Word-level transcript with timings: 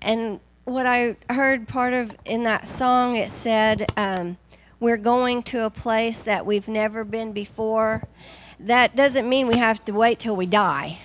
And 0.00 0.40
what 0.64 0.86
I 0.86 1.16
heard 1.30 1.68
part 1.68 1.92
of 1.92 2.16
in 2.24 2.42
that 2.44 2.66
song, 2.66 3.16
it 3.16 3.30
said, 3.30 3.90
um, 3.96 4.36
We're 4.80 4.96
going 4.96 5.42
to 5.44 5.64
a 5.64 5.70
place 5.70 6.22
that 6.22 6.44
we've 6.44 6.68
never 6.68 7.04
been 7.04 7.32
before. 7.32 8.06
That 8.58 8.96
doesn't 8.96 9.28
mean 9.28 9.46
we 9.46 9.58
have 9.58 9.84
to 9.84 9.92
wait 9.92 10.18
till 10.18 10.36
we 10.36 10.46
die. 10.46 10.98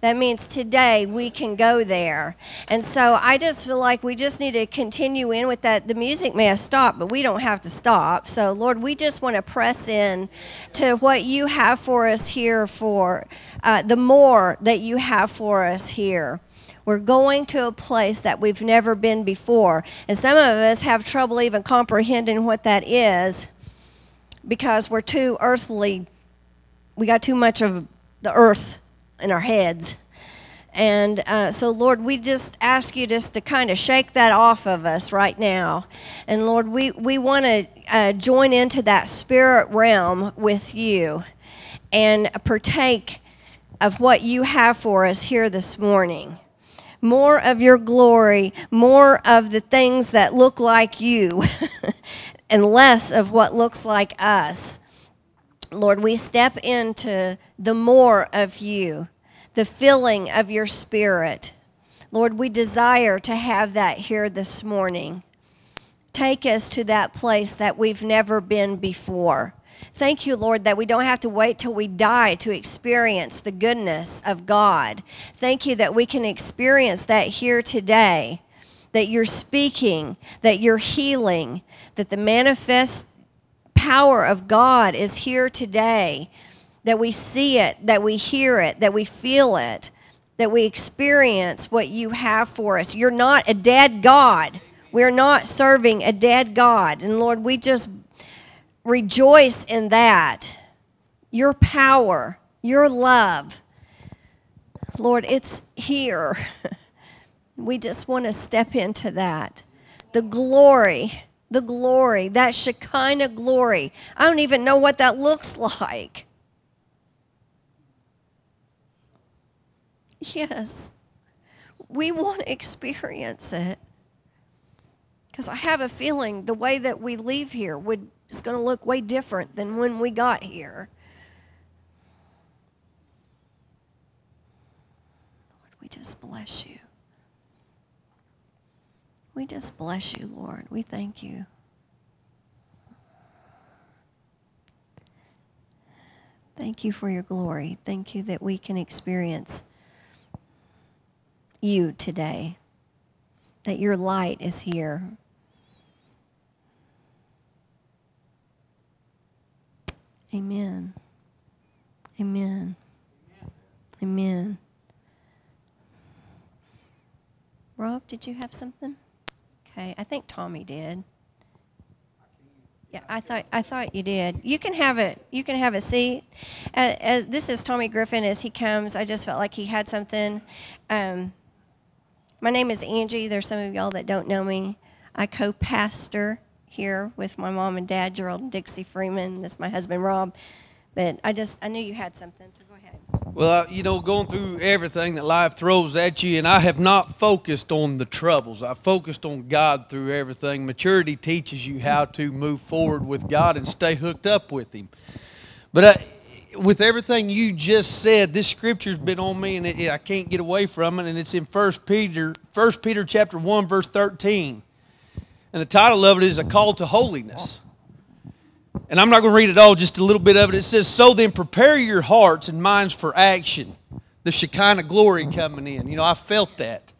That 0.00 0.16
means 0.16 0.46
today 0.46 1.06
we 1.06 1.30
can 1.30 1.56
go 1.56 1.82
there. 1.82 2.36
And 2.68 2.84
so 2.84 3.18
I 3.20 3.38
just 3.38 3.66
feel 3.66 3.78
like 3.78 4.02
we 4.02 4.14
just 4.14 4.40
need 4.40 4.52
to 4.52 4.66
continue 4.66 5.30
in 5.30 5.46
with 5.46 5.62
that. 5.62 5.88
The 5.88 5.94
music 5.94 6.34
may 6.34 6.44
have 6.44 6.60
stopped, 6.60 6.98
but 6.98 7.10
we 7.10 7.22
don't 7.22 7.40
have 7.40 7.62
to 7.62 7.70
stop. 7.70 8.28
So, 8.28 8.52
Lord, 8.52 8.82
we 8.82 8.94
just 8.94 9.22
want 9.22 9.36
to 9.36 9.42
press 9.42 9.88
in 9.88 10.28
to 10.74 10.96
what 10.96 11.22
you 11.22 11.46
have 11.46 11.80
for 11.80 12.06
us 12.06 12.28
here 12.28 12.66
for 12.66 13.26
uh, 13.62 13.82
the 13.82 13.96
more 13.96 14.58
that 14.60 14.80
you 14.80 14.98
have 14.98 15.30
for 15.30 15.64
us 15.64 15.88
here. 15.88 16.40
We're 16.84 16.98
going 16.98 17.46
to 17.46 17.66
a 17.66 17.72
place 17.72 18.20
that 18.20 18.40
we've 18.40 18.60
never 18.60 18.94
been 18.94 19.24
before. 19.24 19.84
And 20.06 20.18
some 20.18 20.36
of 20.36 20.44
us 20.44 20.82
have 20.82 21.04
trouble 21.04 21.40
even 21.40 21.62
comprehending 21.62 22.44
what 22.44 22.64
that 22.64 22.86
is 22.86 23.48
because 24.46 24.90
we're 24.90 25.00
too 25.00 25.36
earthly. 25.40 26.06
We 26.96 27.06
got 27.06 27.22
too 27.22 27.34
much 27.34 27.62
of 27.62 27.86
the 28.22 28.32
earth 28.32 28.78
in 29.20 29.30
our 29.30 29.40
heads. 29.40 29.96
And 30.74 31.20
uh, 31.26 31.52
so, 31.52 31.70
Lord, 31.70 32.02
we 32.02 32.18
just 32.18 32.56
ask 32.60 32.96
you 32.96 33.06
just 33.06 33.32
to 33.34 33.40
kind 33.40 33.70
of 33.70 33.78
shake 33.78 34.12
that 34.14 34.32
off 34.32 34.66
of 34.66 34.84
us 34.84 35.12
right 35.12 35.38
now. 35.38 35.86
And 36.26 36.46
Lord, 36.46 36.66
we, 36.66 36.90
we 36.90 37.16
want 37.16 37.44
to 37.44 37.66
uh, 37.88 38.12
join 38.12 38.52
into 38.52 38.82
that 38.82 39.06
spirit 39.06 39.68
realm 39.70 40.32
with 40.36 40.74
you 40.74 41.22
and 41.92 42.28
partake 42.44 43.20
of 43.80 44.00
what 44.00 44.22
you 44.22 44.42
have 44.42 44.76
for 44.76 45.06
us 45.06 45.22
here 45.22 45.48
this 45.48 45.78
morning. 45.78 46.38
More 47.04 47.38
of 47.40 47.60
your 47.60 47.78
glory, 47.78 48.54
more 48.70 49.20
of 49.28 49.52
the 49.52 49.60
things 49.60 50.12
that 50.12 50.34
look 50.34 50.58
like 50.58 51.00
you, 51.02 51.44
and 52.50 52.64
less 52.64 53.12
of 53.12 53.30
what 53.30 53.54
looks 53.54 53.84
like 53.84 54.14
us. 54.18 54.78
Lord, 55.70 56.02
we 56.02 56.16
step 56.16 56.56
into 56.64 57.38
the 57.58 57.74
more 57.74 58.26
of 58.32 58.58
you 58.58 59.08
the 59.54 59.64
filling 59.64 60.30
of 60.30 60.50
your 60.50 60.66
spirit. 60.66 61.52
Lord, 62.10 62.38
we 62.38 62.48
desire 62.48 63.18
to 63.20 63.36
have 63.36 63.74
that 63.74 63.98
here 63.98 64.28
this 64.28 64.64
morning. 64.64 65.22
Take 66.12 66.46
us 66.46 66.68
to 66.70 66.84
that 66.84 67.12
place 67.12 67.54
that 67.54 67.78
we've 67.78 68.02
never 68.02 68.40
been 68.40 68.76
before. 68.76 69.54
Thank 69.92 70.26
you, 70.26 70.36
Lord, 70.36 70.64
that 70.64 70.76
we 70.76 70.86
don't 70.86 71.04
have 71.04 71.20
to 71.20 71.28
wait 71.28 71.58
till 71.58 71.74
we 71.74 71.86
die 71.86 72.34
to 72.36 72.50
experience 72.50 73.40
the 73.40 73.52
goodness 73.52 74.22
of 74.24 74.46
God. 74.46 75.02
Thank 75.34 75.66
you 75.66 75.76
that 75.76 75.94
we 75.94 76.06
can 76.06 76.24
experience 76.24 77.04
that 77.04 77.26
here 77.28 77.62
today, 77.62 78.40
that 78.92 79.08
you're 79.08 79.24
speaking, 79.24 80.16
that 80.42 80.60
you're 80.60 80.78
healing, 80.78 81.62
that 81.96 82.10
the 82.10 82.16
manifest 82.16 83.06
power 83.74 84.24
of 84.24 84.48
God 84.48 84.94
is 84.94 85.18
here 85.18 85.50
today 85.50 86.30
that 86.84 86.98
we 86.98 87.10
see 87.10 87.58
it, 87.58 87.76
that 87.86 88.02
we 88.02 88.16
hear 88.16 88.60
it, 88.60 88.80
that 88.80 88.92
we 88.92 89.04
feel 89.04 89.56
it, 89.56 89.90
that 90.36 90.52
we 90.52 90.64
experience 90.64 91.70
what 91.70 91.88
you 91.88 92.10
have 92.10 92.48
for 92.48 92.78
us. 92.78 92.94
You're 92.94 93.10
not 93.10 93.48
a 93.48 93.54
dead 93.54 94.02
God. 94.02 94.60
We're 94.92 95.10
not 95.10 95.48
serving 95.48 96.02
a 96.02 96.12
dead 96.12 96.54
God. 96.54 97.02
And 97.02 97.18
Lord, 97.18 97.42
we 97.42 97.56
just 97.56 97.88
rejoice 98.84 99.64
in 99.64 99.88
that. 99.88 100.58
Your 101.30 101.54
power, 101.54 102.38
your 102.62 102.88
love. 102.88 103.60
Lord, 104.98 105.24
it's 105.28 105.62
here. 105.74 106.36
we 107.56 107.78
just 107.78 108.08
want 108.08 108.26
to 108.26 108.32
step 108.32 108.74
into 108.74 109.10
that. 109.12 109.62
The 110.12 110.22
glory, 110.22 111.24
the 111.50 111.60
glory, 111.60 112.28
that 112.28 112.54
Shekinah 112.54 113.28
glory. 113.28 113.92
I 114.16 114.24
don't 114.24 114.38
even 114.38 114.64
know 114.64 114.76
what 114.76 114.98
that 114.98 115.18
looks 115.18 115.56
like. 115.80 116.26
Yes, 120.20 120.90
we 121.88 122.12
want 122.12 122.40
to 122.40 122.50
experience 122.52 123.52
it. 123.52 123.78
Because 125.30 125.48
I 125.48 125.56
have 125.56 125.80
a 125.80 125.88
feeling 125.88 126.44
the 126.44 126.54
way 126.54 126.78
that 126.78 127.00
we 127.00 127.16
leave 127.16 127.52
here 127.52 127.76
would, 127.76 128.08
is 128.28 128.40
going 128.40 128.56
to 128.56 128.62
look 128.62 128.84
way 128.86 129.00
different 129.00 129.56
than 129.56 129.76
when 129.76 129.98
we 129.98 130.10
got 130.10 130.42
here. 130.42 130.88
Lord, 135.50 135.72
we 135.80 135.88
just 135.88 136.20
bless 136.20 136.66
you. 136.66 136.78
We 139.34 139.46
just 139.46 139.76
bless 139.76 140.14
you, 140.14 140.30
Lord. 140.34 140.66
We 140.70 140.82
thank 140.82 141.22
you. 141.22 141.46
Thank 146.56 146.84
you 146.84 146.92
for 146.92 147.10
your 147.10 147.24
glory. 147.24 147.78
Thank 147.84 148.14
you 148.14 148.22
that 148.24 148.40
we 148.40 148.58
can 148.58 148.76
experience 148.76 149.64
you 151.60 151.92
today, 151.92 152.58
that 153.64 153.80
your 153.80 153.96
light 153.96 154.36
is 154.40 154.60
here. 154.60 155.16
Amen. 160.34 160.92
Amen. 162.20 162.74
Amen. 164.02 164.58
Rob, 167.76 168.04
did 168.08 168.26
you 168.26 168.34
have 168.34 168.52
something? 168.52 168.96
Okay, 169.70 169.94
I 169.96 170.02
think 170.04 170.24
Tommy 170.26 170.64
did. 170.64 171.04
Yeah, 172.92 173.00
I 173.08 173.20
thought 173.20 173.46
I 173.52 173.62
thought 173.62 173.94
you 173.94 174.02
did. 174.02 174.40
You 174.42 174.58
can 174.58 174.74
have 174.74 174.98
it. 174.98 175.24
You 175.30 175.44
can 175.44 175.56
have 175.56 175.74
a 175.74 175.80
seat. 175.80 176.24
As, 176.74 177.26
this 177.26 177.48
is 177.48 177.62
Tommy 177.62 177.88
Griffin 177.88 178.24
as 178.24 178.40
he 178.40 178.50
comes. 178.50 178.96
I 178.96 179.04
just 179.04 179.24
felt 179.24 179.38
like 179.38 179.54
he 179.54 179.66
had 179.66 179.88
something. 179.88 180.42
Um, 180.90 181.32
my 182.40 182.50
name 182.50 182.70
is 182.70 182.82
Angie. 182.82 183.28
There's 183.28 183.46
some 183.46 183.60
of 183.60 183.74
y'all 183.74 183.90
that 183.90 184.06
don't 184.06 184.28
know 184.28 184.42
me. 184.42 184.78
I 185.14 185.26
co 185.26 185.52
pastor 185.52 186.40
here 186.74 187.12
with 187.16 187.38
my 187.38 187.50
mom 187.50 187.76
and 187.76 187.86
dad, 187.86 188.14
Gerald 188.14 188.40
and 188.40 188.52
Dixie 188.52 188.84
Freeman. 188.84 189.42
That's 189.42 189.58
my 189.58 189.68
husband, 189.68 190.02
Rob. 190.02 190.34
But 190.94 191.18
I 191.24 191.32
just, 191.32 191.58
I 191.62 191.68
knew 191.68 191.82
you 191.82 191.94
had 191.94 192.16
something, 192.16 192.46
so 192.52 192.62
go 192.68 192.74
ahead. 192.74 193.00
Well, 193.34 193.66
you 193.68 193.82
know, 193.82 194.00
going 194.00 194.28
through 194.28 194.60
everything 194.60 195.16
that 195.16 195.24
life 195.24 195.56
throws 195.56 195.96
at 195.96 196.22
you, 196.22 196.38
and 196.38 196.46
I 196.46 196.60
have 196.60 196.78
not 196.78 197.18
focused 197.18 197.72
on 197.72 197.98
the 197.98 198.04
troubles. 198.04 198.62
I 198.62 198.74
focused 198.74 199.24
on 199.24 199.48
God 199.48 199.88
through 199.88 200.12
everything. 200.12 200.66
Maturity 200.66 201.16
teaches 201.16 201.66
you 201.66 201.80
how 201.80 202.04
to 202.06 202.30
move 202.30 202.60
forward 202.60 203.04
with 203.04 203.28
God 203.28 203.56
and 203.56 203.66
stay 203.66 203.94
hooked 203.96 204.26
up 204.26 204.52
with 204.52 204.72
Him. 204.72 204.88
But 205.72 205.84
I, 205.84 206.58
with 206.58 206.80
everything 206.80 207.28
you 207.30 207.52
just 207.52 208.02
said, 208.02 208.32
this 208.32 208.46
scripture's 208.46 208.98
been 208.98 209.18
on 209.18 209.40
me, 209.40 209.56
and 209.56 209.66
it, 209.66 209.90
I 209.90 209.98
can't 209.98 210.28
get 210.28 210.38
away 210.38 210.66
from 210.66 211.00
it. 211.00 211.06
And 211.06 211.18
it's 211.18 211.34
in 211.34 211.44
First 211.46 211.86
Peter, 211.86 212.34
First 212.52 212.82
Peter 212.82 213.04
chapter 213.04 213.38
one, 213.38 213.66
verse 213.66 213.88
thirteen, 213.88 214.62
and 215.54 215.60
the 215.62 215.66
title 215.66 216.04
of 216.04 216.18
it 216.18 216.24
is 216.24 216.38
a 216.38 216.44
call 216.44 216.74
to 216.74 216.84
holiness. 216.84 217.60
And 218.90 219.00
I'm 219.00 219.08
not 219.08 219.20
going 219.20 219.32
to 219.32 219.36
read 219.36 219.50
it 219.50 219.56
all, 219.56 219.76
just 219.76 219.98
a 219.98 220.04
little 220.04 220.20
bit 220.20 220.36
of 220.36 220.50
it. 220.50 220.56
It 220.56 220.62
says, 220.62 220.88
"So 220.88 221.14
then, 221.14 221.30
prepare 221.30 221.78
your 221.78 222.02
hearts 222.02 222.48
and 222.48 222.60
minds 222.60 222.92
for 222.92 223.16
action." 223.16 223.76
The 224.24 224.32
Shekinah 224.32 224.82
glory 224.82 225.30
coming 225.32 225.68
in. 225.68 225.86
You 225.86 225.96
know, 225.96 226.04
I 226.04 226.14
felt 226.14 226.56
that. 226.56 226.92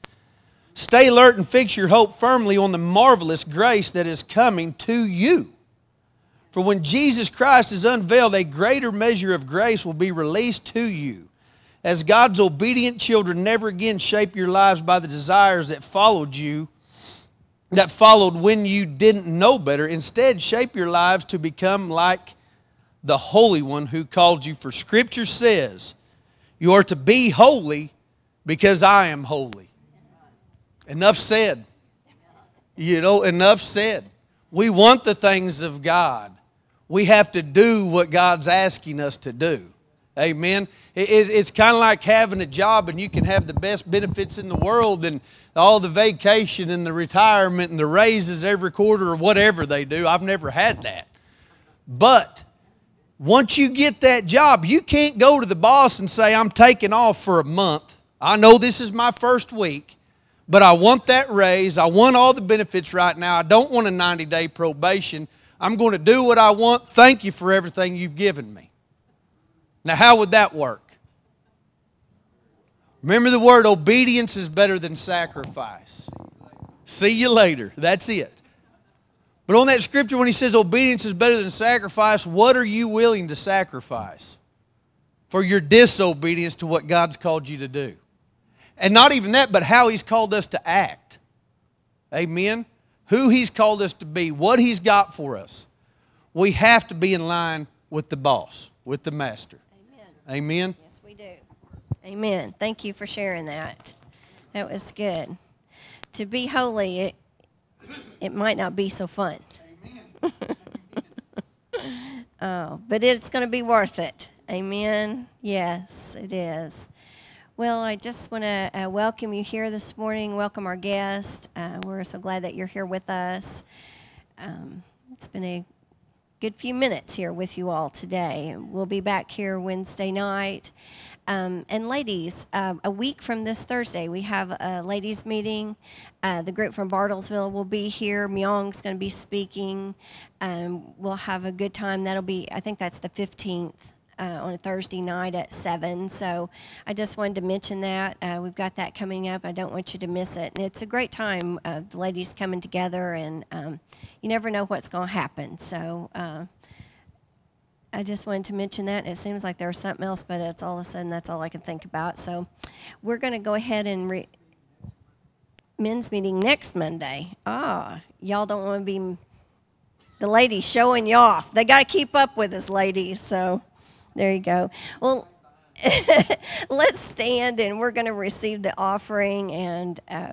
Stay 0.74 1.08
alert 1.08 1.36
and 1.36 1.48
fix 1.48 1.76
your 1.76 1.88
hope 1.88 2.20
firmly 2.20 2.56
on 2.56 2.70
the 2.70 2.78
marvelous 2.78 3.42
grace 3.42 3.90
that 3.90 4.06
is 4.06 4.22
coming 4.22 4.72
to 4.74 5.04
you. 5.04 5.52
For 6.52 6.62
when 6.62 6.84
Jesus 6.84 7.28
Christ 7.28 7.72
is 7.72 7.84
unveiled, 7.84 8.34
a 8.36 8.44
greater 8.44 8.92
measure 8.92 9.34
of 9.34 9.46
grace 9.46 9.84
will 9.84 9.94
be 9.94 10.12
released 10.12 10.64
to 10.66 10.82
you. 10.82 11.28
As 11.82 12.04
God's 12.04 12.38
obedient 12.38 13.00
children, 13.00 13.42
never 13.42 13.66
again 13.66 13.98
shape 13.98 14.36
your 14.36 14.48
lives 14.48 14.80
by 14.80 15.00
the 15.00 15.08
desires 15.08 15.68
that 15.68 15.82
followed 15.82 16.36
you, 16.36 16.68
that 17.74 17.90
followed 17.90 18.36
when 18.36 18.66
you 18.66 18.86
didn't 18.86 19.26
know 19.26 19.58
better. 19.58 19.86
Instead, 19.86 20.40
shape 20.40 20.74
your 20.74 20.88
lives 20.88 21.24
to 21.26 21.38
become 21.38 21.90
like 21.90 22.34
the 23.02 23.18
Holy 23.18 23.62
One 23.62 23.86
who 23.86 24.04
called 24.04 24.44
you. 24.44 24.54
For 24.54 24.72
Scripture 24.72 25.26
says, 25.26 25.94
You 26.58 26.72
are 26.72 26.84
to 26.84 26.96
be 26.96 27.30
holy 27.30 27.92
because 28.46 28.82
I 28.82 29.08
am 29.08 29.24
holy. 29.24 29.68
Enough 30.86 31.16
said. 31.16 31.64
You 32.76 33.00
know, 33.00 33.22
enough 33.22 33.60
said. 33.60 34.04
We 34.50 34.70
want 34.70 35.04
the 35.04 35.14
things 35.14 35.62
of 35.62 35.82
God 35.82 36.34
we 36.88 37.06
have 37.06 37.32
to 37.32 37.42
do 37.42 37.86
what 37.86 38.10
God's 38.10 38.48
asking 38.48 39.00
us 39.00 39.16
to 39.18 39.32
do. 39.32 39.66
Amen. 40.18 40.68
it's 40.94 41.50
kind 41.50 41.74
of 41.74 41.80
like 41.80 42.04
having 42.04 42.40
a 42.40 42.46
job 42.46 42.88
and 42.88 43.00
you 43.00 43.10
can 43.10 43.24
have 43.24 43.48
the 43.48 43.54
best 43.54 43.90
benefits 43.90 44.38
in 44.38 44.48
the 44.48 44.54
world 44.54 45.04
and 45.04 45.20
all 45.56 45.80
the 45.80 45.88
vacation 45.88 46.70
and 46.70 46.86
the 46.86 46.92
retirement 46.92 47.70
and 47.70 47.78
the 47.78 47.86
raises 47.86 48.44
every 48.44 48.72
quarter 48.72 49.08
or 49.08 49.16
whatever 49.16 49.66
they 49.66 49.84
do. 49.84 50.06
I've 50.06 50.22
never 50.22 50.50
had 50.50 50.82
that. 50.82 51.08
But 51.86 52.42
once 53.18 53.56
you 53.56 53.68
get 53.68 54.00
that 54.00 54.26
job, 54.26 54.64
you 54.64 54.80
can't 54.80 55.18
go 55.18 55.40
to 55.40 55.46
the 55.46 55.54
boss 55.54 55.98
and 55.98 56.10
say, 56.10 56.34
I'm 56.34 56.50
taking 56.50 56.92
off 56.92 57.22
for 57.22 57.40
a 57.40 57.44
month. 57.44 57.96
I 58.20 58.36
know 58.36 58.58
this 58.58 58.80
is 58.80 58.92
my 58.92 59.10
first 59.10 59.52
week, 59.52 59.96
but 60.48 60.62
I 60.62 60.72
want 60.72 61.06
that 61.06 61.30
raise. 61.30 61.78
I 61.78 61.86
want 61.86 62.16
all 62.16 62.32
the 62.32 62.40
benefits 62.40 62.92
right 62.92 63.16
now. 63.16 63.36
I 63.36 63.42
don't 63.42 63.70
want 63.70 63.86
a 63.86 63.90
90 63.90 64.24
day 64.26 64.48
probation. 64.48 65.28
I'm 65.60 65.76
going 65.76 65.92
to 65.92 65.98
do 65.98 66.24
what 66.24 66.38
I 66.38 66.50
want. 66.50 66.88
Thank 66.88 67.22
you 67.24 67.32
for 67.32 67.52
everything 67.52 67.96
you've 67.96 68.16
given 68.16 68.52
me. 68.52 68.70
Now, 69.84 69.94
how 69.94 70.16
would 70.16 70.32
that 70.32 70.54
work? 70.54 70.83
Remember 73.04 73.28
the 73.28 73.38
word 73.38 73.66
obedience 73.66 74.34
is 74.34 74.48
better 74.48 74.78
than 74.78 74.96
sacrifice. 74.96 76.08
See 76.86 77.10
you 77.10 77.28
later. 77.28 77.70
That's 77.76 78.08
it. 78.08 78.32
But 79.46 79.56
on 79.56 79.66
that 79.66 79.82
scripture, 79.82 80.16
when 80.16 80.26
he 80.26 80.32
says 80.32 80.54
obedience 80.54 81.04
is 81.04 81.12
better 81.12 81.36
than 81.36 81.50
sacrifice, 81.50 82.24
what 82.24 82.56
are 82.56 82.64
you 82.64 82.88
willing 82.88 83.28
to 83.28 83.36
sacrifice 83.36 84.38
for 85.28 85.44
your 85.44 85.60
disobedience 85.60 86.54
to 86.56 86.66
what 86.66 86.86
God's 86.86 87.18
called 87.18 87.46
you 87.46 87.58
to 87.58 87.68
do? 87.68 87.94
And 88.78 88.94
not 88.94 89.12
even 89.12 89.32
that, 89.32 89.52
but 89.52 89.62
how 89.62 89.88
he's 89.88 90.02
called 90.02 90.32
us 90.32 90.46
to 90.48 90.66
act. 90.66 91.18
Amen? 92.10 92.64
Who 93.08 93.28
he's 93.28 93.50
called 93.50 93.82
us 93.82 93.92
to 93.94 94.06
be, 94.06 94.30
what 94.30 94.58
he's 94.58 94.80
got 94.80 95.14
for 95.14 95.36
us. 95.36 95.66
We 96.32 96.52
have 96.52 96.88
to 96.88 96.94
be 96.94 97.12
in 97.12 97.28
line 97.28 97.66
with 97.90 98.08
the 98.08 98.16
boss, 98.16 98.70
with 98.86 99.02
the 99.02 99.10
master. 99.10 99.58
Amen. 100.26 100.38
Amen? 100.42 100.74
Yes, 100.82 101.00
we 101.04 101.12
do. 101.12 101.24
Amen. 102.06 102.54
Thank 102.58 102.84
you 102.84 102.92
for 102.92 103.06
sharing 103.06 103.46
that. 103.46 103.94
That 104.52 104.70
was 104.70 104.92
good. 104.92 105.38
To 106.12 106.26
be 106.26 106.46
holy, 106.46 107.00
it, 107.00 107.14
it 108.20 108.34
might 108.34 108.58
not 108.58 108.76
be 108.76 108.90
so 108.90 109.06
fun. 109.06 109.38
oh, 112.42 112.80
but 112.86 113.02
it's 113.02 113.30
going 113.30 113.40
to 113.40 113.50
be 113.50 113.62
worth 113.62 113.98
it. 113.98 114.28
Amen. 114.50 115.28
Yes, 115.40 116.14
it 116.14 116.30
is. 116.30 116.88
Well, 117.56 117.80
I 117.80 117.96
just 117.96 118.30
want 118.30 118.44
to 118.44 118.70
uh, 118.74 118.90
welcome 118.90 119.32
you 119.32 119.42
here 119.42 119.70
this 119.70 119.96
morning. 119.96 120.36
Welcome 120.36 120.66
our 120.66 120.76
guest. 120.76 121.48
Uh, 121.56 121.80
we're 121.84 122.04
so 122.04 122.18
glad 122.18 122.44
that 122.44 122.54
you're 122.54 122.66
here 122.66 122.84
with 122.84 123.08
us. 123.08 123.64
Um, 124.36 124.82
it's 125.10 125.26
been 125.26 125.44
a 125.44 125.64
good 126.40 126.54
few 126.56 126.74
minutes 126.74 127.14
here 127.14 127.32
with 127.32 127.56
you 127.56 127.70
all 127.70 127.88
today. 127.88 128.54
We'll 128.58 128.84
be 128.84 129.00
back 129.00 129.30
here 129.30 129.58
Wednesday 129.58 130.12
night. 130.12 130.70
Um, 131.26 131.64
and 131.68 131.88
ladies, 131.88 132.46
uh, 132.52 132.74
a 132.84 132.90
week 132.90 133.22
from 133.22 133.44
this 133.44 133.62
Thursday, 133.62 134.08
we 134.08 134.22
have 134.22 134.50
a 134.60 134.82
ladies' 134.84 135.24
meeting. 135.24 135.76
Uh, 136.22 136.42
the 136.42 136.52
group 136.52 136.74
from 136.74 136.90
Bartlesville 136.90 137.50
will 137.50 137.64
be 137.64 137.88
here. 137.88 138.28
Myong's 138.28 138.82
going 138.82 138.94
to 138.94 139.00
be 139.00 139.10
speaking. 139.10 139.94
Um, 140.40 140.92
we'll 140.98 141.16
have 141.16 141.44
a 141.44 141.52
good 141.52 141.72
time. 141.72 142.04
That'll 142.04 142.22
be, 142.22 142.46
I 142.52 142.60
think 142.60 142.78
that's 142.78 142.98
the 142.98 143.08
15th. 143.08 143.74
Uh, 144.16 144.38
on 144.40 144.54
a 144.54 144.56
Thursday 144.56 145.00
night 145.00 145.34
at 145.34 145.52
7. 145.52 146.08
So 146.08 146.48
I 146.86 146.92
just 146.92 147.16
wanted 147.16 147.34
to 147.34 147.40
mention 147.40 147.80
that. 147.80 148.16
Uh, 148.22 148.38
we've 148.40 148.54
got 148.54 148.76
that 148.76 148.94
coming 148.94 149.26
up. 149.26 149.44
I 149.44 149.50
don't 149.50 149.72
want 149.72 149.92
you 149.92 149.98
to 149.98 150.06
miss 150.06 150.36
it. 150.36 150.52
And 150.54 150.64
it's 150.64 150.82
a 150.82 150.86
great 150.86 151.10
time 151.10 151.58
of 151.64 151.90
the 151.90 151.98
ladies 151.98 152.32
coming 152.32 152.60
together, 152.60 153.14
and 153.14 153.44
um, 153.50 153.80
you 154.20 154.28
never 154.28 154.50
know 154.50 154.66
what's 154.66 154.86
going 154.86 155.08
to 155.08 155.12
happen. 155.12 155.58
So 155.58 156.10
uh, 156.14 156.44
I 157.94 158.02
just 158.02 158.26
wanted 158.26 158.46
to 158.46 158.54
mention 158.54 158.86
that. 158.86 159.06
It 159.06 159.16
seems 159.16 159.44
like 159.44 159.56
there 159.56 159.68
was 159.68 159.78
something 159.78 160.04
else, 160.04 160.24
but 160.24 160.40
it's 160.40 160.64
all 160.64 160.78
of 160.78 160.82
a 160.82 160.84
sudden 160.84 161.10
that's 161.10 161.30
all 161.30 161.40
I 161.40 161.48
can 161.48 161.60
think 161.60 161.84
about. 161.84 162.18
So 162.18 162.48
we're 163.02 163.18
going 163.18 163.34
to 163.34 163.38
go 163.38 163.54
ahead 163.54 163.86
and 163.86 164.10
re- 164.10 164.28
men's 165.78 166.10
meeting 166.10 166.40
next 166.40 166.74
Monday. 166.74 167.36
Ah, 167.46 168.02
y'all 168.20 168.46
don't 168.46 168.64
want 168.64 168.80
to 168.80 168.84
be 168.84 169.16
the 170.18 170.26
ladies 170.26 170.68
showing 170.68 171.06
you 171.06 171.14
off. 171.14 171.54
They 171.54 171.64
got 171.64 171.78
to 171.78 171.84
keep 171.84 172.16
up 172.16 172.36
with 172.36 172.52
us, 172.52 172.68
ladies. 172.68 173.20
So 173.20 173.62
there 174.14 174.32
you 174.32 174.40
go. 174.40 174.70
Well. 175.00 175.28
let's 176.70 177.00
stand 177.00 177.58
and 177.58 177.80
we're 177.80 177.90
going 177.90 178.06
to 178.06 178.12
receive 178.12 178.62
the 178.62 178.72
offering 178.78 179.50
and 179.50 179.98
uh, 180.08 180.30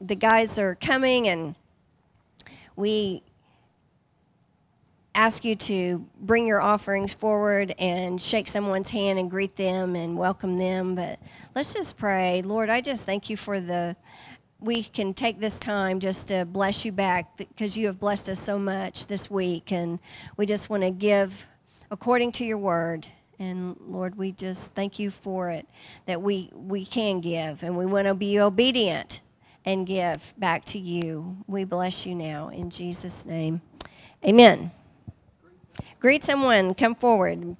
the 0.00 0.14
guys 0.14 0.56
are 0.56 0.76
coming 0.76 1.26
and 1.26 1.56
we 2.76 3.24
ask 5.18 5.44
you 5.44 5.56
to 5.56 6.06
bring 6.20 6.46
your 6.46 6.60
offerings 6.60 7.12
forward 7.12 7.74
and 7.80 8.22
shake 8.22 8.46
someone's 8.46 8.90
hand 8.90 9.18
and 9.18 9.28
greet 9.28 9.56
them 9.56 9.96
and 9.96 10.16
welcome 10.16 10.58
them. 10.58 10.94
But 10.94 11.18
let's 11.56 11.74
just 11.74 11.98
pray. 11.98 12.40
Lord, 12.42 12.70
I 12.70 12.80
just 12.80 13.04
thank 13.04 13.28
you 13.28 13.36
for 13.36 13.58
the, 13.58 13.96
we 14.60 14.84
can 14.84 15.12
take 15.12 15.40
this 15.40 15.58
time 15.58 15.98
just 15.98 16.28
to 16.28 16.44
bless 16.44 16.84
you 16.84 16.92
back 16.92 17.36
because 17.36 17.76
you 17.76 17.86
have 17.86 17.98
blessed 17.98 18.28
us 18.28 18.38
so 18.38 18.60
much 18.60 19.08
this 19.08 19.28
week. 19.28 19.72
And 19.72 19.98
we 20.36 20.46
just 20.46 20.70
want 20.70 20.84
to 20.84 20.92
give 20.92 21.46
according 21.90 22.30
to 22.32 22.44
your 22.44 22.58
word. 22.58 23.08
And 23.40 23.74
Lord, 23.88 24.16
we 24.16 24.30
just 24.30 24.70
thank 24.74 25.00
you 25.00 25.10
for 25.10 25.50
it 25.50 25.66
that 26.06 26.22
we, 26.22 26.48
we 26.54 26.84
can 26.84 27.20
give 27.20 27.64
and 27.64 27.76
we 27.76 27.86
want 27.86 28.06
to 28.06 28.14
be 28.14 28.38
obedient 28.38 29.20
and 29.64 29.84
give 29.84 30.32
back 30.38 30.64
to 30.66 30.78
you. 30.78 31.38
We 31.48 31.64
bless 31.64 32.06
you 32.06 32.14
now 32.14 32.50
in 32.50 32.70
Jesus' 32.70 33.26
name. 33.26 33.62
Amen. 34.24 34.70
Greet 36.00 36.24
someone, 36.24 36.74
come 36.74 36.94
forward. 36.94 37.56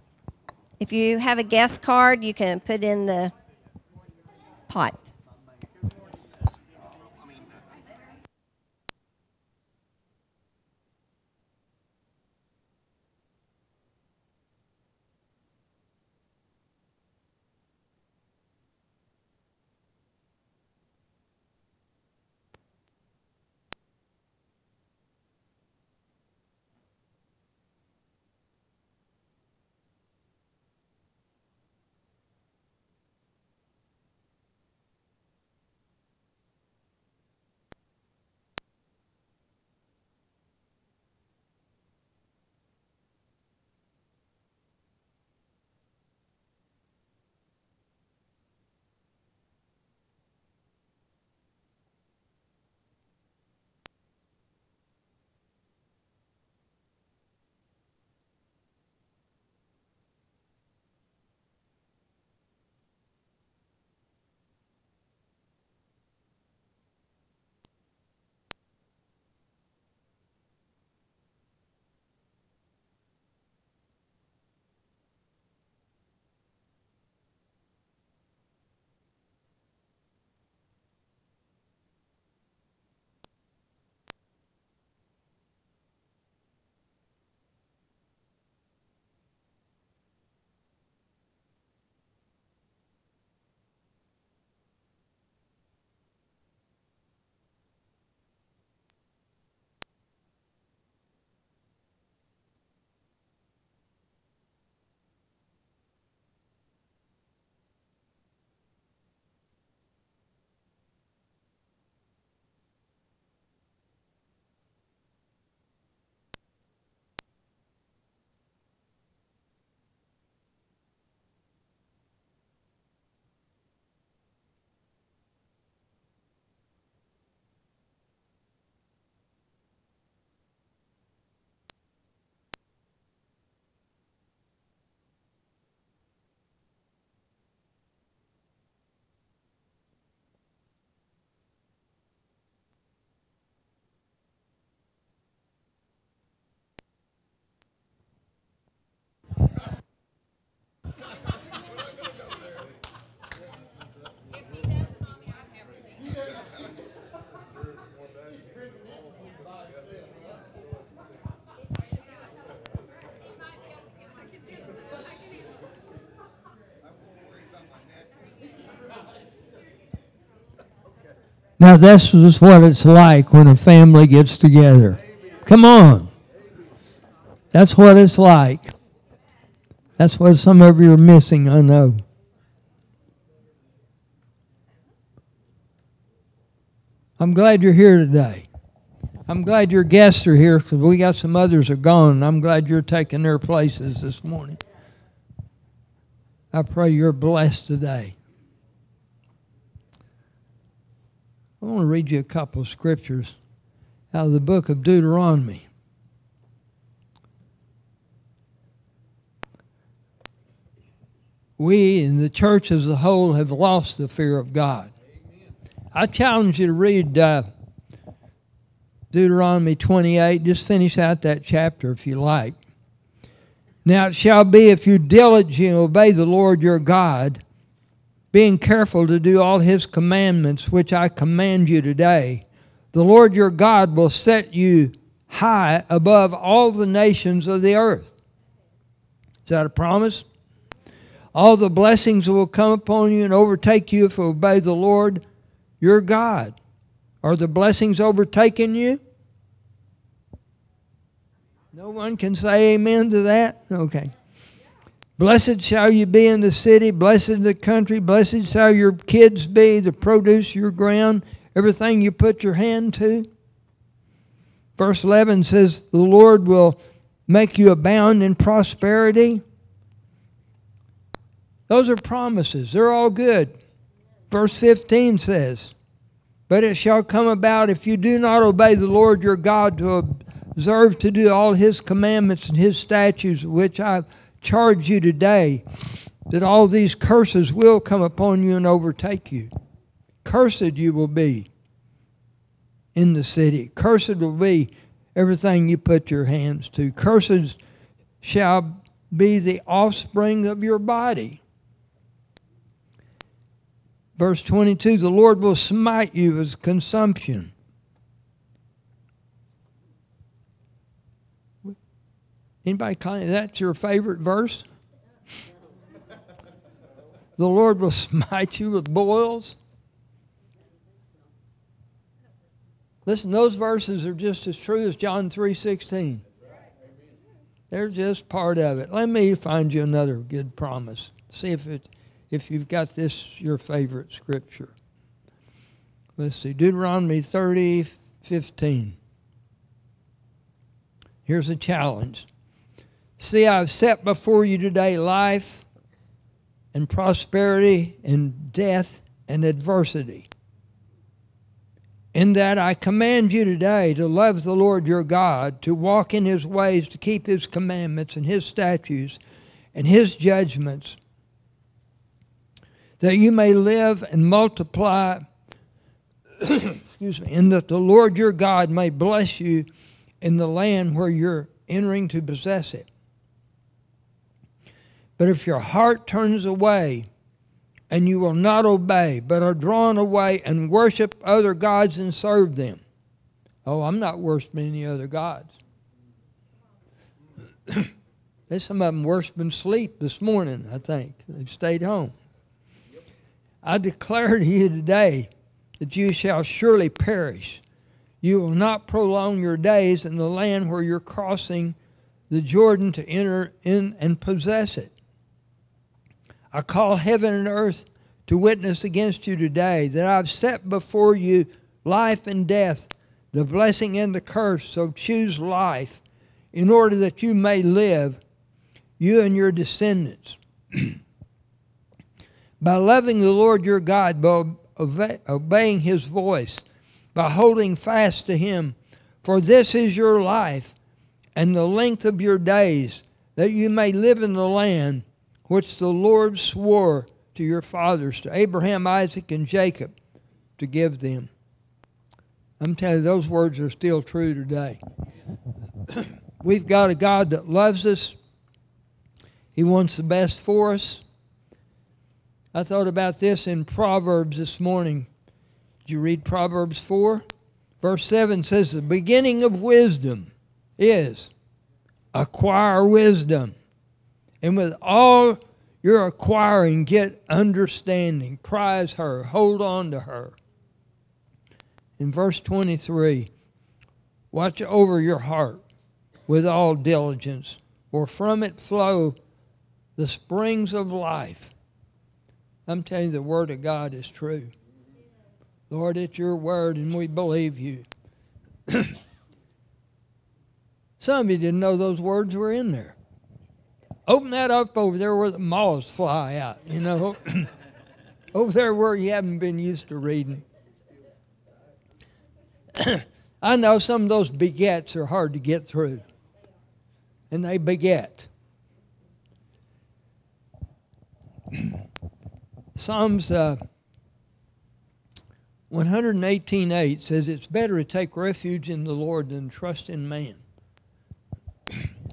If 0.78 0.92
you 0.92 1.18
have 1.18 1.38
a 1.38 1.42
guest 1.42 1.82
card, 1.82 2.22
you 2.22 2.32
can 2.32 2.60
put 2.60 2.84
in 2.84 3.06
the 3.06 3.32
pot. 4.68 4.96
Now, 171.60 171.76
this 171.76 172.14
is 172.14 172.40
what 172.40 172.62
it's 172.62 172.84
like 172.84 173.32
when 173.32 173.48
a 173.48 173.56
family 173.56 174.06
gets 174.06 174.36
together. 174.36 175.00
Come 175.44 175.64
on. 175.64 176.08
That's 177.50 177.76
what 177.76 177.96
it's 177.96 178.18
like. 178.18 178.60
That's 179.96 180.20
what 180.20 180.36
some 180.36 180.62
of 180.62 180.80
you 180.80 180.92
are 180.92 180.98
missing, 180.98 181.48
I 181.48 181.60
know. 181.60 181.96
I'm 187.18 187.34
glad 187.34 187.62
you're 187.62 187.72
here 187.72 187.98
today. 187.98 188.48
I'm 189.26 189.42
glad 189.42 189.72
your 189.72 189.82
guests 189.82 190.26
are 190.28 190.36
here 190.36 190.60
because 190.60 190.78
we 190.78 190.96
got 190.96 191.16
some 191.16 191.34
others 191.34 191.68
are 191.68 191.76
gone. 191.76 192.22
I'm 192.22 192.40
glad 192.40 192.68
you're 192.68 192.80
taking 192.80 193.24
their 193.24 193.40
places 193.40 194.00
this 194.00 194.22
morning. 194.22 194.58
I 196.52 196.62
pray 196.62 196.90
you're 196.90 197.12
blessed 197.12 197.66
today. 197.66 198.14
I 201.60 201.66
want 201.66 201.80
to 201.80 201.86
read 201.86 202.10
you 202.10 202.20
a 202.20 202.24
couple 202.24 202.62
of 202.62 202.68
scriptures 202.68 203.34
out 204.14 204.26
of 204.26 204.32
the 204.32 204.40
book 204.40 204.68
of 204.68 204.84
Deuteronomy. 204.84 205.66
We 211.56 212.04
in 212.04 212.18
the 212.18 212.30
church 212.30 212.70
as 212.70 212.88
a 212.88 212.94
whole 212.94 213.32
have 213.32 213.50
lost 213.50 213.98
the 213.98 214.06
fear 214.06 214.38
of 214.38 214.52
God. 214.52 214.92
I 215.92 216.06
challenge 216.06 216.60
you 216.60 216.68
to 216.68 216.72
read 216.72 217.18
uh, 217.18 217.42
Deuteronomy 219.10 219.74
28. 219.74 220.44
Just 220.44 220.64
finish 220.64 220.96
out 220.96 221.22
that 221.22 221.42
chapter 221.42 221.90
if 221.90 222.06
you 222.06 222.20
like. 222.20 222.54
Now 223.84 224.06
it 224.06 224.14
shall 224.14 224.44
be 224.44 224.68
if 224.68 224.86
you 224.86 224.98
diligently 224.98 225.72
obey 225.72 226.12
the 226.12 226.26
Lord 226.26 226.62
your 226.62 226.78
God, 226.78 227.42
being 228.38 228.56
careful 228.56 229.04
to 229.04 229.18
do 229.18 229.42
all 229.42 229.58
his 229.58 229.84
commandments 229.84 230.68
which 230.68 230.92
I 230.92 231.08
command 231.08 231.68
you 231.68 231.82
today, 231.82 232.46
the 232.92 233.02
Lord 233.02 233.34
your 233.34 233.50
God 233.50 233.96
will 233.96 234.10
set 234.10 234.54
you 234.54 234.92
high 235.26 235.82
above 235.90 236.32
all 236.32 236.70
the 236.70 236.86
nations 236.86 237.48
of 237.48 237.62
the 237.62 237.74
earth. 237.74 238.14
Is 239.44 239.48
that 239.48 239.66
a 239.66 239.68
promise? 239.68 240.22
All 241.34 241.56
the 241.56 241.68
blessings 241.68 242.30
will 242.30 242.46
come 242.46 242.70
upon 242.70 243.10
you 243.10 243.24
and 243.24 243.34
overtake 243.34 243.92
you 243.92 244.06
if 244.06 244.16
you 244.18 244.26
obey 244.26 244.60
the 244.60 244.72
Lord 244.72 245.26
your 245.80 246.00
God. 246.00 246.60
Are 247.24 247.34
the 247.34 247.48
blessings 247.48 247.98
overtaking 247.98 248.76
you? 248.76 249.00
No 251.72 251.90
one 251.90 252.16
can 252.16 252.36
say 252.36 252.74
amen 252.74 253.10
to 253.10 253.22
that? 253.22 253.64
Okay. 253.68 254.12
Blessed 255.18 255.60
shall 255.60 255.90
you 255.90 256.06
be 256.06 256.28
in 256.28 256.40
the 256.40 256.52
city, 256.52 256.92
blessed 256.92 257.30
in 257.30 257.42
the 257.42 257.54
country, 257.54 257.98
blessed 257.98 258.46
shall 258.46 258.72
your 258.72 258.92
kids 258.92 259.48
be, 259.48 259.80
the 259.80 259.92
produce 259.92 260.54
your 260.54 260.70
ground, 260.70 261.24
everything 261.56 262.00
you 262.00 262.12
put 262.12 262.44
your 262.44 262.54
hand 262.54 262.94
to. 262.94 263.28
Verse 264.76 265.02
11 265.02 265.42
says, 265.42 265.82
The 265.90 265.98
Lord 265.98 266.46
will 266.46 266.80
make 267.26 267.58
you 267.58 267.72
abound 267.72 268.22
in 268.22 268.36
prosperity. 268.36 269.42
Those 271.66 271.88
are 271.88 271.96
promises, 271.96 272.72
they're 272.72 272.92
all 272.92 273.10
good. 273.10 273.52
Verse 274.30 274.56
15 274.56 275.18
says, 275.18 275.74
But 276.46 276.62
it 276.62 276.76
shall 276.76 277.02
come 277.02 277.26
about 277.26 277.70
if 277.70 277.88
you 277.88 277.96
do 277.96 278.20
not 278.20 278.44
obey 278.44 278.76
the 278.76 278.86
Lord 278.86 279.22
your 279.22 279.36
God 279.36 279.78
to 279.78 280.06
observe 280.52 280.96
to 281.00 281.10
do 281.10 281.32
all 281.32 281.54
his 281.54 281.80
commandments 281.80 282.48
and 282.48 282.56
his 282.56 282.78
statutes, 282.78 283.42
which 283.42 283.80
I 283.80 284.04
charge 284.40 284.88
you 284.88 285.00
today 285.00 285.64
that 286.30 286.42
all 286.42 286.68
these 286.68 286.94
curses 286.94 287.52
will 287.52 287.80
come 287.80 288.02
upon 288.02 288.42
you 288.42 288.56
and 288.56 288.66
overtake 288.66 289.32
you. 289.32 289.50
Cursed 290.24 290.76
you 290.76 290.92
will 290.92 291.08
be 291.08 291.50
in 292.94 293.14
the 293.14 293.24
city. 293.24 293.70
Cursed 293.74 294.16
will 294.16 294.32
be 294.32 294.70
everything 295.16 295.68
you 295.68 295.78
put 295.78 296.10
your 296.10 296.26
hands 296.26 296.68
to. 296.70 296.92
Cursed 296.92 297.56
shall 298.20 298.82
be 299.16 299.38
the 299.38 299.62
offspring 299.66 300.46
of 300.46 300.62
your 300.62 300.78
body. 300.78 301.40
Verse 304.16 304.42
22 304.42 304.98
The 304.98 305.10
Lord 305.10 305.40
will 305.40 305.56
smite 305.56 306.14
you 306.14 306.40
as 306.40 306.54
consumption. 306.54 307.52
Anybody 312.68 312.96
claim 312.96 313.28
that's 313.28 313.60
your 313.60 313.72
favorite 313.72 314.18
verse? 314.18 314.62
the 317.38 317.48
Lord 317.48 317.80
will 317.80 317.90
smite 317.92 318.60
you 318.60 318.72
with 318.72 318.92
boils. 318.92 319.56
Listen, 323.06 323.30
those 323.30 323.54
verses 323.54 324.04
are 324.04 324.12
just 324.12 324.46
as 324.46 324.58
true 324.58 324.86
as 324.86 324.96
John 324.96 325.30
3:16. 325.30 326.20
They're 327.70 327.88
just 327.88 328.28
part 328.28 328.58
of 328.58 328.78
it. 328.78 328.92
Let 328.92 329.08
me 329.08 329.34
find 329.34 329.72
you 329.72 329.82
another 329.82 330.16
good 330.16 330.54
promise. 330.54 331.10
See 331.32 331.52
if 331.52 331.66
it 331.66 331.88
if 332.30 332.50
you've 332.50 332.68
got 332.68 332.94
this 332.94 333.28
your 333.38 333.56
favorite 333.56 334.12
scripture. 334.12 334.74
Let's 336.18 336.36
see, 336.36 336.52
Deuteronomy 336.52 337.22
30, 337.22 337.86
15. 338.20 338.96
Here's 341.24 341.48
a 341.48 341.56
challenge. 341.56 342.26
See, 343.18 343.46
I've 343.46 343.70
set 343.70 344.04
before 344.04 344.44
you 344.44 344.58
today 344.58 344.96
life 344.96 345.64
and 346.72 346.88
prosperity 346.88 347.98
and 348.04 348.52
death 348.52 349.00
and 349.26 349.44
adversity. 349.44 350.28
In 352.14 352.34
that 352.34 352.58
I 352.58 352.74
command 352.74 353.32
you 353.32 353.44
today 353.44 353.92
to 353.94 354.06
love 354.06 354.44
the 354.44 354.54
Lord 354.54 354.86
your 354.86 355.02
God, 355.02 355.60
to 355.62 355.74
walk 355.74 356.14
in 356.14 356.24
his 356.26 356.46
ways, 356.46 356.88
to 356.88 356.98
keep 356.98 357.26
his 357.26 357.46
commandments 357.46 358.14
and 358.14 358.24
his 358.24 358.46
statutes 358.46 359.18
and 359.74 359.86
his 359.86 360.14
judgments, 360.14 360.96
that 363.00 363.16
you 363.16 363.32
may 363.32 363.52
live 363.52 364.04
and 364.10 364.26
multiply, 364.26 365.18
excuse 366.40 367.20
me, 367.20 367.32
and 367.32 367.52
that 367.52 367.68
the 367.68 367.78
Lord 367.78 368.16
your 368.16 368.32
God 368.32 368.70
may 368.70 368.90
bless 368.90 369.40
you 369.40 369.64
in 370.20 370.36
the 370.36 370.48
land 370.48 370.96
where 370.96 371.10
you're 371.10 371.48
entering 371.68 372.08
to 372.08 372.22
possess 372.22 372.74
it. 372.74 372.88
But 375.18 375.28
if 375.28 375.46
your 375.46 375.58
heart 375.58 376.06
turns 376.06 376.44
away 376.44 377.06
and 377.90 378.08
you 378.08 378.20
will 378.20 378.34
not 378.34 378.64
obey, 378.64 379.20
but 379.20 379.42
are 379.42 379.54
drawn 379.54 379.98
away 379.98 380.40
and 380.44 380.70
worship 380.70 381.16
other 381.24 381.54
gods 381.54 381.98
and 381.98 382.14
serve 382.14 382.54
them, 382.54 382.80
oh, 383.66 383.82
I'm 383.82 383.98
not 383.98 384.20
worshiping 384.20 384.68
any 384.68 384.86
other 384.86 385.08
gods. 385.08 385.52
There's 388.48 388.64
some 388.64 388.80
of 388.80 388.86
them 388.86 389.02
worshiping 389.02 389.50
sleep 389.50 389.98
this 389.98 390.22
morning, 390.22 390.68
I 390.72 390.78
think. 390.78 391.14
They've 391.28 391.50
stayed 391.50 391.82
home. 391.82 392.12
I 393.62 393.78
declare 393.78 394.38
to 394.38 394.44
you 394.44 394.68
today 394.68 395.28
that 395.80 395.96
you 395.96 396.12
shall 396.12 396.44
surely 396.44 396.88
perish. 396.88 397.60
You 398.20 398.40
will 398.40 398.50
not 398.50 398.86
prolong 398.86 399.40
your 399.40 399.56
days 399.56 400.06
in 400.06 400.16
the 400.16 400.28
land 400.28 400.70
where 400.70 400.82
you're 400.82 401.00
crossing 401.00 401.74
the 402.30 402.40
Jordan 402.40 402.92
to 402.92 403.08
enter 403.08 403.52
in 403.64 403.96
and 403.98 404.20
possess 404.20 404.78
it. 404.78 404.92
I 406.52 406.62
call 406.62 406.96
heaven 406.96 407.34
and 407.34 407.48
earth 407.48 407.84
to 408.26 408.38
witness 408.38 408.84
against 408.84 409.26
you 409.26 409.36
today 409.36 409.88
that 409.88 410.06
I've 410.06 410.30
set 410.30 410.68
before 410.68 411.14
you 411.14 411.46
life 411.84 412.26
and 412.26 412.46
death, 412.46 412.88
the 413.32 413.44
blessing 413.44 413.98
and 413.98 414.14
the 414.14 414.20
curse. 414.20 414.64
So 414.64 414.92
choose 414.92 415.38
life 415.38 416.00
in 416.52 416.70
order 416.70 416.96
that 416.96 417.22
you 417.22 417.34
may 417.34 417.62
live, 417.62 418.18
you 418.98 419.20
and 419.20 419.36
your 419.36 419.52
descendants. 419.52 420.36
by 422.60 422.76
loving 422.76 423.20
the 423.20 423.30
Lord 423.32 423.64
your 423.64 423.80
God, 423.80 424.20
by 424.20 424.44
obeying 425.28 425.80
his 425.80 426.04
voice, 426.04 426.62
by 427.14 427.30
holding 427.30 427.76
fast 427.76 428.26
to 428.26 428.36
him. 428.36 428.74
For 429.22 429.40
this 429.40 429.74
is 429.74 429.96
your 429.96 430.22
life 430.22 430.74
and 431.36 431.54
the 431.54 431.66
length 431.66 432.04
of 432.04 432.20
your 432.20 432.38
days, 432.38 433.02
that 433.34 433.52
you 433.52 433.70
may 433.70 433.92
live 433.92 434.22
in 434.22 434.32
the 434.32 434.48
land 434.48 435.04
which 435.48 435.76
the 435.78 435.88
Lord 435.88 436.38
swore 436.38 437.06
to 437.34 437.42
your 437.42 437.62
fathers, 437.62 438.20
to 438.20 438.36
Abraham, 438.36 438.86
Isaac, 438.86 439.30
and 439.30 439.46
Jacob, 439.46 439.92
to 440.58 440.66
give 440.66 441.00
them. 441.00 441.28
I'm 442.60 442.74
telling 442.74 442.98
you, 442.98 443.02
those 443.02 443.26
words 443.26 443.58
are 443.60 443.70
still 443.70 444.02
true 444.02 444.34
today. 444.34 444.80
We've 446.44 446.66
got 446.66 446.90
a 446.90 446.94
God 446.94 447.30
that 447.30 447.48
loves 447.48 447.86
us. 447.86 448.14
He 449.52 449.64
wants 449.64 449.96
the 449.96 450.02
best 450.02 450.40
for 450.40 450.72
us. 450.74 451.02
I 452.54 452.62
thought 452.64 452.88
about 452.88 453.18
this 453.18 453.46
in 453.46 453.64
Proverbs 453.64 454.38
this 454.38 454.58
morning. 454.58 455.06
Did 455.80 455.92
you 455.92 456.00
read 456.00 456.24
Proverbs 456.24 456.80
4? 456.80 457.22
Verse 457.80 458.04
7 458.04 458.42
says, 458.42 458.72
The 458.72 458.82
beginning 458.82 459.44
of 459.44 459.62
wisdom 459.62 460.32
is 460.78 461.30
acquire 462.14 462.84
wisdom. 462.84 463.54
And 464.42 464.56
with 464.56 464.74
all 464.80 465.38
you're 465.82 466.06
acquiring, 466.06 466.84
get 466.84 467.22
understanding. 467.28 468.38
Prize 468.42 468.94
her, 468.94 469.24
hold 469.24 469.62
on 469.62 469.90
to 469.90 470.00
her. 470.00 470.32
in 471.98 472.12
verse 472.12 472.40
23 472.40 473.30
Watch 474.30 474.60
over 474.60 475.00
your 475.00 475.20
heart 475.20 475.62
with 476.26 476.46
all 476.46 476.74
diligence, 476.74 477.56
for 477.90 478.06
from 478.06 478.42
it 478.42 478.60
flow 478.60 479.14
the 479.96 480.06
springs 480.06 480.74
of 480.74 480.92
life. 480.92 481.50
I'm 482.66 482.82
telling 482.82 483.06
you, 483.06 483.12
the 483.12 483.22
Word 483.22 483.50
of 483.50 483.62
God 483.62 483.94
is 483.94 484.06
true. 484.06 484.50
Lord, 485.70 485.96
it's 485.96 486.18
your 486.18 486.36
Word, 486.36 486.76
and 486.76 486.94
we 486.94 487.06
believe 487.06 487.58
you. 487.58 487.84
Some 490.98 491.26
of 491.26 491.30
you 491.30 491.38
didn't 491.38 491.60
know 491.60 491.76
those 491.76 492.00
words 492.00 492.36
were 492.36 492.52
in 492.52 492.72
there. 492.72 492.94
Open 494.08 494.30
that 494.30 494.50
up 494.50 494.76
over 494.78 494.96
there 494.96 495.14
where 495.14 495.30
the 495.30 495.38
moths 495.38 495.94
fly 495.94 496.36
out, 496.36 496.58
you 496.66 496.80
know. 496.80 497.14
over 498.34 498.50
there 498.50 498.74
where 498.74 498.94
you 498.94 499.10
haven't 499.10 499.38
been 499.38 499.58
used 499.58 499.88
to 499.88 499.98
reading. 499.98 500.42
I 503.42 503.56
know 503.56 503.78
some 503.78 504.04
of 504.04 504.08
those 504.08 504.30
begets 504.30 504.96
are 504.96 505.04
hard 505.04 505.34
to 505.34 505.38
get 505.38 505.66
through, 505.66 506.00
and 507.30 507.44
they 507.44 507.58
beget. 507.58 508.28
Psalms 512.76 513.30
uh, 513.30 513.56
118.8 515.70 517.02
says, 517.02 517.28
It's 517.28 517.46
better 517.46 517.76
to 517.76 517.84
take 517.84 518.16
refuge 518.16 518.70
in 518.70 518.84
the 518.84 518.94
Lord 518.94 519.28
than 519.28 519.50
trust 519.50 519.90
in 519.90 520.08
man. 520.08 520.36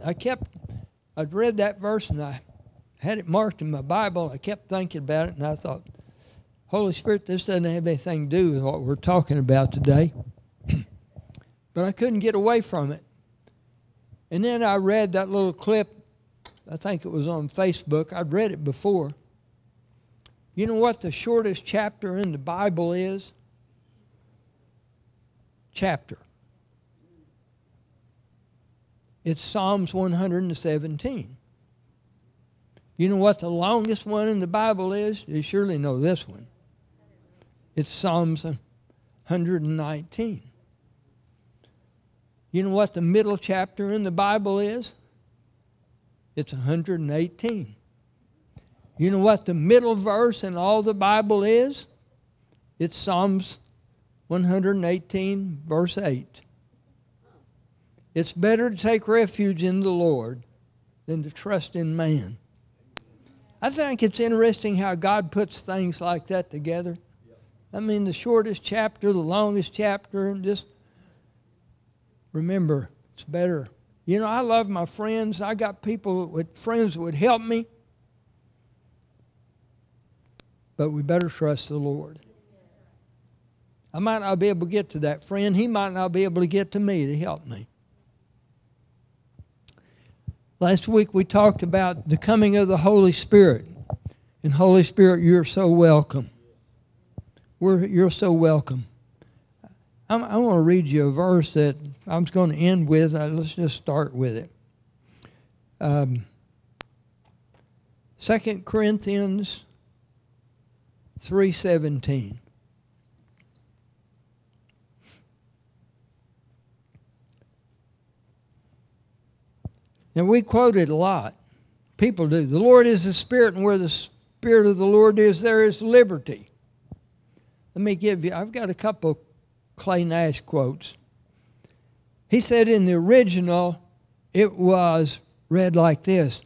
I 0.04 0.14
kept, 0.14 0.55
I'd 1.18 1.34
read 1.34 1.58
that 1.58 1.80
verse 1.80 2.10
and 2.10 2.22
I 2.22 2.42
had 3.00 3.18
it 3.18 3.28
marked 3.28 3.62
in 3.62 3.72
my 3.72 3.82
Bible. 3.82 4.30
I 4.34 4.38
kept 4.38 4.70
thinking 4.70 5.00
about 5.00 5.30
it 5.30 5.36
and 5.36 5.46
I 5.46 5.56
thought, 5.56 5.84
Holy 6.68 6.94
Spirit, 6.94 7.26
this 7.26 7.46
doesn't 7.46 7.64
have 7.64 7.88
anything 7.88 8.30
to 8.30 8.36
do 8.36 8.52
with 8.52 8.64
what 8.64 8.82
we're 8.82 8.96
talking 8.96 9.38
about 9.38 9.72
today. 9.72 10.14
but 11.74 11.86
I 11.86 11.92
couldn't 11.92 12.20
get 12.20 12.36
away 12.36 12.62
from 12.62 12.92
it. 12.92 13.04
And 14.32 14.44
then 14.44 14.64
I 14.64 14.76
read 14.76 15.14
that 15.14 15.30
little 15.30 15.54
clip, 15.54 15.88
I 16.70 16.78
think 16.78 17.06
it 17.06 17.10
was 17.10 17.28
on 17.28 17.48
Facebook. 17.48 18.12
I'd 18.12 18.34
read 18.34 18.52
it 18.52 18.64
before. 18.64 19.12
You 20.56 20.68
know 20.68 20.76
what 20.76 21.02
the 21.02 21.12
shortest 21.12 21.64
chapter 21.64 22.18
in 22.18 22.32
the 22.32 22.38
Bible 22.38 22.94
is? 22.94 23.32
Chapter. 25.74 26.18
It's 29.26 29.44
Psalms 29.44 29.92
117. 29.92 31.38
You 32.98 33.10
know 33.10 33.18
what 33.18 33.40
the 33.40 33.50
longest 33.50 34.06
one 34.06 34.28
in 34.28 34.40
the 34.40 34.48
Bible 34.48 34.94
is? 34.94 35.24
You 35.28 35.42
surely 35.42 35.80
know 35.80 35.98
this 35.98 36.28
one. 36.28 36.46
It's 37.76 37.92
Psalms 37.92 38.44
119. 38.44 40.44
You 42.52 42.64
know 42.64 42.70
what 42.70 42.94
the 42.94 43.02
middle 43.02 43.38
chapter 43.38 43.92
in 43.92 44.04
the 44.04 44.12
Bible 44.12 44.60
is? 44.60 44.94
It's 46.36 46.54
118. 46.54 47.76
You 48.98 49.12
know 49.12 49.20
what 49.20 49.46
the 49.46 49.56
middle 49.56 49.96
verse 49.96 50.44
in 50.44 50.56
all 50.56 50.84
the 50.84 50.94
Bible 50.94 51.44
is? 51.44 51.88
It's 52.78 52.96
Psalms 52.96 53.58
118, 54.28 55.64
verse 55.68 55.98
8. 55.98 56.45
It's 58.16 58.32
better 58.32 58.70
to 58.70 58.78
take 58.78 59.10
refuge 59.10 59.62
in 59.62 59.82
the 59.82 59.92
Lord 59.92 60.44
than 61.06 61.22
to 61.24 61.30
trust 61.30 61.76
in 61.76 61.98
man. 61.98 62.38
I 63.62 63.70
think 63.70 64.02
it's 64.02 64.22
interesting 64.22 64.78
how 64.78 64.96
God 64.96 65.32
puts 65.32 65.60
things 65.60 66.00
like 66.00 66.28
that 66.28 66.50
together. 66.50 66.98
I 67.74 67.82
mean, 67.82 68.06
the 68.06 68.14
shortest 68.14 68.64
chapter, 68.64 69.12
the 69.12 69.20
longest 69.20 69.74
chapter, 69.74 70.30
and 70.30 70.44
just 70.46 70.66
remember, 72.32 72.90
it's 73.16 73.26
better. 73.26 73.68
You 74.06 74.20
know, 74.20 74.28
I 74.28 74.42
love 74.42 74.70
my 74.70 74.86
friends. 74.86 75.42
I 75.42 75.56
got 75.56 75.82
people 75.82 76.28
with 76.28 76.58
friends 76.58 76.94
that 76.94 77.02
would 77.02 77.16
help 77.16 77.42
me. 77.42 77.66
But 80.78 80.92
we 80.92 81.02
better 81.02 81.28
trust 81.28 81.68
the 81.68 81.78
Lord. 81.78 82.20
I 83.94 84.00
might 84.00 84.20
not 84.20 84.40
be 84.40 84.50
able 84.50 84.68
to 84.68 84.72
get 84.72 84.90
to 84.92 85.00
that 85.00 85.26
friend. 85.26 85.56
He 85.56 85.68
might 85.68 85.92
not 85.92 86.14
be 86.14 86.24
able 86.24 86.42
to 86.42 86.48
get 86.48 86.72
to 86.74 86.80
me 86.80 87.06
to 87.08 87.18
help 87.18 87.46
me. 87.46 87.68
Last 90.62 90.88
week 90.88 91.14
we 91.14 91.26
talked 91.26 91.64
about 91.64 92.08
the 92.08 92.16
coming 92.16 92.56
of 92.56 92.70
the 92.70 92.78
Holy 92.78 93.12
Spirit. 93.12 93.68
And 94.42 94.54
Holy 94.54 94.84
Spirit, 94.84 95.22
you're 95.22 95.44
so 95.44 95.68
welcome. 95.68 96.30
We're, 97.60 97.86
you're 97.86 98.12
so 98.12 98.32
welcome. 98.32 98.86
I'm, 100.10 100.24
I 100.24 100.38
want 100.38 100.56
to 100.56 100.62
read 100.62 100.88
you 100.88 101.10
a 101.10 101.12
verse 101.12 101.54
that 101.56 101.76
I'm 102.08 102.24
going 102.24 102.52
to 102.52 102.58
end 102.58 102.88
with. 102.88 103.14
Uh, 103.14 103.28
let's 103.28 103.56
just 103.56 103.76
start 103.76 104.14
with 104.14 104.38
it. 104.38 104.50
Um, 105.82 106.26
2 108.22 108.62
Corinthians 108.64 109.66
3.17. 111.22 112.38
Now, 120.16 120.24
we 120.24 120.42
quote 120.42 120.78
it 120.78 120.90
a 120.90 120.96
lot. 120.96 121.36
People 121.98 122.28
do. 122.28 122.46
The 122.46 122.58
Lord 122.58 122.88
is 122.88 123.04
the 123.04 123.14
Spirit, 123.14 123.56
and 123.56 123.64
where 123.64 123.78
the 123.78 123.90
Spirit 123.90 124.66
of 124.66 124.78
the 124.78 124.86
Lord 124.86 125.20
is, 125.20 125.42
there 125.42 125.64
is 125.64 125.82
liberty. 125.82 126.50
Let 127.76 127.82
me 127.82 127.96
give 127.96 128.24
you, 128.24 128.34
I've 128.34 128.54
got 128.54 128.70
a 128.70 128.74
couple 128.74 129.20
Clay 129.76 130.06
Nash 130.06 130.42
quotes. 130.42 130.94
He 132.30 132.40
said 132.40 132.70
in 132.70 132.86
the 132.86 132.94
original, 132.94 133.82
it 134.34 134.54
was 134.54 135.20
read 135.50 135.76
like 135.76 136.04
this 136.04 136.42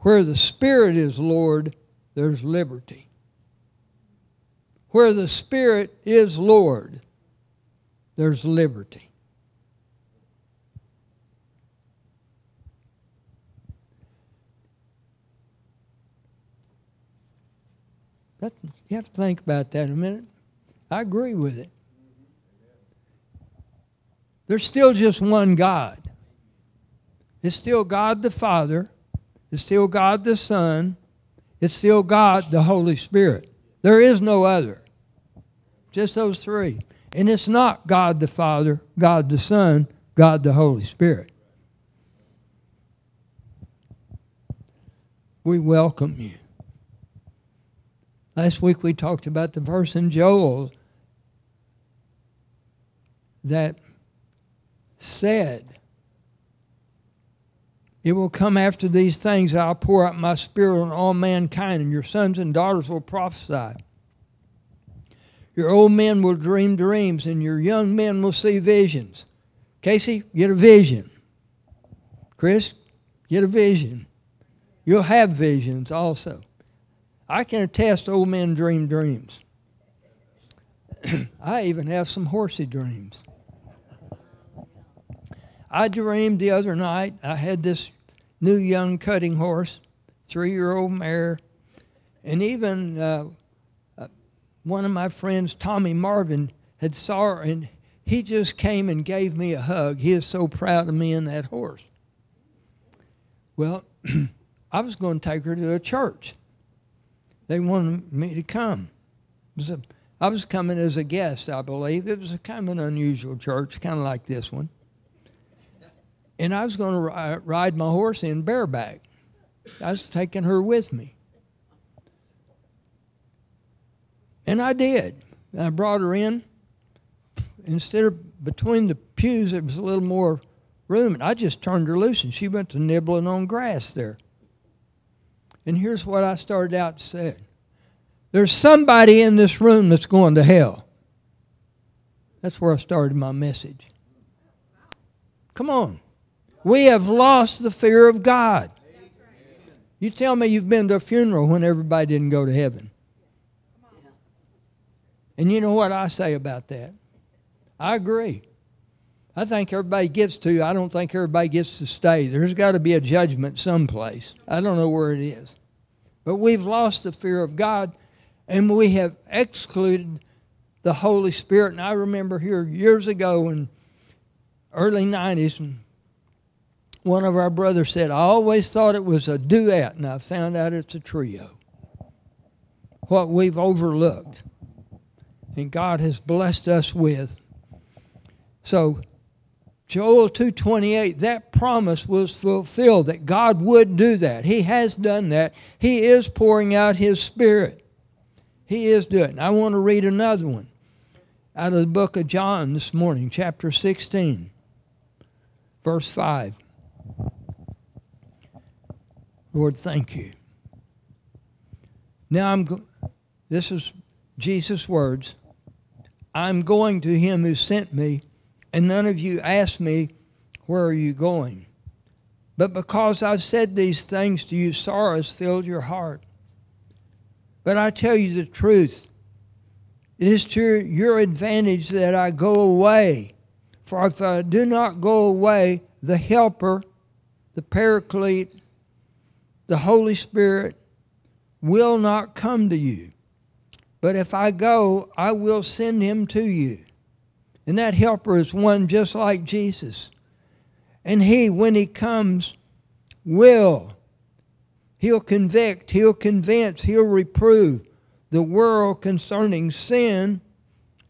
Where 0.00 0.24
the 0.24 0.36
Spirit 0.36 0.96
is 0.96 1.18
Lord, 1.18 1.76
there's 2.14 2.42
liberty. 2.42 3.08
Where 4.88 5.12
the 5.12 5.28
Spirit 5.28 5.96
is 6.04 6.38
Lord, 6.38 7.00
there's 8.16 8.44
liberty. 8.44 9.11
That, 18.42 18.52
you 18.88 18.96
have 18.96 19.04
to 19.04 19.20
think 19.20 19.38
about 19.38 19.70
that 19.70 19.88
a 19.88 19.92
minute. 19.92 20.24
I 20.90 21.00
agree 21.00 21.34
with 21.34 21.56
it. 21.56 21.70
There's 24.48 24.66
still 24.66 24.92
just 24.92 25.20
one 25.20 25.54
God. 25.54 25.96
It's 27.44 27.54
still 27.54 27.84
God 27.84 28.20
the 28.20 28.32
Father. 28.32 28.90
It's 29.52 29.62
still 29.62 29.86
God 29.86 30.24
the 30.24 30.36
Son. 30.36 30.96
It's 31.60 31.72
still 31.72 32.02
God 32.02 32.50
the 32.50 32.64
Holy 32.64 32.96
Spirit. 32.96 33.48
There 33.82 34.00
is 34.00 34.20
no 34.20 34.42
other. 34.42 34.82
Just 35.92 36.16
those 36.16 36.42
three. 36.42 36.80
And 37.14 37.28
it's 37.28 37.46
not 37.46 37.86
God 37.86 38.18
the 38.18 38.26
Father, 38.26 38.80
God 38.98 39.28
the 39.28 39.38
Son, 39.38 39.86
God 40.16 40.42
the 40.42 40.52
Holy 40.52 40.82
Spirit. 40.82 41.30
We 45.44 45.60
welcome 45.60 46.16
you. 46.18 46.32
Last 48.34 48.62
week 48.62 48.82
we 48.82 48.94
talked 48.94 49.26
about 49.26 49.52
the 49.52 49.60
verse 49.60 49.94
in 49.94 50.10
Joel 50.10 50.72
that 53.44 53.76
said, 54.98 55.78
It 58.02 58.12
will 58.12 58.30
come 58.30 58.56
after 58.56 58.88
these 58.88 59.18
things, 59.18 59.54
I'll 59.54 59.74
pour 59.74 60.06
out 60.06 60.18
my 60.18 60.34
spirit 60.34 60.80
on 60.80 60.90
all 60.90 61.12
mankind, 61.12 61.82
and 61.82 61.92
your 61.92 62.02
sons 62.02 62.38
and 62.38 62.54
daughters 62.54 62.88
will 62.88 63.02
prophesy. 63.02 63.78
Your 65.54 65.68
old 65.68 65.92
men 65.92 66.22
will 66.22 66.34
dream 66.34 66.76
dreams, 66.76 67.26
and 67.26 67.42
your 67.42 67.60
young 67.60 67.94
men 67.94 68.22
will 68.22 68.32
see 68.32 68.58
visions. 68.58 69.26
Casey, 69.82 70.22
get 70.34 70.50
a 70.50 70.54
vision. 70.54 71.10
Chris, 72.38 72.72
get 73.28 73.44
a 73.44 73.46
vision. 73.46 74.06
You'll 74.86 75.02
have 75.02 75.30
visions 75.30 75.92
also. 75.92 76.40
I 77.28 77.44
can 77.44 77.62
attest 77.62 78.08
old 78.08 78.28
men 78.28 78.54
dream 78.54 78.88
dreams. 78.88 79.38
I 81.42 81.64
even 81.64 81.86
have 81.86 82.08
some 82.08 82.26
horsey 82.26 82.66
dreams. 82.66 83.22
I 85.70 85.88
dreamed 85.88 86.38
the 86.38 86.50
other 86.50 86.76
night 86.76 87.14
I 87.22 87.34
had 87.34 87.62
this 87.62 87.90
new 88.40 88.56
young 88.56 88.98
cutting 88.98 89.36
horse, 89.36 89.80
three 90.28 90.50
year 90.50 90.76
old 90.76 90.92
mare, 90.92 91.38
and 92.22 92.42
even 92.42 92.98
uh, 92.98 93.26
uh, 93.96 94.08
one 94.64 94.84
of 94.84 94.90
my 94.90 95.08
friends, 95.08 95.54
Tommy 95.54 95.94
Marvin, 95.94 96.52
had 96.76 96.94
saw 96.94 97.36
her 97.36 97.42
and 97.42 97.68
he 98.04 98.22
just 98.22 98.56
came 98.56 98.88
and 98.88 99.04
gave 99.04 99.36
me 99.36 99.54
a 99.54 99.60
hug. 99.60 99.98
He 99.98 100.12
is 100.12 100.26
so 100.26 100.48
proud 100.48 100.88
of 100.88 100.94
me 100.94 101.12
and 101.12 101.26
that 101.28 101.46
horse. 101.46 101.82
Well, 103.56 103.84
I 104.72 104.80
was 104.80 104.96
going 104.96 105.20
to 105.20 105.28
take 105.28 105.44
her 105.44 105.54
to 105.54 105.72
a 105.72 105.78
church. 105.78 106.34
They 107.52 107.60
wanted 107.60 108.10
me 108.10 108.32
to 108.32 108.42
come. 108.42 108.88
A, 109.68 109.78
I 110.22 110.28
was 110.28 110.46
coming 110.46 110.78
as 110.78 110.96
a 110.96 111.04
guest, 111.04 111.50
I 111.50 111.60
believe. 111.60 112.08
It 112.08 112.18
was 112.18 112.32
a 112.32 112.38
kind 112.38 112.66
of 112.66 112.72
an 112.72 112.78
unusual 112.78 113.36
church, 113.36 113.78
kind 113.78 113.96
of 113.96 114.00
like 114.00 114.24
this 114.24 114.50
one. 114.50 114.70
And 116.38 116.54
I 116.54 116.64
was 116.64 116.76
going 116.76 116.94
to 116.94 117.42
ride 117.44 117.76
my 117.76 117.90
horse 117.90 118.22
in 118.22 118.40
bareback. 118.40 119.02
I 119.82 119.90
was 119.90 120.00
taking 120.00 120.44
her 120.44 120.62
with 120.62 120.94
me. 120.94 121.14
And 124.46 124.62
I 124.62 124.72
did. 124.72 125.22
I 125.58 125.68
brought 125.68 126.00
her 126.00 126.14
in. 126.14 126.42
Instead 127.66 128.04
of 128.04 128.44
between 128.44 128.86
the 128.86 128.94
pews, 128.94 129.50
there 129.52 129.60
was 129.60 129.76
a 129.76 129.82
little 129.82 130.00
more 130.00 130.40
room, 130.88 131.12
and 131.12 131.22
I 131.22 131.34
just 131.34 131.60
turned 131.60 131.86
her 131.86 131.98
loose, 131.98 132.24
and 132.24 132.32
she 132.32 132.48
went 132.48 132.70
to 132.70 132.78
nibbling 132.78 133.26
on 133.26 133.44
grass 133.44 133.90
there. 133.90 134.16
And 135.64 135.76
here's 135.78 136.04
what 136.04 136.24
I 136.24 136.34
started 136.34 136.76
out 136.76 136.98
to 136.98 137.04
say 137.04 137.36
There's 138.32 138.52
somebody 138.52 139.22
in 139.22 139.36
this 139.36 139.60
room 139.60 139.88
that's 139.88 140.06
going 140.06 140.34
to 140.36 140.42
hell. 140.42 140.86
That's 142.40 142.60
where 142.60 142.74
I 142.74 142.76
started 142.78 143.16
my 143.16 143.32
message. 143.32 143.86
Come 145.54 145.70
on. 145.70 146.00
We 146.64 146.86
have 146.86 147.08
lost 147.08 147.62
the 147.62 147.70
fear 147.70 148.08
of 148.08 148.22
God. 148.22 148.70
You 149.98 150.10
tell 150.10 150.34
me 150.34 150.48
you've 150.48 150.68
been 150.68 150.88
to 150.88 150.96
a 150.96 151.00
funeral 151.00 151.46
when 151.46 151.62
everybody 151.62 152.06
didn't 152.06 152.30
go 152.30 152.44
to 152.44 152.52
heaven. 152.52 152.90
And 155.38 155.52
you 155.52 155.60
know 155.60 155.72
what 155.72 155.92
I 155.92 156.08
say 156.08 156.34
about 156.34 156.68
that? 156.68 156.94
I 157.78 157.94
agree. 157.94 158.42
I 159.34 159.44
think 159.44 159.72
everybody 159.72 160.08
gets 160.08 160.36
to. 160.38 160.62
I 160.62 160.72
don't 160.72 160.92
think 160.92 161.14
everybody 161.14 161.48
gets 161.48 161.78
to 161.78 161.86
stay. 161.86 162.26
There's 162.26 162.54
got 162.54 162.72
to 162.72 162.80
be 162.80 162.94
a 162.94 163.00
judgment 163.00 163.58
someplace. 163.58 164.34
I 164.46 164.60
don't 164.60 164.76
know 164.76 164.90
where 164.90 165.12
it 165.12 165.20
is. 165.20 165.54
But 166.24 166.36
we've 166.36 166.64
lost 166.64 167.02
the 167.02 167.12
fear 167.12 167.42
of 167.42 167.56
God 167.56 167.92
and 168.46 168.74
we 168.74 168.90
have 168.92 169.16
excluded 169.28 170.20
the 170.82 170.92
Holy 170.92 171.32
Spirit. 171.32 171.72
And 171.72 171.80
I 171.80 171.92
remember 171.92 172.38
here 172.38 172.62
years 172.62 173.08
ago 173.08 173.48
in 173.48 173.68
early 174.72 175.04
90s, 175.04 175.58
and 175.60 175.78
one 177.02 177.24
of 177.24 177.36
our 177.36 177.50
brothers 177.50 177.92
said, 177.92 178.10
I 178.10 178.18
always 178.18 178.70
thought 178.70 178.94
it 178.94 179.04
was 179.04 179.28
a 179.28 179.38
duet, 179.38 179.96
and 179.96 180.06
I 180.06 180.18
found 180.18 180.56
out 180.56 180.72
it's 180.72 180.94
a 180.94 181.00
trio. 181.00 181.50
What 183.08 183.28
we've 183.28 183.58
overlooked 183.58 184.42
and 185.56 185.70
God 185.70 186.00
has 186.00 186.18
blessed 186.18 186.68
us 186.68 186.94
with. 186.94 187.36
So 188.62 189.00
Joel 189.92 190.30
2:28 190.30 191.18
that 191.18 191.52
promise 191.52 192.08
was 192.08 192.34
fulfilled 192.34 193.08
that 193.08 193.26
God 193.26 193.60
would 193.60 193.94
do 193.94 194.16
that. 194.16 194.46
He 194.46 194.62
has 194.62 194.94
done 194.94 195.28
that. 195.28 195.52
He 195.78 196.04
is 196.04 196.30
pouring 196.30 196.74
out 196.74 196.96
his 196.96 197.20
spirit. 197.20 197.84
He 198.64 198.86
is 198.86 199.04
doing. 199.04 199.38
I 199.38 199.50
want 199.50 199.74
to 199.74 199.78
read 199.78 200.06
another 200.06 200.46
one 200.46 200.68
out 201.54 201.74
of 201.74 201.80
the 201.80 201.86
book 201.86 202.16
of 202.16 202.26
John 202.26 202.72
this 202.72 202.94
morning, 202.94 203.28
chapter 203.28 203.70
16, 203.70 204.48
verse 205.84 206.10
5. 206.10 206.54
Lord, 209.52 209.76
thank 209.76 210.16
you. 210.16 210.32
Now 212.30 212.50
I'm 212.50 212.64
go- 212.64 212.80
this 213.50 213.70
is 213.70 213.92
Jesus' 214.38 214.88
words. 214.88 215.34
I'm 216.34 216.62
going 216.62 217.02
to 217.02 217.18
him 217.18 217.44
who 217.44 217.54
sent 217.54 217.92
me, 217.92 218.22
and 218.72 218.88
none 218.88 219.06
of 219.06 219.18
you 219.18 219.40
asked 219.40 219.80
me, 219.80 220.10
Where 220.66 220.84
are 220.84 220.92
you 220.92 221.12
going? 221.12 221.66
But 222.56 222.72
because 222.72 223.22
I've 223.22 223.42
said 223.42 223.74
these 223.74 224.04
things 224.04 224.44
to 224.46 224.56
you, 224.56 224.72
sorrow 224.72 225.16
has 225.16 225.30
filled 225.30 225.64
your 225.64 225.80
heart. 225.80 226.22
But 227.64 227.76
I 227.76 227.90
tell 227.90 228.16
you 228.16 228.34
the 228.34 228.46
truth. 228.46 229.06
It 230.18 230.28
is 230.28 230.44
to 230.44 230.80
your 230.84 231.18
advantage 231.18 231.88
that 231.90 232.14
I 232.14 232.30
go 232.30 232.54
away. 232.60 233.34
For 233.84 234.06
if 234.06 234.20
I 234.22 234.42
do 234.42 234.64
not 234.64 235.00
go 235.00 235.26
away, 235.26 235.82
the 236.02 236.16
Helper, 236.16 236.82
the 237.54 237.62
Paraclete, 237.62 238.54
the 239.66 239.78
Holy 239.78 240.14
Spirit 240.14 240.76
will 241.60 241.98
not 241.98 242.34
come 242.34 242.68
to 242.70 242.76
you. 242.76 243.12
But 244.00 244.16
if 244.16 244.34
I 244.34 244.50
go, 244.50 245.10
I 245.16 245.32
will 245.32 245.62
send 245.62 246.02
him 246.02 246.26
to 246.28 246.42
you. 246.42 246.81
And 247.66 247.78
that 247.78 247.94
helper 247.94 248.38
is 248.38 248.52
one 248.52 248.88
just 248.88 249.14
like 249.14 249.44
Jesus. 249.44 250.10
And 251.04 251.22
he, 251.22 251.50
when 251.50 251.74
he 251.74 251.86
comes, 251.86 252.54
will. 253.24 253.92
He'll 254.98 255.20
convict, 255.20 255.90
he'll 255.90 256.14
convince, 256.14 256.82
he'll 256.82 257.02
reprove 257.04 257.82
the 258.30 258.42
world 258.42 259.02
concerning 259.02 259.70
sin 259.70 260.40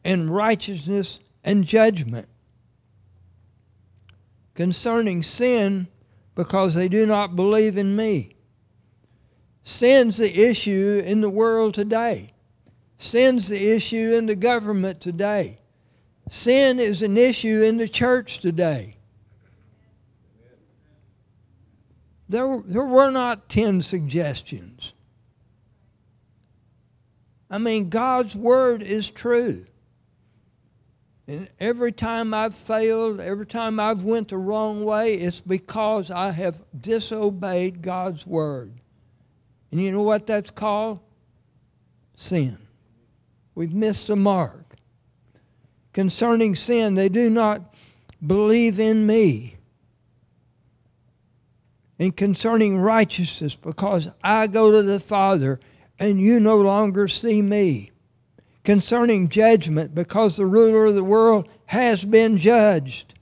and 0.03 0.35
righteousness 0.35 1.21
and 1.45 1.65
judgment. 1.65 2.29
Concerning 4.55 5.23
sin, 5.23 5.89
because 6.35 6.75
they 6.75 6.89
do 6.89 7.07
not 7.07 7.37
believe 7.37 7.77
in 7.77 7.95
me. 7.95 8.35
Sin's 9.63 10.17
the 10.17 10.43
issue 10.43 11.03
in 11.05 11.21
the 11.21 11.31
world 11.31 11.75
today. 11.75 12.33
Sin's 12.99 13.49
the 13.49 13.73
issue 13.73 14.15
in 14.17 14.27
the 14.27 14.37
government 14.37 15.01
today. 15.01 15.59
Sin 16.31 16.81
is 16.81 17.03
an 17.03 17.19
issue 17.19 17.63
in 17.63 17.77
the 17.77 17.89
church 17.89 18.39
today. 18.39 18.97
There, 22.29 22.63
there 22.65 22.85
were 22.85 23.11
not 23.11 23.49
10 23.51 23.83
suggestions. 23.83 24.95
I 27.51 27.59
mean, 27.59 27.91
God's 27.91 28.35
word 28.35 28.83
is 28.83 29.11
true. 29.11 29.67
And 31.29 31.49
every 31.61 31.93
time 31.93 32.35
I've 32.35 32.55
failed, 32.55 33.21
every 33.21 33.47
time 33.47 33.79
I've 33.79 34.03
went 34.03 34.29
the 34.29 34.39
wrong 34.39 34.85
way, 34.85 35.15
it's 35.15 35.41
because 35.41 36.11
I 36.11 36.31
have 36.31 36.63
disobeyed 36.79 37.83
God's 37.83 38.27
word. 38.27 38.81
And 39.71 39.81
you 39.81 39.93
know 39.93 40.03
what 40.03 40.27
that's 40.27 40.51
called? 40.51 41.01
Sin. 42.17 42.59
We've 43.55 43.75
missed 43.75 44.09
the 44.09 44.17
mark. 44.17 44.62
Concerning 45.93 46.55
sin, 46.55 46.95
they 46.95 47.09
do 47.09 47.29
not 47.29 47.75
believe 48.27 48.81
in 48.81 49.07
me. 49.07 49.57
And 51.99 52.17
concerning 52.17 52.79
righteousness, 52.79 53.55
because 53.55 54.09
I 54.23 54.47
go 54.47 54.73
to 54.73 54.83
the 54.83 54.99
Father 54.99 55.61
and 55.99 56.21
you 56.21 56.41
no 56.41 56.57
longer 56.57 57.07
see 57.09 57.43
me. 57.43 57.91
Concerning 58.65 59.29
judgment, 59.29 59.95
because 59.95 60.37
the 60.37 60.47
ruler 60.47 60.87
of 60.87 60.95
the 60.95 61.05
world 61.05 61.49
has 61.67 62.05
been 62.05 62.39
judged. 62.39 63.15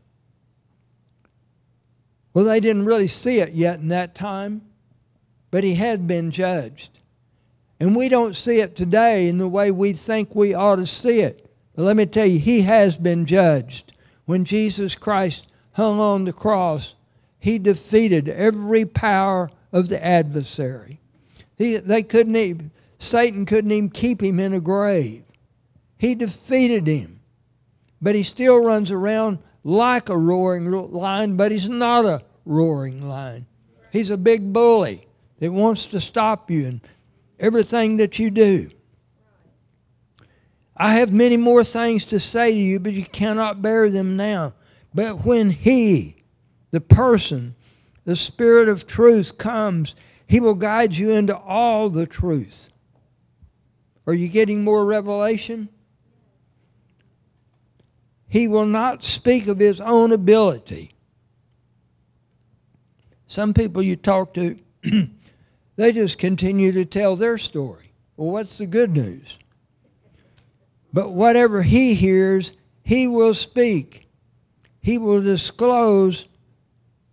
Well, 2.33 2.44
they 2.44 2.61
didn't 2.61 2.85
really 2.85 3.09
see 3.09 3.40
it 3.40 3.52
yet 3.52 3.80
in 3.80 3.88
that 3.88 4.14
time, 4.14 4.62
but 5.50 5.64
he 5.64 5.74
had 5.74 6.06
been 6.06 6.30
judged. 6.30 7.00
And 7.80 7.96
we 7.96 8.09
don't 8.09 8.37
see 8.37 8.61
it 8.61 8.76
today 8.76 9.28
in 9.28 9.38
the 9.38 9.48
way 9.48 9.70
we 9.70 9.94
think 9.94 10.35
we 10.35 10.54
ought 10.54 10.76
to 10.76 10.87
see 10.87 11.20
it. 11.20 11.50
But 11.81 11.87
let 11.87 11.97
me 11.97 12.05
tell 12.05 12.27
you, 12.27 12.38
he 12.38 12.61
has 12.61 12.99
been 12.99 13.25
judged. 13.25 13.95
When 14.27 14.45
Jesus 14.45 14.95
Christ 14.95 15.47
hung 15.73 15.99
on 15.99 16.27
the 16.27 16.33
cross, 16.35 16.95
he 17.38 17.59
defeated 17.59 18.29
every 18.29 18.85
power 18.85 19.49
of 19.73 19.88
the 19.88 20.05
adversary. 20.05 21.01
He, 21.57 21.79
they 21.79 22.03
couldn't 22.03 22.37
even, 22.37 22.71
Satan 22.99 23.47
couldn't 23.47 23.73
even 23.73 23.88
keep 23.88 24.23
him 24.23 24.38
in 24.38 24.53
a 24.53 24.61
grave. 24.61 25.25
He 25.97 26.14
defeated 26.14 26.87
him. 26.87 27.21
But 28.03 28.14
he 28.14 28.25
still 28.25 28.62
runs 28.62 28.90
around 28.90 29.38
like 29.64 30.11
a 30.11 30.19
roaring 30.19 30.71
lion, 30.71 31.38
but 31.38 31.51
he's 31.51 31.71
not 31.71 32.05
a 32.05 32.23
roaring 32.45 33.09
lion. 33.09 33.47
He's 33.90 34.11
a 34.11 34.19
big 34.19 34.53
bully 34.53 35.07
that 35.38 35.51
wants 35.51 35.87
to 35.87 36.01
stop 36.03 36.51
you 36.51 36.66
and 36.66 36.81
everything 37.38 37.97
that 37.97 38.19
you 38.19 38.29
do. 38.29 38.71
I 40.81 40.95
have 40.95 41.12
many 41.12 41.37
more 41.37 41.62
things 41.62 42.07
to 42.07 42.19
say 42.19 42.53
to 42.53 42.57
you, 42.57 42.81
but 42.81 42.95
you 42.95 43.05
cannot 43.05 43.61
bear 43.61 43.90
them 43.90 44.16
now. 44.16 44.55
But 44.95 45.27
when 45.27 45.51
He, 45.51 46.16
the 46.71 46.81
person, 46.81 47.55
the 48.07 48.16
Spirit 48.16 48.71
of 48.71 48.87
truth 48.87 49.37
comes, 49.37 49.95
He 50.27 50.40
will 50.40 50.55
guide 50.55 50.97
you 50.97 51.11
into 51.11 51.37
all 51.37 51.90
the 51.90 52.07
truth. 52.07 52.71
Are 54.07 54.14
you 54.14 54.29
getting 54.29 54.64
more 54.64 54.87
revelation? 54.87 55.69
He 58.27 58.49
will 58.49 58.64
not 58.64 59.05
speak 59.05 59.49
of 59.49 59.59
His 59.59 59.83
own 59.83 60.12
ability. 60.12 60.95
Some 63.27 63.53
people 63.53 63.83
you 63.83 63.97
talk 63.97 64.33
to 64.35 64.59
They 65.81 65.93
just 65.93 66.19
continue 66.19 66.73
to 66.73 66.85
tell 66.85 67.16
their 67.16 67.38
story. 67.38 67.93
Well, 68.19 68.33
what's 68.33 68.59
the 68.59 68.66
good 68.66 68.90
news? 68.90 69.38
But 70.92 71.11
whatever 71.11 71.62
he 71.62 71.94
hears, 71.94 72.53
he 72.83 73.07
will 73.07 73.35
speak. 73.35 74.09
He 74.81 74.98
will 74.98 75.22
disclose 75.22 76.26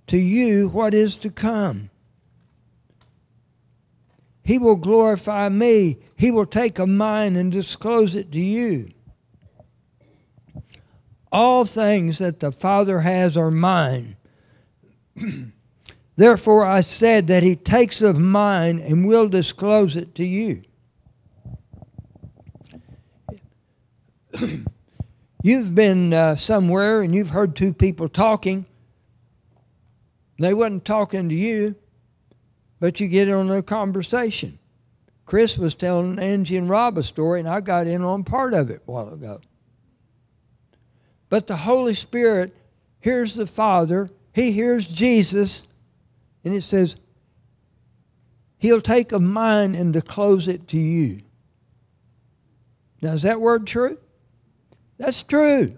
to 0.07 0.17
you 0.17 0.69
what 0.69 0.93
is 0.93 1.17
to 1.17 1.29
come. 1.29 1.89
He 4.43 4.57
will 4.57 4.77
glorify 4.77 5.49
me. 5.49 5.97
He 6.15 6.31
will 6.31 6.45
take 6.45 6.79
a 6.79 6.87
mine 6.87 7.35
and 7.35 7.51
disclose 7.51 8.15
it 8.15 8.31
to 8.31 8.39
you. 8.39 8.91
All 11.31 11.65
things 11.65 12.19
that 12.19 12.39
the 12.39 12.53
Father 12.53 13.01
has 13.01 13.35
are 13.35 13.51
mine. 13.51 14.15
Therefore 16.15 16.65
I 16.65 16.79
said 16.79 17.27
that 17.27 17.43
he 17.43 17.57
takes 17.57 18.01
of 18.01 18.17
mine 18.17 18.79
and 18.79 19.05
will 19.05 19.27
disclose 19.27 19.97
it 19.97 20.15
to 20.15 20.25
you. 20.25 20.63
you've 25.43 25.75
been 25.75 26.13
uh, 26.13 26.35
somewhere 26.35 27.01
and 27.01 27.13
you've 27.13 27.29
heard 27.29 27.55
two 27.55 27.73
people 27.73 28.09
talking. 28.09 28.65
They 30.39 30.53
wasn't 30.53 30.85
talking 30.85 31.29
to 31.29 31.35
you, 31.35 31.75
but 32.79 32.99
you 32.99 33.07
get 33.07 33.29
on 33.29 33.49
a 33.49 33.63
conversation. 33.63 34.59
Chris 35.25 35.57
was 35.57 35.75
telling 35.75 36.19
Angie 36.19 36.57
and 36.57 36.69
Rob 36.69 36.97
a 36.97 37.03
story, 37.03 37.39
and 37.39 37.49
I 37.49 37.59
got 37.59 37.87
in 37.87 38.01
on 38.01 38.23
part 38.23 38.53
of 38.53 38.69
it 38.69 38.81
a 38.87 38.91
while 38.91 39.13
ago. 39.13 39.41
But 41.29 41.47
the 41.47 41.57
Holy 41.57 41.93
Spirit 41.93 42.55
hears 43.01 43.35
the 43.35 43.47
Father, 43.47 44.09
He 44.33 44.51
hears 44.51 44.85
Jesus, 44.85 45.67
and 46.45 46.53
it 46.53 46.63
says, 46.63 46.95
He'll 48.59 48.81
take 48.81 49.11
a 49.11 49.19
mind 49.19 49.75
and 49.75 49.91
disclose 49.91 50.47
it 50.47 50.67
to 50.69 50.77
you. 50.77 51.21
Now, 53.01 53.13
is 53.13 53.23
that 53.23 53.41
word 53.41 53.67
true? 53.67 53.97
That's 54.97 55.23
true. 55.23 55.77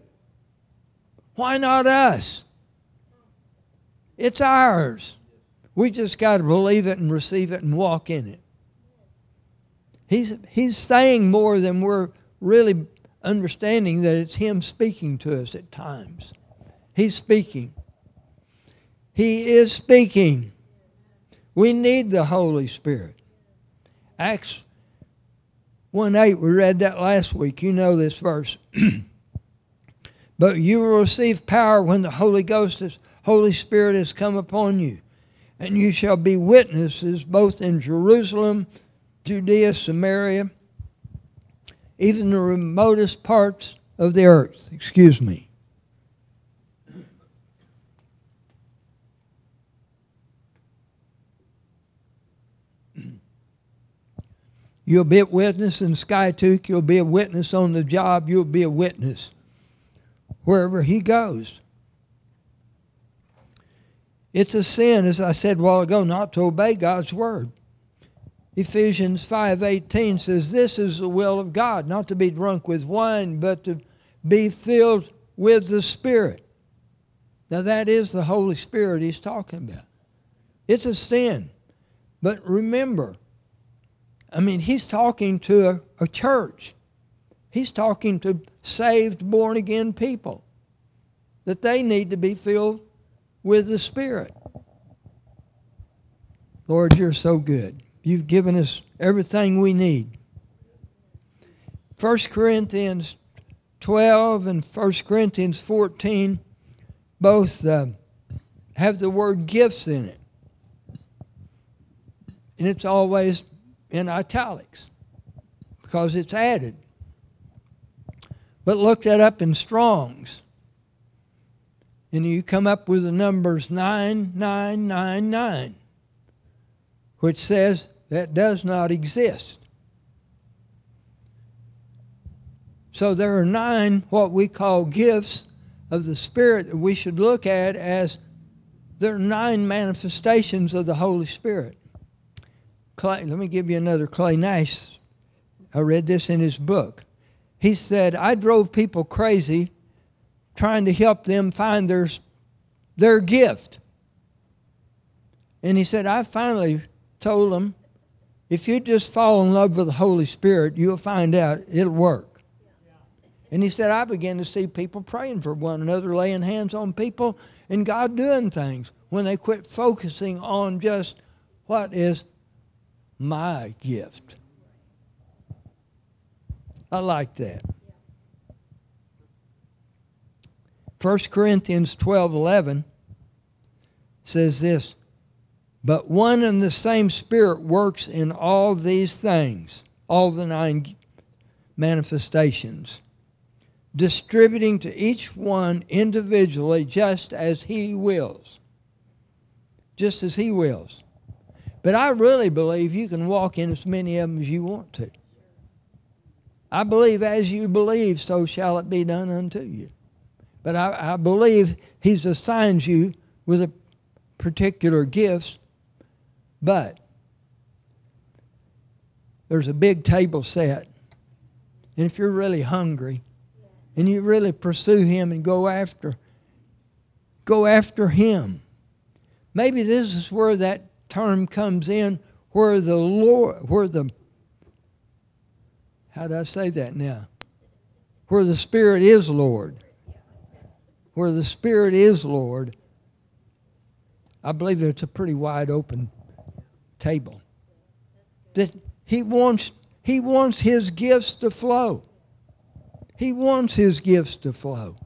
Why 1.36 1.58
not 1.58 1.88
us? 1.88 2.43
It's 4.17 4.41
ours. 4.41 5.15
We 5.75 5.91
just 5.91 6.17
got 6.17 6.38
to 6.38 6.43
believe 6.43 6.88
it 6.88 6.99
and 6.99 7.12
receive 7.12 7.51
it 7.51 7.63
and 7.63 7.77
walk 7.77 8.10
in 8.10 8.27
it. 8.27 8.41
He's, 10.08 10.34
he's 10.49 10.77
saying 10.77 11.32
more 11.32 11.60
than 11.60 11.82
we're 11.82 12.10
really 12.41 12.86
understanding 13.23 14.01
that 14.01 14.15
it's 14.15 14.36
Him 14.36 14.62
speaking 14.62 15.17
to 15.19 15.41
us 15.41 15.55
at 15.55 15.71
times. 15.71 16.34
He's 16.93 17.15
speaking. 17.15 17.73
He 19.13 19.49
is 19.49 19.71
speaking. 19.71 20.51
We 21.55 21.73
need 21.73 22.10
the 22.10 22.25
Holy 22.25 22.67
Spirit. 22.67 23.15
Acts 24.17 24.62
1 25.91 26.15
8, 26.15 26.36
we 26.36 26.51
read 26.51 26.79
that 26.79 26.99
last 26.99 27.34
week. 27.34 27.62
You 27.63 27.71
know 27.71 27.95
this 27.95 28.15
verse. 28.15 28.58
but 30.39 30.56
you 30.56 30.80
will 30.80 31.02
receive 31.02 31.45
power 31.45 31.84
when 31.84 32.02
the 32.02 32.10
Holy 32.10 32.43
Ghost, 32.43 32.82
is, 32.82 32.97
Holy 33.25 33.52
Spirit 33.52 33.95
has 33.95 34.13
come 34.13 34.38
upon 34.38 34.80
you. 34.80 34.99
And 35.60 35.78
you 35.78 35.91
shall 35.91 36.15
be 36.15 36.38
witnesses 36.38 37.25
both 37.25 37.62
in 37.62 37.82
Jerusalem, 37.82 38.65
Judea, 39.25 39.73
Samaria, 39.73 40.49
even 41.97 42.30
the 42.30 42.39
remotest 42.39 43.21
parts 43.21 43.75
of 43.97 44.13
the 44.13 44.25
earth. 44.25 44.69
Excuse 44.71 45.21
me. 45.21 45.49
You'll 54.86 55.04
be 55.04 55.19
a 55.19 55.25
witness 55.25 55.82
in 55.82 55.91
Skiatook. 55.91 56.69
You'll 56.69 56.82
be 56.82 56.97
a 56.97 57.06
witness 57.06 57.54
on 57.54 57.73
the 57.73 57.84
job. 57.84 58.30
You'll 58.30 58.45
be 58.45 58.63
a 58.63 58.69
witness 58.69 59.32
wherever 60.49 60.81
he 60.81 60.99
goes. 60.99 61.59
It's 64.33 64.55
a 64.55 64.63
sin, 64.63 65.05
as 65.05 65.21
I 65.21 65.31
said 65.31 65.59
a 65.59 65.62
while 65.62 65.81
ago, 65.81 66.03
not 66.03 66.33
to 66.33 66.41
obey 66.41 66.73
God's 66.73 67.13
word. 67.13 67.51
Ephesians 68.55 69.23
5:18 69.23 70.17
says 70.17 70.51
this 70.51 70.79
is 70.79 70.97
the 70.97 71.07
will 71.07 71.39
of 71.39 71.53
God, 71.53 71.88
not 71.88 72.07
to 72.07 72.15
be 72.15 72.31
drunk 72.31 72.67
with 72.67 72.83
wine, 72.83 73.39
but 73.39 73.63
to 73.65 73.79
be 74.27 74.49
filled 74.49 75.12
with 75.38 75.67
the 75.67 75.83
Spirit. 75.83 76.43
Now 77.51 77.62
that 77.62 77.88
is 77.88 78.12
the 78.12 78.23
Holy 78.23 78.55
Spirit 78.55 79.03
he's 79.03 79.19
talking 79.19 79.69
about. 79.69 79.85
It's 80.67 80.88
a 80.88 80.95
sin. 80.95 81.51
But 82.23 82.43
remember, 82.43 83.17
I 84.33 84.39
mean, 84.39 84.62
he's 84.62 84.88
talking 84.88 85.39
to 85.41 85.69
a, 85.69 85.81
a 85.99 86.07
church. 86.07 86.73
He's 87.51 87.69
talking 87.69 88.19
to 88.21 88.41
saved, 88.69 89.29
born 89.29 89.58
again 89.58 89.93
people 89.93 90.43
that 91.45 91.62
they 91.62 91.82
need 91.84 92.12
to 92.12 92.17
be 92.17 92.36
filled 92.36 92.82
with 93.43 93.67
the 93.67 93.79
Spirit. 93.79 94.34
Lord, 96.67 96.95
you're 96.95 97.13
so 97.13 97.38
good. 97.38 97.82
You've 98.03 98.27
given 98.27 98.55
us 98.55 98.82
everything 98.99 99.60
we 99.60 99.73
need. 99.73 100.17
1 101.99 102.17
Corinthians 102.29 103.15
12 103.79 104.47
and 104.47 104.65
1 104.65 104.93
Corinthians 105.08 105.60
14 105.60 106.39
both 107.19 107.65
uh, 107.65 107.88
have 108.75 108.99
the 108.99 109.10
word 109.10 109.45
gifts 109.45 109.88
in 109.88 110.05
it. 110.05 110.19
And 112.58 112.67
it's 112.67 112.86
always 112.86 113.43
in 113.89 114.08
italics 114.10 114.88
because 115.82 116.15
it's 116.15 116.34
added. 116.34 116.75
But 118.65 118.78
look 118.78 119.04
that 119.04 119.19
up 119.19 119.41
in 119.41 119.54
Strong's. 119.54 120.41
And 122.12 122.26
you 122.26 122.41
come 122.41 122.65
up 122.65 122.89
with 122.89 123.04
the 123.04 123.12
numbers 123.12 123.69
9999, 123.69 125.76
which 127.19 127.38
says 127.38 127.88
that 128.10 128.34
does 128.34 128.65
not 128.65 128.91
exist. 128.91 129.60
So 132.91 133.13
there 133.13 133.39
are 133.39 133.45
nine 133.45 134.04
what 134.10 134.32
we 134.32 134.48
call 134.48 134.86
gifts 134.86 135.45
of 135.91 136.06
the 136.06 136.15
Spirit 136.15 136.67
that 136.67 136.78
we 136.78 136.95
should 136.95 137.19
look 137.19 137.45
at 137.45 137.76
as 137.76 138.17
there 139.00 139.15
are 139.15 139.19
nine 139.19 139.67
manifestations 139.67 140.74
of 140.74 140.86
the 140.86 140.95
Holy 140.95 141.26
Spirit. 141.26 141.78
Clay, 142.98 143.24
let 143.24 143.39
me 143.39 143.48
give 143.48 143.69
you 143.69 143.78
another 143.78 144.08
Clay 144.08 144.36
Nash. 144.36 145.00
I 145.74 145.80
read 145.80 146.08
this 146.08 146.30
in 146.30 146.41
his 146.41 146.58
book. 146.58 147.06
He 147.60 147.76
said, 147.76 148.15
I 148.15 148.36
drove 148.36 148.72
people 148.72 149.04
crazy 149.04 149.72
trying 150.56 150.86
to 150.86 150.93
help 150.93 151.26
them 151.26 151.52
find 151.52 151.89
their, 151.89 152.08
their 152.98 153.19
gift. 153.19 153.80
And 155.62 155.78
he 155.78 155.84
said, 155.84 156.06
I 156.06 156.24
finally 156.24 156.82
told 157.19 157.52
them, 157.52 157.76
if 158.50 158.67
you 158.67 158.80
just 158.80 159.13
fall 159.13 159.43
in 159.43 159.54
love 159.54 159.78
with 159.78 159.88
the 159.88 159.93
Holy 159.93 160.26
Spirit, 160.26 160.78
you'll 160.78 160.98
find 160.98 161.36
out 161.36 161.62
it'll 161.72 161.93
work. 161.93 162.41
And 163.52 163.62
he 163.62 163.69
said, 163.69 163.91
I 163.91 164.06
began 164.06 164.38
to 164.38 164.45
see 164.45 164.67
people 164.67 165.02
praying 165.02 165.41
for 165.41 165.54
one 165.54 165.82
another, 165.82 166.15
laying 166.15 166.41
hands 166.41 166.74
on 166.74 166.93
people, 166.93 167.38
and 167.69 167.86
God 167.86 168.15
doing 168.15 168.50
things 168.52 168.91
when 169.10 169.26
they 169.26 169.38
quit 169.38 169.69
focusing 169.69 170.39
on 170.39 170.80
just 170.80 171.15
what 171.65 171.93
is 171.93 172.24
my 173.17 173.74
gift. 173.80 174.36
I 176.91 176.99
like 176.99 177.36
that. 177.36 177.62
1 181.02 181.19
Corinthians 181.30 181.95
12 181.95 182.34
11 182.34 182.84
says 184.25 184.60
this 184.60 184.95
But 185.84 186.10
one 186.10 186.43
and 186.43 186.62
the 186.62 186.71
same 186.71 187.10
Spirit 187.10 187.62
works 187.62 188.08
in 188.08 188.32
all 188.32 188.75
these 188.75 189.17
things, 189.17 189.84
all 190.08 190.32
the 190.32 190.45
nine 190.45 190.95
manifestations, 191.78 192.99
distributing 193.95 194.80
to 194.80 194.93
each 194.95 195.36
one 195.36 195.86
individually 195.88 196.84
just 196.84 197.32
as 197.32 197.63
He 197.63 197.93
wills. 197.93 198.60
Just 199.95 200.21
as 200.23 200.36
He 200.36 200.52
wills. 200.52 201.04
But 201.82 201.95
I 201.95 202.10
really 202.10 202.49
believe 202.49 202.93
you 202.93 203.08
can 203.08 203.28
walk 203.28 203.58
in 203.58 203.71
as 203.71 203.86
many 203.86 204.17
of 204.17 204.30
them 204.30 204.41
as 204.41 204.49
you 204.49 204.63
want 204.63 204.91
to. 204.93 205.10
I 206.71 206.84
believe 206.84 207.23
as 207.23 207.51
you 207.51 207.67
believe, 207.67 208.19
so 208.19 208.45
shall 208.45 208.77
it 208.77 208.89
be 208.89 209.03
done 209.03 209.29
unto 209.29 209.62
you. 209.62 209.89
But 210.63 210.75
I, 210.75 211.13
I 211.13 211.17
believe 211.17 211.75
He's 211.99 212.25
assigned 212.25 212.86
you 212.86 213.13
with 213.45 213.62
a 213.62 213.71
particular 214.38 215.03
gifts, 215.03 215.58
but 216.62 216.99
there's 219.47 219.67
a 219.67 219.73
big 219.73 220.03
table 220.03 220.43
set. 220.43 220.88
And 221.97 222.05
if 222.05 222.17
you're 222.17 222.32
really 222.32 222.62
hungry 222.62 223.23
and 223.95 224.08
you 224.08 224.21
really 224.21 224.51
pursue 224.51 225.03
Him 225.03 225.32
and 225.32 225.43
go 225.43 225.67
after, 225.67 226.15
go 227.45 227.65
after 227.65 228.10
Him. 228.10 228.62
Maybe 229.53 229.84
this 229.84 230.13
is 230.13 230.32
where 230.32 230.55
that 230.55 230.86
term 231.10 231.47
comes 231.47 231.89
in 231.89 232.19
where 232.51 232.79
the 232.82 232.97
Lord, 232.97 233.69
where 233.69 233.88
the, 233.88 234.10
how 236.19 236.27
do 236.27 236.38
I 236.38 236.43
say 236.43 236.69
that 236.71 236.97
now? 236.97 237.29
Where 238.27 238.43
the 238.43 238.58
Spirit 238.58 239.03
is 239.03 239.29
Lord. 239.29 239.77
Where 241.13 241.32
the 241.32 241.45
Spirit 241.45 241.93
is 241.93 242.25
Lord. 242.25 242.75
I 244.43 244.51
believe 244.51 244.84
it's 244.84 245.01
a 245.01 245.08
pretty 245.08 245.34
wide 245.34 245.69
open 245.69 246.12
table. 246.99 247.41
that 248.55 248.75
he 249.05 249.23
wants 249.23 249.71
he 250.03 250.19
wants 250.19 250.60
his 250.60 250.91
gifts 250.91 251.36
to 251.36 251.49
flow. 251.49 252.03
He 253.15 253.32
wants 253.32 253.75
his 253.75 254.01
gifts 254.01 254.36
to 254.38 254.51
flow. 254.51 254.97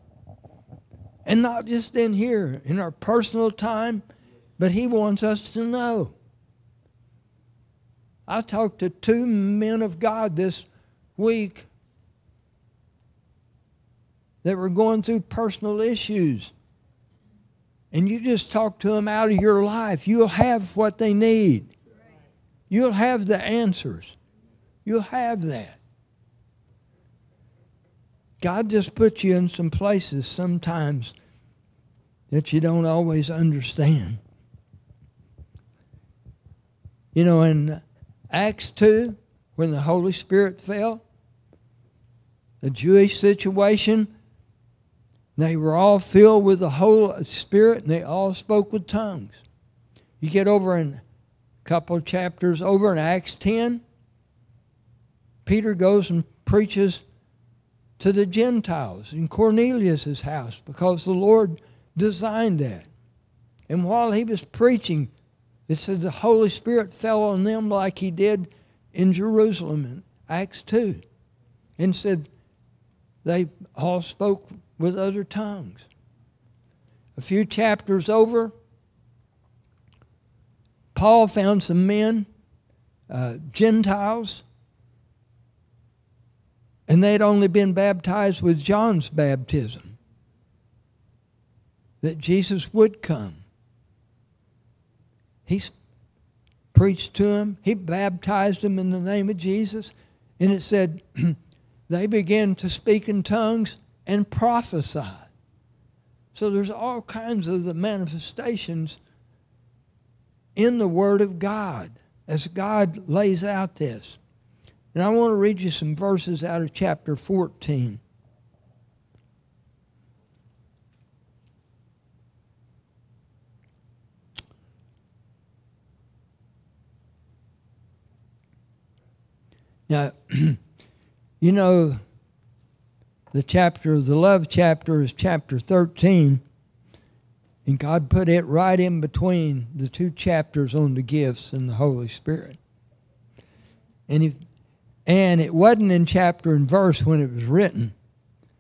And 1.28 1.44
not 1.44 1.66
just 1.66 1.96
in 1.96 2.14
here, 2.14 2.60
in 2.66 2.80
our 2.80 2.92
personal 2.92 3.52
time, 3.52 4.02
but 4.58 4.72
he 4.72 4.88
wants 4.88 5.22
us 5.22 5.52
to 5.52 5.64
know. 5.64 6.16
I 8.28 8.42
talked 8.42 8.80
to 8.80 8.90
two 8.90 9.28
men 9.28 9.84
of 9.84 10.00
God 10.00 10.36
this 10.36 10.66
week 11.18 11.66
that 14.44 14.58
were 14.58 14.70
going 14.70 15.02
through 15.02 15.22
personal 15.22 15.82
issues. 15.82 16.52
And 17.92 18.10
you 18.10 18.20
just 18.20 18.52
talk 18.52 18.80
to 18.80 18.90
them 18.90 19.08
out 19.08 19.32
of 19.32 19.38
your 19.38 19.64
life, 19.64 20.08
you'll 20.08 20.28
have 20.28 20.76
what 20.76 20.98
they 20.98 21.14
need. 21.14 21.70
You'll 22.68 22.94
have 22.94 23.28
the 23.28 23.40
answers. 23.40 24.18
You'll 24.84 25.02
have 25.02 25.44
that. 25.44 25.80
God 28.42 28.70
just 28.70 28.96
puts 28.96 29.24
you 29.24 29.36
in 29.36 29.48
some 29.48 29.70
places 29.70 30.28
sometimes 30.28 31.14
that 32.32 32.52
you 32.52 32.60
don't 32.60 32.86
always 32.86 33.30
understand. 33.30 34.18
You 37.14 37.24
know, 37.24 37.44
in 37.44 37.80
Acts 38.32 38.72
2, 38.72 39.16
when 39.56 39.70
the 39.70 39.82
Holy 39.82 40.12
Spirit 40.12 40.60
fell, 40.60 41.03
the 42.64 42.70
Jewish 42.70 43.20
situation, 43.20 44.08
they 45.38 45.58
were 45.58 45.76
all 45.76 46.00
filled 46.00 46.46
with 46.46 46.60
the 46.60 46.70
Holy 46.70 47.26
Spirit 47.26 47.84
and 47.84 47.92
they 47.92 48.04
all 48.04 48.34
spoke 48.34 48.72
with 48.72 48.88
tongues. 48.88 49.34
You 50.22 50.30
get 50.30 50.48
over 50.48 50.78
in 50.78 50.94
a 50.94 51.02
couple 51.66 51.98
of 51.98 52.06
chapters 52.06 52.62
over 52.62 52.94
in 52.94 52.98
Acts 52.98 53.36
10, 53.36 53.82
Peter 55.44 55.74
goes 55.74 56.10
and 56.10 56.24
preaches 56.46 57.02
to 58.00 58.14
the 58.14 58.26
Gentiles 58.26 59.12
in 59.12 59.28
Cornelius' 59.28 60.22
house 60.22 60.62
because 60.64 61.04
the 61.04 61.12
Lord 61.12 61.60
designed 61.98 62.60
that. 62.60 62.86
And 63.68 63.84
while 63.84 64.14
he 64.14 64.24
was 64.24 64.46
preaching, 64.46 65.12
it 65.68 65.80
said 65.80 66.00
the 66.00 66.12
Holy 66.12 66.50
Spirit 66.50 66.94
fell 66.94 67.24
on 67.24 67.44
them 67.44 67.68
like 67.68 68.00
he 68.00 68.10
did 68.10 68.56
in 68.94 69.12
Jerusalem 69.12 69.84
in 69.84 70.04
Acts 70.30 70.62
2. 70.62 71.02
And 71.78 71.94
said 71.94 72.30
they 73.24 73.50
all 73.76 74.02
spoke 74.02 74.50
with 74.78 74.98
other 74.98 75.24
tongues. 75.24 75.80
A 77.18 77.22
few 77.22 77.46
chapters 77.46 78.10
over, 78.10 78.52
Paul 80.96 81.28
found 81.28 81.64
some 81.64 81.86
men, 81.88 82.26
uh, 83.10 83.38
Gentiles, 83.52 84.44
and 86.88 87.04
they'd 87.04 87.22
only 87.22 87.48
been 87.48 87.74
baptized 87.74 88.42
with 88.42 88.60
John's 88.60 89.10
baptism. 89.10 89.98
That 92.02 92.18
Jesus 92.18 92.74
would 92.74 93.02
come. 93.02 93.36
He 95.46 95.62
preached 96.74 97.14
to 97.16 97.24
them, 97.24 97.58
he 97.62 97.76
baptized 97.76 98.62
them 98.62 98.80
in 98.80 98.90
the 98.90 99.00
name 99.00 99.30
of 99.30 99.38
Jesus, 99.38 99.94
and 100.40 100.52
it 100.52 100.64
said 100.64 101.02
they 101.90 102.08
began 102.08 102.56
to 102.56 102.70
speak 102.70 103.10
in 103.10 103.24
tongues 103.24 103.78
and 104.08 104.30
prophesy. 104.30 105.04
So 106.34 106.50
there's 106.50 106.72
all 106.72 107.02
kinds 107.02 107.48
of 107.48 107.64
the 107.64 107.74
manifestations 107.74 108.98
in 110.56 110.78
the 110.80 110.88
Word 110.88 111.22
of 111.22 111.40
God 111.40 111.92
as 112.28 112.48
God 112.48 113.08
lays 113.08 113.44
out 113.44 113.76
this. 113.76 114.18
And 114.94 115.04
I 115.04 115.10
want 115.10 115.32
to 115.32 115.36
read 115.36 115.62
you 115.62 115.72
some 115.72 115.96
verses 115.96 116.44
out 116.44 116.62
of 116.62 116.74
chapter 116.74 117.16
14. 117.16 118.00
Now, 129.90 130.12
you 131.44 131.52
know, 131.52 132.00
the 133.34 133.44
chapter, 133.44 133.96
of 133.96 134.06
the 134.06 134.16
love 134.16 134.48
chapter 134.48 135.02
is 135.02 135.12
chapter 135.12 135.60
13, 135.60 136.40
and 137.68 137.78
God 137.78 138.10
put 138.10 138.30
it 138.30 138.46
right 138.46 138.80
in 138.80 139.02
between 139.02 139.68
the 139.76 139.90
two 139.90 140.10
chapters 140.10 140.74
on 140.74 140.94
the 140.94 141.02
gifts 141.02 141.52
and 141.52 141.68
the 141.68 141.74
Holy 141.74 142.08
Spirit. 142.08 142.60
And 144.08 144.24
if 144.24 144.34
and 145.06 145.42
it 145.42 145.54
wasn't 145.54 145.92
in 145.92 146.06
chapter 146.06 146.54
and 146.54 146.66
verse 146.66 147.06
when 147.06 147.22
it 147.22 147.34
was 147.34 147.44
written. 147.44 147.94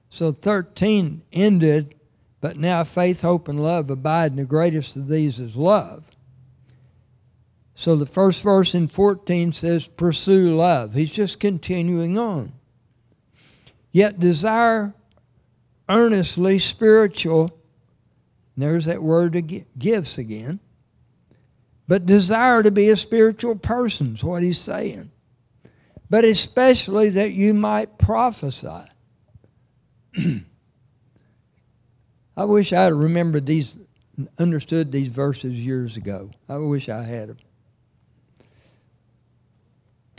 So 0.09 0.33
13 0.33 1.21
ended, 1.31 1.95
but 2.41 2.57
now 2.57 2.83
faith, 2.83 3.21
hope, 3.21 3.47
and 3.47 3.63
love 3.63 3.89
abide, 3.89 4.31
and 4.31 4.39
the 4.39 4.43
greatest 4.43 4.97
of 4.97 5.07
these 5.07 5.39
is 5.39 5.55
love. 5.55 6.03
So 7.75 7.95
the 7.95 8.05
first 8.05 8.43
verse 8.43 8.75
in 8.75 8.89
14 8.89 9.53
says, 9.53 9.87
pursue 9.87 10.53
love. 10.53 10.95
He's 10.95 11.11
just 11.11 11.39
continuing 11.39 12.17
on. 12.17 12.51
Yet 13.93 14.19
desire 14.19 14.93
earnestly 15.87 16.59
spiritual, 16.59 17.57
there's 18.57 18.85
that 18.85 19.01
word 19.01 19.65
gifts 19.77 20.17
again, 20.17 20.59
but 21.87 22.05
desire 22.05 22.61
to 22.63 22.71
be 22.71 22.89
a 22.89 22.97
spiritual 22.97 23.55
person 23.55 24.15
is 24.15 24.23
what 24.23 24.43
he's 24.43 24.59
saying 24.59 25.09
but 26.13 26.25
especially 26.25 27.09
that 27.09 27.33
you 27.33 27.55
might 27.55 27.97
prophesy. 27.97 28.83
I 32.37 32.45
wish 32.45 32.71
I 32.71 32.83
had 32.83 32.93
remembered 32.93 33.47
these, 33.47 33.73
understood 34.37 34.91
these 34.91 35.07
verses 35.07 35.53
years 35.53 35.97
ago. 35.97 36.29
I 36.47 36.57
wish 36.57 36.87
I 36.87 37.01
had. 37.01 37.35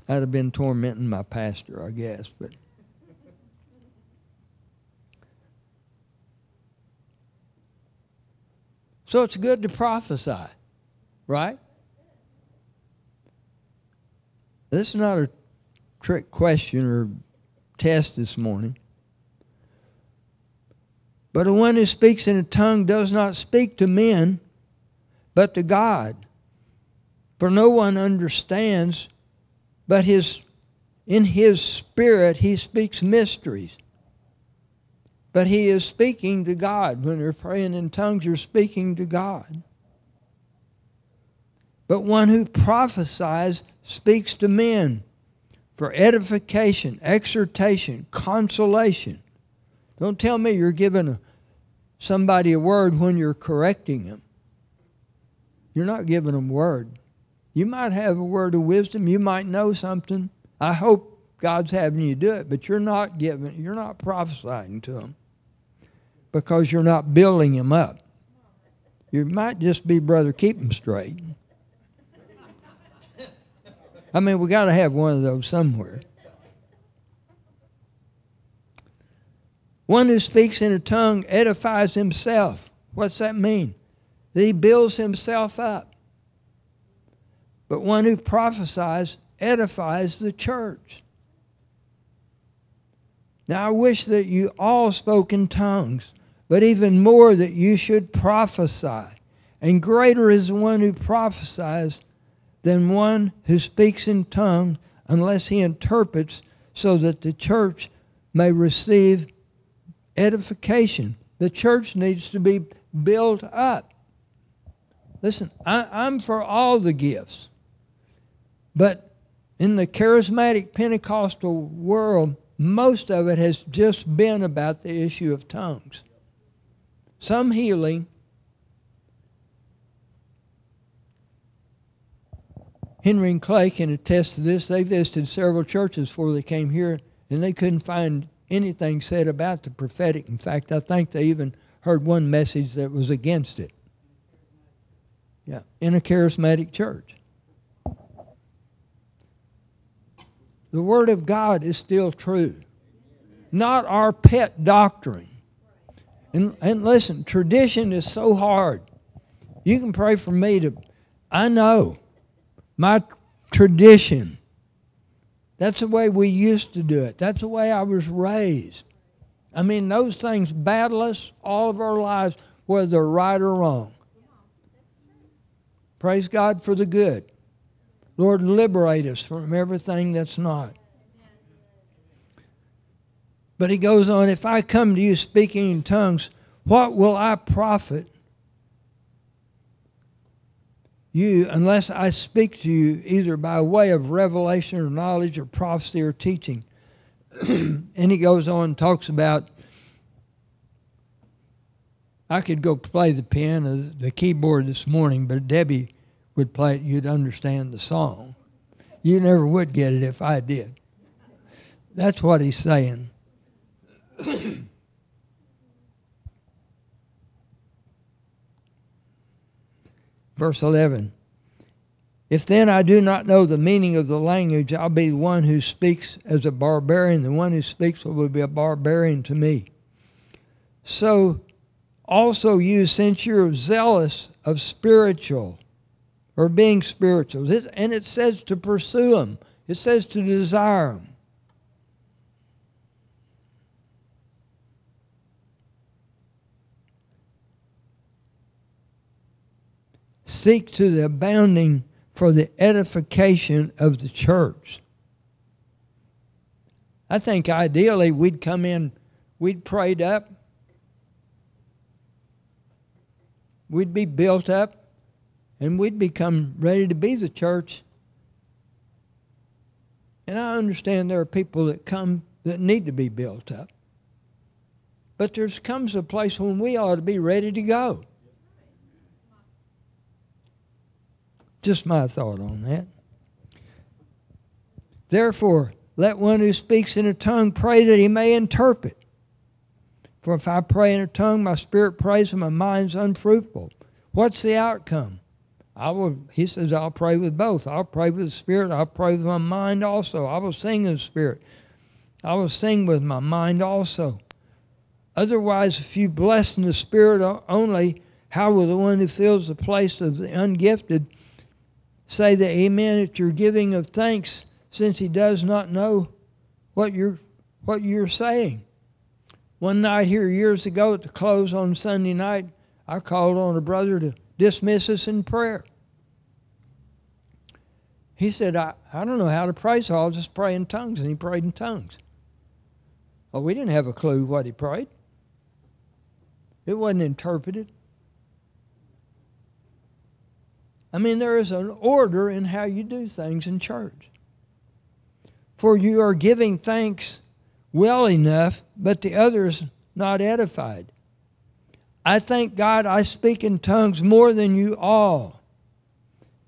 I'd 0.08 0.14
have 0.14 0.32
been 0.32 0.50
tormenting 0.50 1.08
my 1.08 1.22
pastor, 1.22 1.84
I 1.84 1.92
guess, 1.92 2.28
but. 2.40 2.50
So 9.06 9.22
it's 9.22 9.36
good 9.36 9.62
to 9.62 9.68
prophesy, 9.68 10.36
right? 11.26 11.58
This 14.70 14.90
is 14.90 14.94
not 14.96 15.18
a 15.18 15.30
trick 16.00 16.30
question 16.30 16.86
or 16.86 17.08
test 17.78 18.16
this 18.16 18.36
morning. 18.36 18.78
But 21.32 21.44
the 21.44 21.52
one 21.52 21.74
who 21.74 21.86
speaks 21.86 22.28
in 22.28 22.36
a 22.36 22.42
tongue 22.42 22.86
does 22.86 23.12
not 23.12 23.36
speak 23.36 23.76
to 23.78 23.86
men, 23.86 24.40
but 25.34 25.54
to 25.54 25.62
God. 25.62 26.26
For 27.38 27.50
no 27.50 27.70
one 27.70 27.96
understands, 27.96 29.08
but 29.88 30.04
his, 30.04 30.40
in 31.06 31.24
his 31.24 31.60
spirit 31.60 32.38
he 32.38 32.56
speaks 32.56 33.02
mysteries. 33.02 33.76
But 35.34 35.48
he 35.48 35.68
is 35.68 35.84
speaking 35.84 36.44
to 36.44 36.54
God. 36.54 37.04
When 37.04 37.18
you're 37.18 37.32
praying 37.32 37.74
in 37.74 37.90
tongues, 37.90 38.24
you're 38.24 38.36
speaking 38.36 38.94
to 38.94 39.04
God. 39.04 39.64
But 41.88 42.02
one 42.02 42.28
who 42.28 42.44
prophesies 42.44 43.64
speaks 43.82 44.34
to 44.34 44.46
men 44.46 45.02
for 45.76 45.92
edification, 45.92 47.00
exhortation, 47.02 48.06
consolation. 48.12 49.24
Don't 49.98 50.20
tell 50.20 50.38
me 50.38 50.52
you're 50.52 50.70
giving 50.70 51.18
somebody 51.98 52.52
a 52.52 52.60
word 52.60 53.00
when 53.00 53.18
you're 53.18 53.34
correcting 53.34 54.04
them. 54.04 54.22
You're 55.74 55.84
not 55.84 56.06
giving 56.06 56.32
them 56.34 56.48
word. 56.48 57.00
You 57.54 57.66
might 57.66 57.90
have 57.90 58.18
a 58.18 58.24
word 58.24 58.54
of 58.54 58.60
wisdom. 58.60 59.08
You 59.08 59.18
might 59.18 59.46
know 59.46 59.72
something. 59.72 60.30
I 60.60 60.74
hope 60.74 61.20
God's 61.40 61.72
having 61.72 62.02
you 62.02 62.14
do 62.14 62.34
it, 62.34 62.48
but 62.48 62.68
you're 62.68 62.78
not 62.78 63.18
giving. 63.18 63.60
You're 63.60 63.74
not 63.74 63.98
prophesying 63.98 64.80
to 64.82 64.92
them 64.92 65.16
because 66.34 66.72
you're 66.72 66.82
not 66.82 67.14
building 67.14 67.54
them 67.54 67.72
up. 67.72 68.00
You 69.12 69.24
might 69.24 69.60
just 69.60 69.86
be, 69.86 70.00
brother, 70.00 70.32
keep 70.32 70.58
them 70.58 70.72
straight. 70.72 71.20
I 74.12 74.18
mean, 74.18 74.40
we 74.40 74.48
got 74.48 74.64
to 74.64 74.72
have 74.72 74.92
one 74.92 75.12
of 75.12 75.22
those 75.22 75.46
somewhere. 75.46 76.00
One 79.86 80.08
who 80.08 80.18
speaks 80.18 80.60
in 80.60 80.72
a 80.72 80.80
tongue 80.80 81.24
edifies 81.28 81.94
himself. 81.94 82.68
What's 82.94 83.18
that 83.18 83.36
mean? 83.36 83.76
He 84.34 84.50
builds 84.50 84.96
himself 84.96 85.60
up. 85.60 85.94
But 87.68 87.82
one 87.82 88.04
who 88.04 88.16
prophesies 88.16 89.18
edifies 89.38 90.18
the 90.18 90.32
church. 90.32 91.04
Now, 93.46 93.68
I 93.68 93.70
wish 93.70 94.06
that 94.06 94.26
you 94.26 94.50
all 94.58 94.90
spoke 94.90 95.32
in 95.32 95.46
tongues, 95.46 96.10
but 96.48 96.62
even 96.62 97.02
more 97.02 97.34
that 97.34 97.52
you 97.52 97.76
should 97.76 98.12
prophesy. 98.12 99.06
And 99.60 99.82
greater 99.82 100.30
is 100.30 100.48
the 100.48 100.54
one 100.54 100.80
who 100.80 100.92
prophesies 100.92 102.00
than 102.62 102.92
one 102.92 103.32
who 103.44 103.58
speaks 103.58 104.08
in 104.08 104.24
tongues 104.26 104.78
unless 105.08 105.48
he 105.48 105.60
interprets 105.60 106.42
so 106.74 106.96
that 106.98 107.20
the 107.20 107.32
church 107.32 107.90
may 108.32 108.52
receive 108.52 109.26
edification. 110.16 111.16
The 111.38 111.50
church 111.50 111.96
needs 111.96 112.30
to 112.30 112.40
be 112.40 112.64
built 113.02 113.44
up. 113.44 113.92
Listen, 115.22 115.50
I, 115.64 115.88
I'm 115.90 116.20
for 116.20 116.42
all 116.42 116.78
the 116.78 116.92
gifts. 116.92 117.48
But 118.76 119.14
in 119.58 119.76
the 119.76 119.86
charismatic 119.86 120.72
Pentecostal 120.72 121.62
world, 121.62 122.36
most 122.58 123.10
of 123.10 123.28
it 123.28 123.38
has 123.38 123.64
just 123.70 124.16
been 124.16 124.42
about 124.42 124.82
the 124.82 125.02
issue 125.02 125.32
of 125.32 125.48
tongues. 125.48 126.02
Some 127.24 127.52
healing. 127.52 128.06
Henry 133.02 133.30
and 133.30 133.40
Clay 133.40 133.70
can 133.70 133.88
attest 133.88 134.34
to 134.34 134.42
this. 134.42 134.68
They 134.68 134.82
visited 134.82 135.26
several 135.26 135.64
churches 135.64 136.10
before 136.10 136.34
they 136.34 136.42
came 136.42 136.68
here, 136.68 137.00
and 137.30 137.42
they 137.42 137.54
couldn't 137.54 137.80
find 137.80 138.28
anything 138.50 139.00
said 139.00 139.26
about 139.26 139.62
the 139.62 139.70
prophetic. 139.70 140.28
In 140.28 140.36
fact, 140.36 140.70
I 140.70 140.80
think 140.80 141.12
they 141.12 141.24
even 141.24 141.54
heard 141.80 142.04
one 142.04 142.30
message 142.30 142.74
that 142.74 142.92
was 142.92 143.08
against 143.08 143.58
it. 143.58 143.72
Yeah, 145.46 145.60
in 145.80 145.94
a 145.94 146.02
charismatic 146.02 146.72
church. 146.72 147.16
The 150.72 150.82
Word 150.82 151.08
of 151.08 151.24
God 151.24 151.64
is 151.64 151.78
still 151.78 152.12
true, 152.12 152.60
not 153.50 153.86
our 153.86 154.12
pet 154.12 154.62
doctrine. 154.62 155.28
And, 156.34 156.56
and 156.60 156.84
listen, 156.84 157.22
tradition 157.22 157.92
is 157.92 158.10
so 158.10 158.34
hard. 158.34 158.82
You 159.62 159.78
can 159.78 159.92
pray 159.92 160.16
for 160.16 160.32
me 160.32 160.58
to, 160.60 160.74
I 161.30 161.48
know 161.48 161.98
my 162.76 163.04
tradition. 163.52 164.38
That's 165.58 165.78
the 165.78 165.86
way 165.86 166.08
we 166.08 166.28
used 166.28 166.74
to 166.74 166.82
do 166.82 167.04
it. 167.04 167.18
That's 167.18 167.40
the 167.40 167.48
way 167.48 167.70
I 167.70 167.82
was 167.82 168.08
raised. 168.08 168.82
I 169.54 169.62
mean, 169.62 169.88
those 169.88 170.16
things 170.16 170.50
battle 170.50 171.02
us 171.02 171.30
all 171.44 171.70
of 171.70 171.80
our 171.80 171.94
lives, 171.94 172.36
whether 172.66 172.86
they're 172.88 173.06
right 173.06 173.40
or 173.40 173.54
wrong. 173.54 173.94
Praise 176.00 176.26
God 176.26 176.64
for 176.64 176.74
the 176.74 176.84
good. 176.84 177.30
Lord, 178.16 178.42
liberate 178.42 179.06
us 179.06 179.22
from 179.22 179.54
everything 179.54 180.10
that's 180.10 180.36
not. 180.36 180.74
But 183.58 183.70
he 183.70 183.78
goes 183.78 184.08
on, 184.08 184.28
if 184.28 184.44
I 184.44 184.62
come 184.62 184.94
to 184.94 185.00
you 185.00 185.16
speaking 185.16 185.70
in 185.70 185.82
tongues, 185.82 186.30
what 186.64 186.94
will 186.94 187.16
I 187.16 187.36
profit 187.36 188.08
you 191.12 191.46
unless 191.48 191.90
I 191.90 192.10
speak 192.10 192.60
to 192.62 192.68
you 192.68 193.00
either 193.04 193.36
by 193.36 193.60
way 193.60 193.90
of 193.90 194.10
revelation 194.10 194.80
or 194.80 194.90
knowledge 194.90 195.38
or 195.38 195.44
prophecy 195.44 196.02
or 196.02 196.12
teaching? 196.12 196.64
and 197.48 198.10
he 198.10 198.18
goes 198.18 198.48
on 198.48 198.64
and 198.64 198.78
talks 198.78 199.08
about 199.08 199.48
I 202.28 202.40
could 202.40 202.62
go 202.62 202.74
play 202.74 203.12
the 203.12 203.22
piano, 203.22 203.76
the 203.76 204.10
keyboard 204.10 204.66
this 204.66 204.86
morning, 204.86 205.26
but 205.26 205.46
Debbie 205.46 205.94
would 206.34 206.52
play 206.52 206.76
it, 206.76 206.82
you'd 206.82 207.06
understand 207.06 207.72
the 207.72 207.78
song. 207.78 208.34
You 209.02 209.20
never 209.20 209.46
would 209.46 209.72
get 209.72 209.92
it 209.92 210.02
if 210.02 210.22
I 210.22 210.40
did. 210.40 210.80
That's 211.94 212.22
what 212.22 212.40
he's 212.40 212.56
saying. 212.56 213.10
Verse 220.36 220.62
11 220.62 221.12
If 222.30 222.46
then 222.46 222.68
I 222.68 222.82
do 222.82 223.00
not 223.00 223.26
know 223.26 223.46
the 223.46 223.58
meaning 223.58 223.96
of 223.96 224.08
the 224.08 224.18
language, 224.18 224.72
I'll 224.72 224.88
be 224.88 225.10
the 225.10 225.16
one 225.16 225.42
who 225.44 225.60
speaks 225.60 226.18
as 226.24 226.46
a 226.46 226.52
barbarian. 226.52 227.22
The 227.22 227.32
one 227.32 227.52
who 227.52 227.62
speaks 227.62 228.04
will 228.04 228.28
be 228.28 228.40
a 228.40 228.48
barbarian 228.48 229.22
to 229.24 229.34
me. 229.34 229.66
So 230.84 231.40
also 232.04 232.58
you, 232.58 232.86
since 232.86 233.24
you're 233.24 233.54
zealous 233.54 234.30
of 234.44 234.60
spiritual, 234.60 235.58
or 236.36 236.48
being 236.48 236.82
spiritual. 236.82 237.50
And 237.74 237.92
it 237.92 238.04
says 238.04 238.42
to 238.44 238.56
pursue 238.56 239.16
them, 239.16 239.38
it 239.68 239.76
says 239.76 240.06
to 240.06 240.22
desire 240.22 240.94
them. 240.94 241.08
Seek 250.34 250.72
to 250.72 250.90
the 250.90 251.04
abounding 251.04 251.84
for 252.16 252.32
the 252.32 252.50
edification 252.60 253.72
of 253.78 253.98
the 253.98 254.08
church. 254.08 254.80
I 257.08 257.18
think 257.20 257.48
ideally 257.48 258.10
we'd 258.10 258.40
come 258.40 258.64
in, 258.64 258.92
we'd 259.38 259.64
prayed 259.64 260.02
up, 260.02 260.30
we'd 263.70 263.94
be 263.94 264.06
built 264.06 264.50
up, 264.50 264.88
and 265.60 265.78
we'd 265.78 265.98
become 265.98 266.56
ready 266.58 266.88
to 266.88 266.94
be 266.94 267.14
the 267.14 267.28
church. 267.28 267.84
And 270.26 270.38
I 270.38 270.56
understand 270.56 271.10
there 271.10 271.20
are 271.20 271.26
people 271.26 271.66
that 271.66 271.86
come 271.86 272.22
that 272.42 272.58
need 272.60 272.86
to 272.86 272.92
be 272.92 273.08
built 273.08 273.52
up. 273.52 273.70
But 275.16 275.32
there 275.32 275.48
comes 275.48 275.94
a 275.94 276.02
place 276.02 276.40
when 276.40 276.58
we 276.58 276.76
ought 276.76 276.96
to 276.96 277.02
be 277.02 277.20
ready 277.20 277.52
to 277.52 277.62
go. 277.62 278.04
Just 281.64 281.86
my 281.86 282.06
thought 282.06 282.38
on 282.40 282.62
that. 282.62 282.86
Therefore, 285.08 285.72
let 285.96 286.18
one 286.18 286.40
who 286.40 286.52
speaks 286.52 286.96
in 286.96 287.06
a 287.06 287.14
tongue 287.14 287.52
pray 287.52 287.84
that 287.84 287.98
he 287.98 288.06
may 288.06 288.34
interpret. 288.34 288.98
For 290.22 290.34
if 290.34 290.46
I 290.46 290.60
pray 290.60 290.94
in 290.94 291.00
a 291.00 291.06
tongue, 291.06 291.42
my 291.42 291.54
spirit 291.54 291.92
prays 291.92 292.32
and 292.32 292.40
my 292.40 292.50
mind's 292.50 292.94
unfruitful. 292.94 293.72
What's 294.12 294.42
the 294.42 294.56
outcome? 294.56 295.20
I 295.76 295.90
will, 295.90 296.18
he 296.30 296.46
says, 296.46 296.72
I'll 296.72 296.90
pray 296.90 297.16
with 297.16 297.36
both. 297.36 297.66
I'll 297.66 297.84
pray 297.84 298.10
with 298.10 298.26
the 298.26 298.30
Spirit. 298.30 298.70
I'll 298.70 298.86
pray 298.86 299.12
with 299.16 299.26
my 299.26 299.38
mind 299.38 299.82
also. 299.82 300.26
I 300.26 300.38
will 300.38 300.52
sing 300.52 300.84
in 300.84 300.92
the 300.92 300.98
Spirit. 300.98 301.42
I 302.22 302.34
will 302.34 302.48
sing 302.48 302.86
with 302.86 303.02
my 303.02 303.18
mind 303.18 303.60
also. 303.62 304.20
Otherwise, 305.16 305.80
if 305.80 305.96
you 305.96 306.08
bless 306.08 306.56
in 306.56 306.64
the 306.64 306.74
Spirit 306.74 307.22
only, 307.48 308.02
how 308.28 308.52
will 308.52 308.68
the 308.68 308.76
one 308.76 308.98
who 308.98 309.08
fills 309.08 309.48
the 309.48 309.54
place 309.56 310.00
of 310.00 310.18
the 310.18 310.28
ungifted 310.28 311.06
say 312.14 312.34
the 312.34 312.48
amen 312.48 313.00
at 313.00 313.18
your 313.18 313.30
giving 313.30 313.74
of 313.74 313.88
thanks 313.88 314.44
since 314.70 314.98
he 314.98 315.08
does 315.08 315.42
not 315.42 315.70
know 315.70 316.08
what 316.74 316.94
you're, 316.94 317.18
what 317.64 317.82
you're 317.82 318.08
saying? 318.08 318.64
One 319.58 319.80
night 319.80 320.06
here 320.06 320.28
years 320.28 320.66
ago 320.66 320.94
at 320.94 321.02
the 321.02 321.08
close 321.08 321.52
on 321.52 321.74
Sunday 321.74 322.14
night, 322.14 322.46
I 322.86 323.00
called 323.00 323.36
on 323.36 323.56
a 323.56 323.60
brother 323.60 323.98
to 323.98 324.14
dismiss 324.38 324.88
us 324.88 325.08
in 325.08 325.24
prayer. 325.24 325.64
He 328.14 328.30
said, 328.30 328.56
I, 328.56 328.74
I 328.92 329.04
don't 329.04 329.18
know 329.18 329.26
how 329.26 329.46
to 329.46 329.52
pray, 329.52 329.80
so 329.80 329.94
I'll 329.96 330.10
just 330.10 330.34
pray 330.34 330.54
in 330.54 330.66
tongues. 330.66 331.00
And 331.00 331.08
he 331.08 331.14
prayed 331.14 331.44
in 331.44 331.52
tongues. 331.52 331.98
Well, 333.32 333.42
we 333.42 333.54
didn't 333.54 333.70
have 333.70 333.86
a 333.86 333.92
clue 333.92 334.24
what 334.24 334.46
he 334.46 334.52
prayed, 334.52 334.88
it 336.66 336.74
wasn't 336.74 337.02
interpreted. 337.02 337.72
I 340.94 340.98
mean, 340.98 341.18
there 341.18 341.38
is 341.38 341.50
an 341.50 341.76
order 341.80 342.30
in 342.30 342.44
how 342.44 342.62
you 342.66 342.84
do 342.84 343.08
things 343.08 343.48
in 343.48 343.58
church. 343.58 344.10
For 345.56 345.76
you 345.76 346.00
are 346.00 346.14
giving 346.14 346.56
thanks 346.56 347.20
well 347.72 348.08
enough, 348.08 348.62
but 348.76 349.02
the 349.02 349.16
others 349.16 349.64
not 349.96 350.20
edified. 350.20 350.92
I 352.06 352.20
thank 352.20 352.54
God 352.54 352.86
I 352.86 353.02
speak 353.02 353.42
in 353.42 353.58
tongues 353.58 354.04
more 354.04 354.32
than 354.32 354.54
you 354.54 354.76
all. 354.76 355.42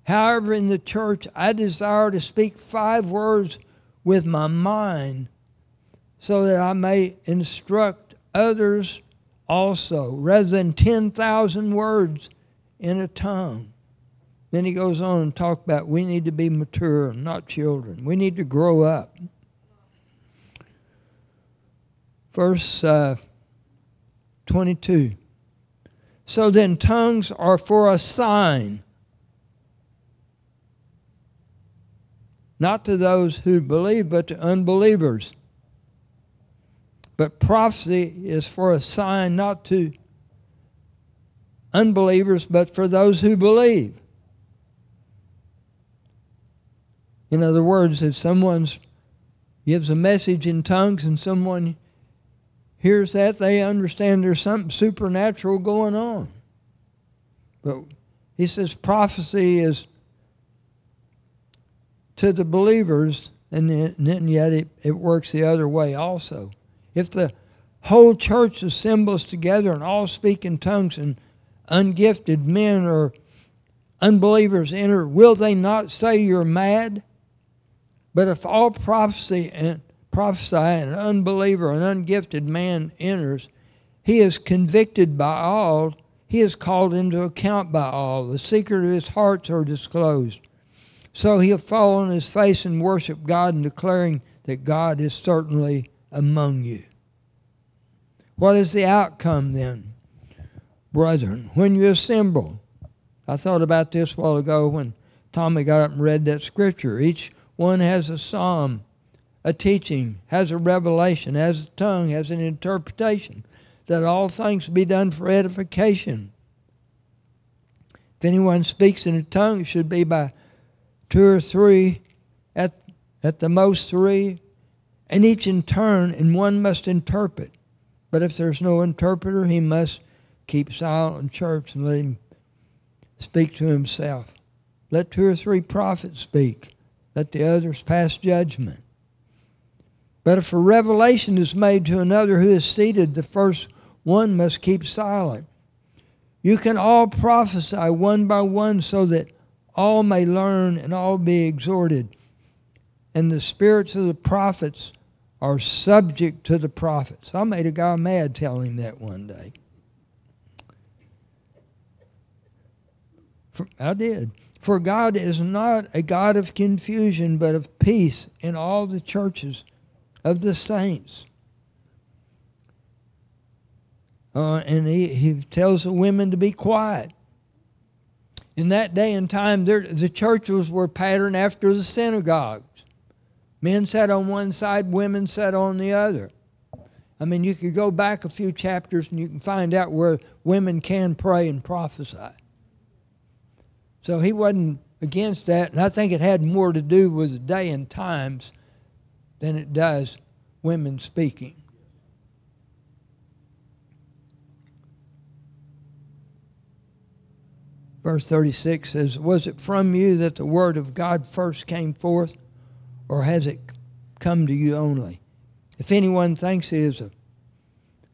However, 0.03 0.53
in 0.53 0.69
the 0.69 0.79
church, 0.79 1.27
I 1.35 1.51
desire 1.51 2.09
to 2.11 2.21
speak 2.21 2.61
five 2.61 3.09
words 3.09 3.59
with 4.05 4.25
my 4.25 4.47
mind 4.47 5.27
so 6.19 6.45
that 6.45 6.61
I 6.61 6.71
may 6.71 7.17
instruct 7.25 8.15
others 8.33 9.01
also, 9.49 10.13
rather 10.13 10.47
than 10.47 10.71
10,000 10.71 11.75
words 11.75 12.29
in 12.79 13.01
a 13.01 13.09
tongue. 13.09 13.73
Then 14.51 14.63
he 14.63 14.73
goes 14.73 15.01
on 15.01 15.21
and 15.23 15.35
talk 15.35 15.63
about 15.65 15.87
we 15.87 16.05
need 16.05 16.25
to 16.25 16.31
be 16.31 16.49
mature, 16.49 17.13
not 17.13 17.47
children. 17.47 18.05
We 18.05 18.15
need 18.15 18.37
to 18.37 18.43
grow 18.43 18.81
up. 18.81 19.15
Verse 22.33 22.83
uh, 22.83 23.15
22. 24.45 25.15
So 26.25 26.49
then, 26.49 26.77
tongues 26.77 27.31
are 27.31 27.57
for 27.57 27.91
a 27.91 27.97
sign, 27.97 28.83
not 32.59 32.85
to 32.85 32.97
those 32.97 33.37
who 33.37 33.61
believe, 33.61 34.09
but 34.09 34.27
to 34.27 34.39
unbelievers. 34.39 35.33
But 37.15 37.39
prophecy 37.39 38.13
is 38.25 38.47
for 38.47 38.73
a 38.73 38.81
sign, 38.81 39.35
not 39.35 39.65
to 39.65 39.93
unbelievers, 41.73 42.45
but 42.45 42.75
for 42.75 42.87
those 42.87 43.21
who 43.21 43.35
believe. 43.37 43.95
In 47.29 47.43
other 47.43 47.63
words, 47.63 48.01
if 48.01 48.15
someone 48.15 48.67
gives 49.65 49.89
a 49.89 49.95
message 49.95 50.47
in 50.47 50.63
tongues 50.63 51.03
and 51.03 51.19
someone 51.19 51.75
hears 52.77 53.13
that, 53.13 53.37
they 53.37 53.61
understand 53.61 54.23
there's 54.23 54.41
something 54.41 54.71
supernatural 54.71 55.59
going 55.59 55.95
on. 55.95 56.29
But 57.61 57.83
he 58.37 58.47
says 58.47 58.73
prophecy 58.73 59.59
is 59.59 59.87
to 62.15 62.31
the 62.31 62.45
believers, 62.45 63.29
and 63.51 63.69
then 63.69 64.27
yet 64.27 64.53
it, 64.53 64.69
it 64.83 64.91
works 64.91 65.31
the 65.31 65.43
other 65.43 65.67
way 65.67 65.95
also. 65.95 66.51
If 66.95 67.09
the 67.11 67.33
whole 67.81 68.15
church 68.15 68.63
assembles 68.63 69.23
together 69.23 69.71
and 69.73 69.83
all 69.83 70.07
speak 70.07 70.45
in 70.45 70.57
tongues 70.57 70.97
and 70.97 71.19
ungifted 71.69 72.45
men 72.45 72.85
or 72.85 73.13
unbelievers 74.01 74.71
enter, 74.71 75.07
will 75.07 75.35
they 75.35 75.55
not 75.55 75.91
say 75.91 76.17
you're 76.17 76.45
mad? 76.45 77.03
But 78.13 78.27
if 78.27 78.45
all 78.45 78.71
prophecy 78.71 79.49
and 79.53 79.81
prophesy 80.11 80.55
and 80.55 80.91
an 80.91 80.97
unbeliever, 80.97 81.71
an 81.71 81.81
ungifted 81.81 82.43
man 82.43 82.91
enters, 82.99 83.49
he 84.01 84.19
is 84.19 84.37
convicted 84.37 85.17
by 85.17 85.41
all, 85.41 85.93
he 86.27 86.41
is 86.41 86.55
called 86.55 86.93
into 86.93 87.21
account 87.21 87.71
by 87.71 87.89
all. 87.89 88.27
The 88.27 88.39
secret 88.39 88.83
of 88.83 88.91
his 88.91 89.09
hearts 89.09 89.49
are 89.49 89.63
disclosed. 89.63 90.41
So 91.13 91.39
he'll 91.39 91.57
fall 91.57 91.97
on 91.97 92.09
his 92.09 92.29
face 92.29 92.65
and 92.65 92.81
worship 92.81 93.23
God 93.23 93.53
and 93.53 93.63
declaring 93.63 94.21
that 94.43 94.63
God 94.63 95.01
is 95.01 95.13
certainly 95.13 95.91
among 96.11 96.63
you. 96.63 96.83
What 98.35 98.55
is 98.55 98.71
the 98.71 98.85
outcome 98.85 99.53
then? 99.53 99.93
Brethren, 100.93 101.49
when 101.53 101.75
you 101.75 101.87
assemble, 101.87 102.61
I 103.27 103.35
thought 103.35 103.61
about 103.61 103.91
this 103.91 104.13
a 104.13 104.15
while 104.15 104.37
ago 104.37 104.67
when 104.67 104.93
Tommy 105.33 105.63
got 105.63 105.81
up 105.81 105.91
and 105.91 106.01
read 106.01 106.25
that 106.25 106.43
scripture. 106.43 106.99
Each 106.99 107.31
one 107.57 107.81
has 107.81 108.09
a 108.09 108.17
psalm, 108.17 108.85
a 109.43 109.51
teaching, 109.51 110.19
has 110.27 110.51
a 110.51 110.57
revelation, 110.57 111.35
has 111.35 111.63
a 111.63 111.69
tongue, 111.71 112.09
has 112.09 112.31
an 112.31 112.39
interpretation, 112.39 113.45
that 113.87 114.03
all 114.03 114.29
things 114.29 114.69
be 114.69 114.85
done 114.85 115.11
for 115.11 115.27
edification. 115.27 116.31
If 118.19 118.25
anyone 118.25 118.63
speaks 118.63 119.05
in 119.05 119.15
a 119.15 119.23
tongue, 119.23 119.61
it 119.61 119.67
should 119.67 119.89
be 119.89 120.03
by 120.03 120.33
two 121.09 121.25
or 121.25 121.41
three, 121.41 122.01
at, 122.55 122.73
at 123.23 123.39
the 123.39 123.49
most 123.49 123.89
three, 123.89 124.39
and 125.09 125.25
each 125.25 125.47
in 125.47 125.63
turn, 125.63 126.11
and 126.11 126.35
one 126.35 126.61
must 126.61 126.87
interpret. 126.87 127.51
But 128.11 128.23
if 128.23 128.37
there's 128.37 128.61
no 128.61 128.81
interpreter, 128.81 129.45
he 129.45 129.59
must 129.59 129.99
keep 130.47 130.71
silent 130.71 131.21
in 131.21 131.29
church 131.29 131.75
and 131.75 131.85
let 131.85 131.97
him 131.97 132.17
speak 133.19 133.55
to 133.55 133.65
himself. 133.65 134.33
Let 134.91 135.11
two 135.11 135.25
or 135.25 135.35
three 135.35 135.61
prophets 135.61 136.21
speak. 136.21 136.76
Let 137.17 137.31
the 137.31 137.45
others 137.45 137.81
pass 137.81 138.15
judgment. 138.15 138.83
But 140.23 140.37
if 140.37 140.53
a 140.53 140.57
revelation 140.57 141.39
is 141.39 141.55
made 141.55 141.83
to 141.87 141.99
another 141.99 142.37
who 142.37 142.51
is 142.51 142.63
seated, 142.63 143.15
the 143.15 143.23
first 143.23 143.69
one 144.03 144.37
must 144.37 144.61
keep 144.61 144.85
silent. 144.85 145.47
You 146.43 146.59
can 146.59 146.77
all 146.77 147.07
prophesy 147.07 147.89
one 147.89 148.27
by 148.27 148.41
one 148.41 148.83
so 148.83 149.03
that 149.07 149.31
all 149.73 150.03
may 150.03 150.27
learn 150.27 150.77
and 150.77 150.93
all 150.93 151.17
be 151.17 151.47
exhorted. 151.47 152.15
And 153.15 153.31
the 153.31 153.41
spirits 153.41 153.95
of 153.95 154.05
the 154.05 154.13
prophets 154.13 154.93
are 155.41 155.57
subject 155.57 156.45
to 156.45 156.59
the 156.59 156.69
prophets. 156.69 157.31
I 157.33 157.43
made 157.45 157.65
a 157.65 157.71
guy 157.71 157.95
mad 157.95 158.35
telling 158.35 158.67
him 158.67 158.75
that 158.75 159.01
one 159.01 159.25
day. 159.25 159.53
I 163.79 163.95
did. 163.95 164.29
For 164.61 164.79
God 164.79 165.15
is 165.15 165.39
not 165.39 165.87
a 165.93 166.01
God 166.01 166.35
of 166.35 166.53
confusion, 166.53 167.37
but 167.37 167.55
of 167.55 167.77
peace 167.79 168.29
in 168.41 168.55
all 168.55 168.87
the 168.87 168.99
churches 168.99 169.63
of 170.23 170.41
the 170.41 170.55
saints. 170.55 171.25
Uh, 174.35 174.57
and 174.57 174.87
he, 174.87 175.07
he 175.07 175.41
tells 175.41 175.83
the 175.83 175.91
women 175.91 176.31
to 176.31 176.37
be 176.37 176.51
quiet. 176.51 177.11
In 178.55 178.69
that 178.69 178.93
day 178.93 179.13
and 179.13 179.29
time, 179.29 179.65
there, 179.65 179.81
the 179.81 180.09
churches 180.09 180.69
were 180.69 180.87
patterned 180.87 181.37
after 181.37 181.73
the 181.73 181.83
synagogues. 181.83 182.83
Men 183.61 183.85
sat 183.85 184.09
on 184.09 184.27
one 184.27 184.51
side, 184.51 184.91
women 184.91 185.27
sat 185.27 185.55
on 185.55 185.77
the 185.77 185.93
other. 185.93 186.29
I 187.19 187.25
mean, 187.25 187.43
you 187.43 187.55
could 187.55 187.73
go 187.73 187.89
back 187.89 188.25
a 188.25 188.29
few 188.29 188.51
chapters 188.51 189.07
and 189.09 189.19
you 189.19 189.27
can 189.27 189.39
find 189.39 189.73
out 189.73 189.91
where 189.91 190.19
women 190.43 190.81
can 190.81 191.15
pray 191.15 191.47
and 191.47 191.63
prophesy. 191.63 192.17
So 194.07 194.21
he 194.21 194.31
wasn't 194.31 194.79
against 195.01 195.47
that, 195.47 195.73
and 195.73 195.81
I 195.81 195.89
think 195.89 196.13
it 196.13 196.21
had 196.21 196.41
more 196.41 196.71
to 196.71 196.81
do 196.81 197.11
with 197.11 197.33
the 197.33 197.39
day 197.39 197.67
and 197.67 197.89
times 197.89 198.53
than 199.39 199.57
it 199.57 199.73
does 199.73 200.17
women 200.63 200.97
speaking. 200.97 201.61
Verse 208.01 208.25
36 208.29 208.91
says, 208.91 209.19
Was 209.19 209.45
it 209.45 209.59
from 209.59 209.93
you 209.93 210.15
that 210.19 210.37
the 210.37 210.45
word 210.45 210.77
of 210.77 210.93
God 210.93 211.27
first 211.27 211.67
came 211.67 211.93
forth? 211.93 212.37
or 213.09 213.23
has 213.23 213.45
it 213.45 213.59
come 214.21 214.47
to 214.47 214.53
you 214.53 214.77
only? 214.77 215.19
If 215.77 215.91
anyone 215.91 216.37
thinks 216.37 216.69
he 216.69 216.77
is 216.77 217.01
a, 217.01 217.11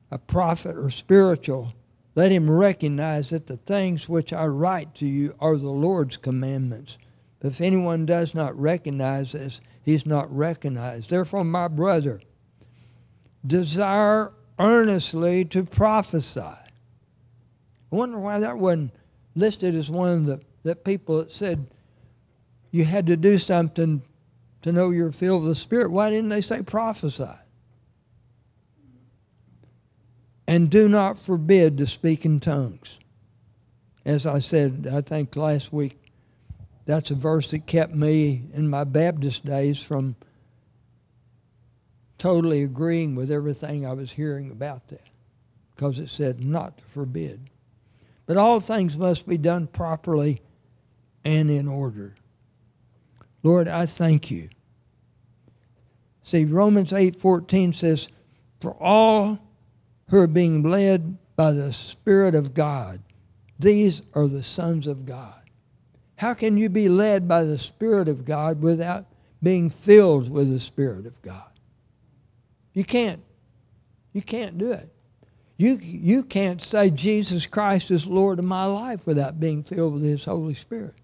a 0.10 0.18
prophet 0.18 0.76
or 0.76 0.90
spiritual, 0.90 1.76
let 2.16 2.32
him 2.32 2.50
recognize 2.50 3.30
that 3.30 3.48
the 3.48 3.58
things 3.58 4.08
which 4.08 4.34
I 4.34 4.46
write 4.46 4.96
to 4.96 5.06
you 5.06 5.36
are 5.40 5.58
the 5.58 5.70
Lord's 5.70 6.18
commandments. 6.18 6.98
If 7.42 7.60
anyone 7.60 8.06
does 8.06 8.34
not 8.34 8.58
recognize 8.58 9.34
this, 9.34 9.60
he's 9.84 10.06
not 10.06 10.34
recognized. 10.36 11.10
Therefore, 11.10 11.44
my 11.44 11.68
brother, 11.68 12.22
desire 13.46 14.32
earnestly 14.60 15.44
to 15.46 15.66
prophesy. 15.66 16.40
I 16.40 16.60
wonder 17.90 18.18
why 18.18 18.40
that 18.40 18.58
wasn't 18.58 18.92
listed 19.36 19.76
as 19.76 19.90
one 19.90 20.12
of 20.12 20.26
the, 20.26 20.42
the 20.64 20.76
people 20.76 21.18
that 21.18 21.34
said 21.34 21.68
you 22.72 22.86
had 22.86 23.08
to 23.08 23.18
do 23.18 23.38
something 23.38 24.02
to 24.62 24.72
know 24.72 24.92
you're 24.92 25.12
filled 25.12 25.44
with 25.44 25.52
the 25.52 25.56
Spirit, 25.56 25.92
why 25.92 26.10
didn't 26.10 26.30
they 26.30 26.42
say 26.42 26.62
prophesy? 26.62 27.28
And 30.54 30.70
do 30.70 30.88
not 30.88 31.18
forbid 31.18 31.80
to 31.80 31.88
speak 31.88 32.26
in 32.26 32.40
tongues. 32.40 33.00
As 34.06 34.28
I 34.28 34.38
said, 34.38 34.88
I 34.88 35.02
think 35.02 35.36
last 35.36 35.74
week, 35.74 35.98
that's 36.86 37.10
a 37.10 37.16
verse 37.16 37.50
that 37.50 37.66
kept 37.66 37.96
me 37.96 38.44
in 38.54 38.70
my 38.70 38.84
Baptist 38.84 39.44
days 39.44 39.82
from 39.82 40.16
totally 42.20 42.62
agreeing 42.62 43.16
with 43.16 43.32
everything 43.32 43.84
I 43.84 43.94
was 43.94 44.12
hearing 44.12 44.52
about 44.52 44.90
that. 44.90 45.08
Because 45.76 45.98
it 45.98 46.12
said 46.12 46.46
not 46.46 46.78
to 46.78 46.84
forbid. 46.84 47.50
But 48.28 48.38
all 48.38 48.60
things 48.60 48.96
must 48.96 49.28
be 49.28 49.40
done 49.40 49.66
properly 49.66 50.40
and 51.26 51.50
in 51.50 51.68
order. 51.68 52.14
Lord, 53.42 53.68
I 53.68 53.88
thank 53.88 54.30
you. 54.30 54.50
See, 56.24 56.46
Romans 56.46 56.94
8:14 56.94 57.74
says, 57.74 58.08
"For 58.62 58.76
all 58.80 59.40
who 60.10 60.20
are 60.20 60.28
being 60.28 60.64
led 60.64 61.18
by 61.36 61.52
the 61.52 61.74
Spirit 61.74 62.36
of 62.36 62.54
God, 62.54 63.02
these 63.60 64.02
are 64.14 64.28
the 64.28 64.44
sons 64.44 64.88
of 64.88 65.06
God." 65.06 65.44
How 66.16 66.34
can 66.34 66.58
you 66.58 66.70
be 66.70 66.88
led 66.88 67.28
by 67.28 67.44
the 67.44 67.60
Spirit 67.60 68.08
of 68.08 68.24
God 68.24 68.62
without 68.62 69.06
being 69.42 69.70
filled 69.70 70.30
with 70.30 70.50
the 70.50 70.60
Spirit 70.60 71.06
of 71.06 71.22
God? 71.22 71.52
You 72.74 72.84
can't. 72.84 73.22
You 74.14 74.22
can't 74.22 74.58
do 74.58 74.72
it. 74.72 74.90
You, 75.58 75.78
you 75.82 76.24
can't 76.24 76.62
say 76.62 76.90
Jesus 76.90 77.46
Christ 77.46 77.92
is 77.92 78.06
Lord 78.06 78.40
of 78.40 78.46
my 78.46 78.66
life 78.66 79.06
without 79.06 79.40
being 79.40 79.64
filled 79.64 79.96
with 79.96 80.04
His 80.04 80.26
Holy 80.26 80.56
Spirit 80.56 80.96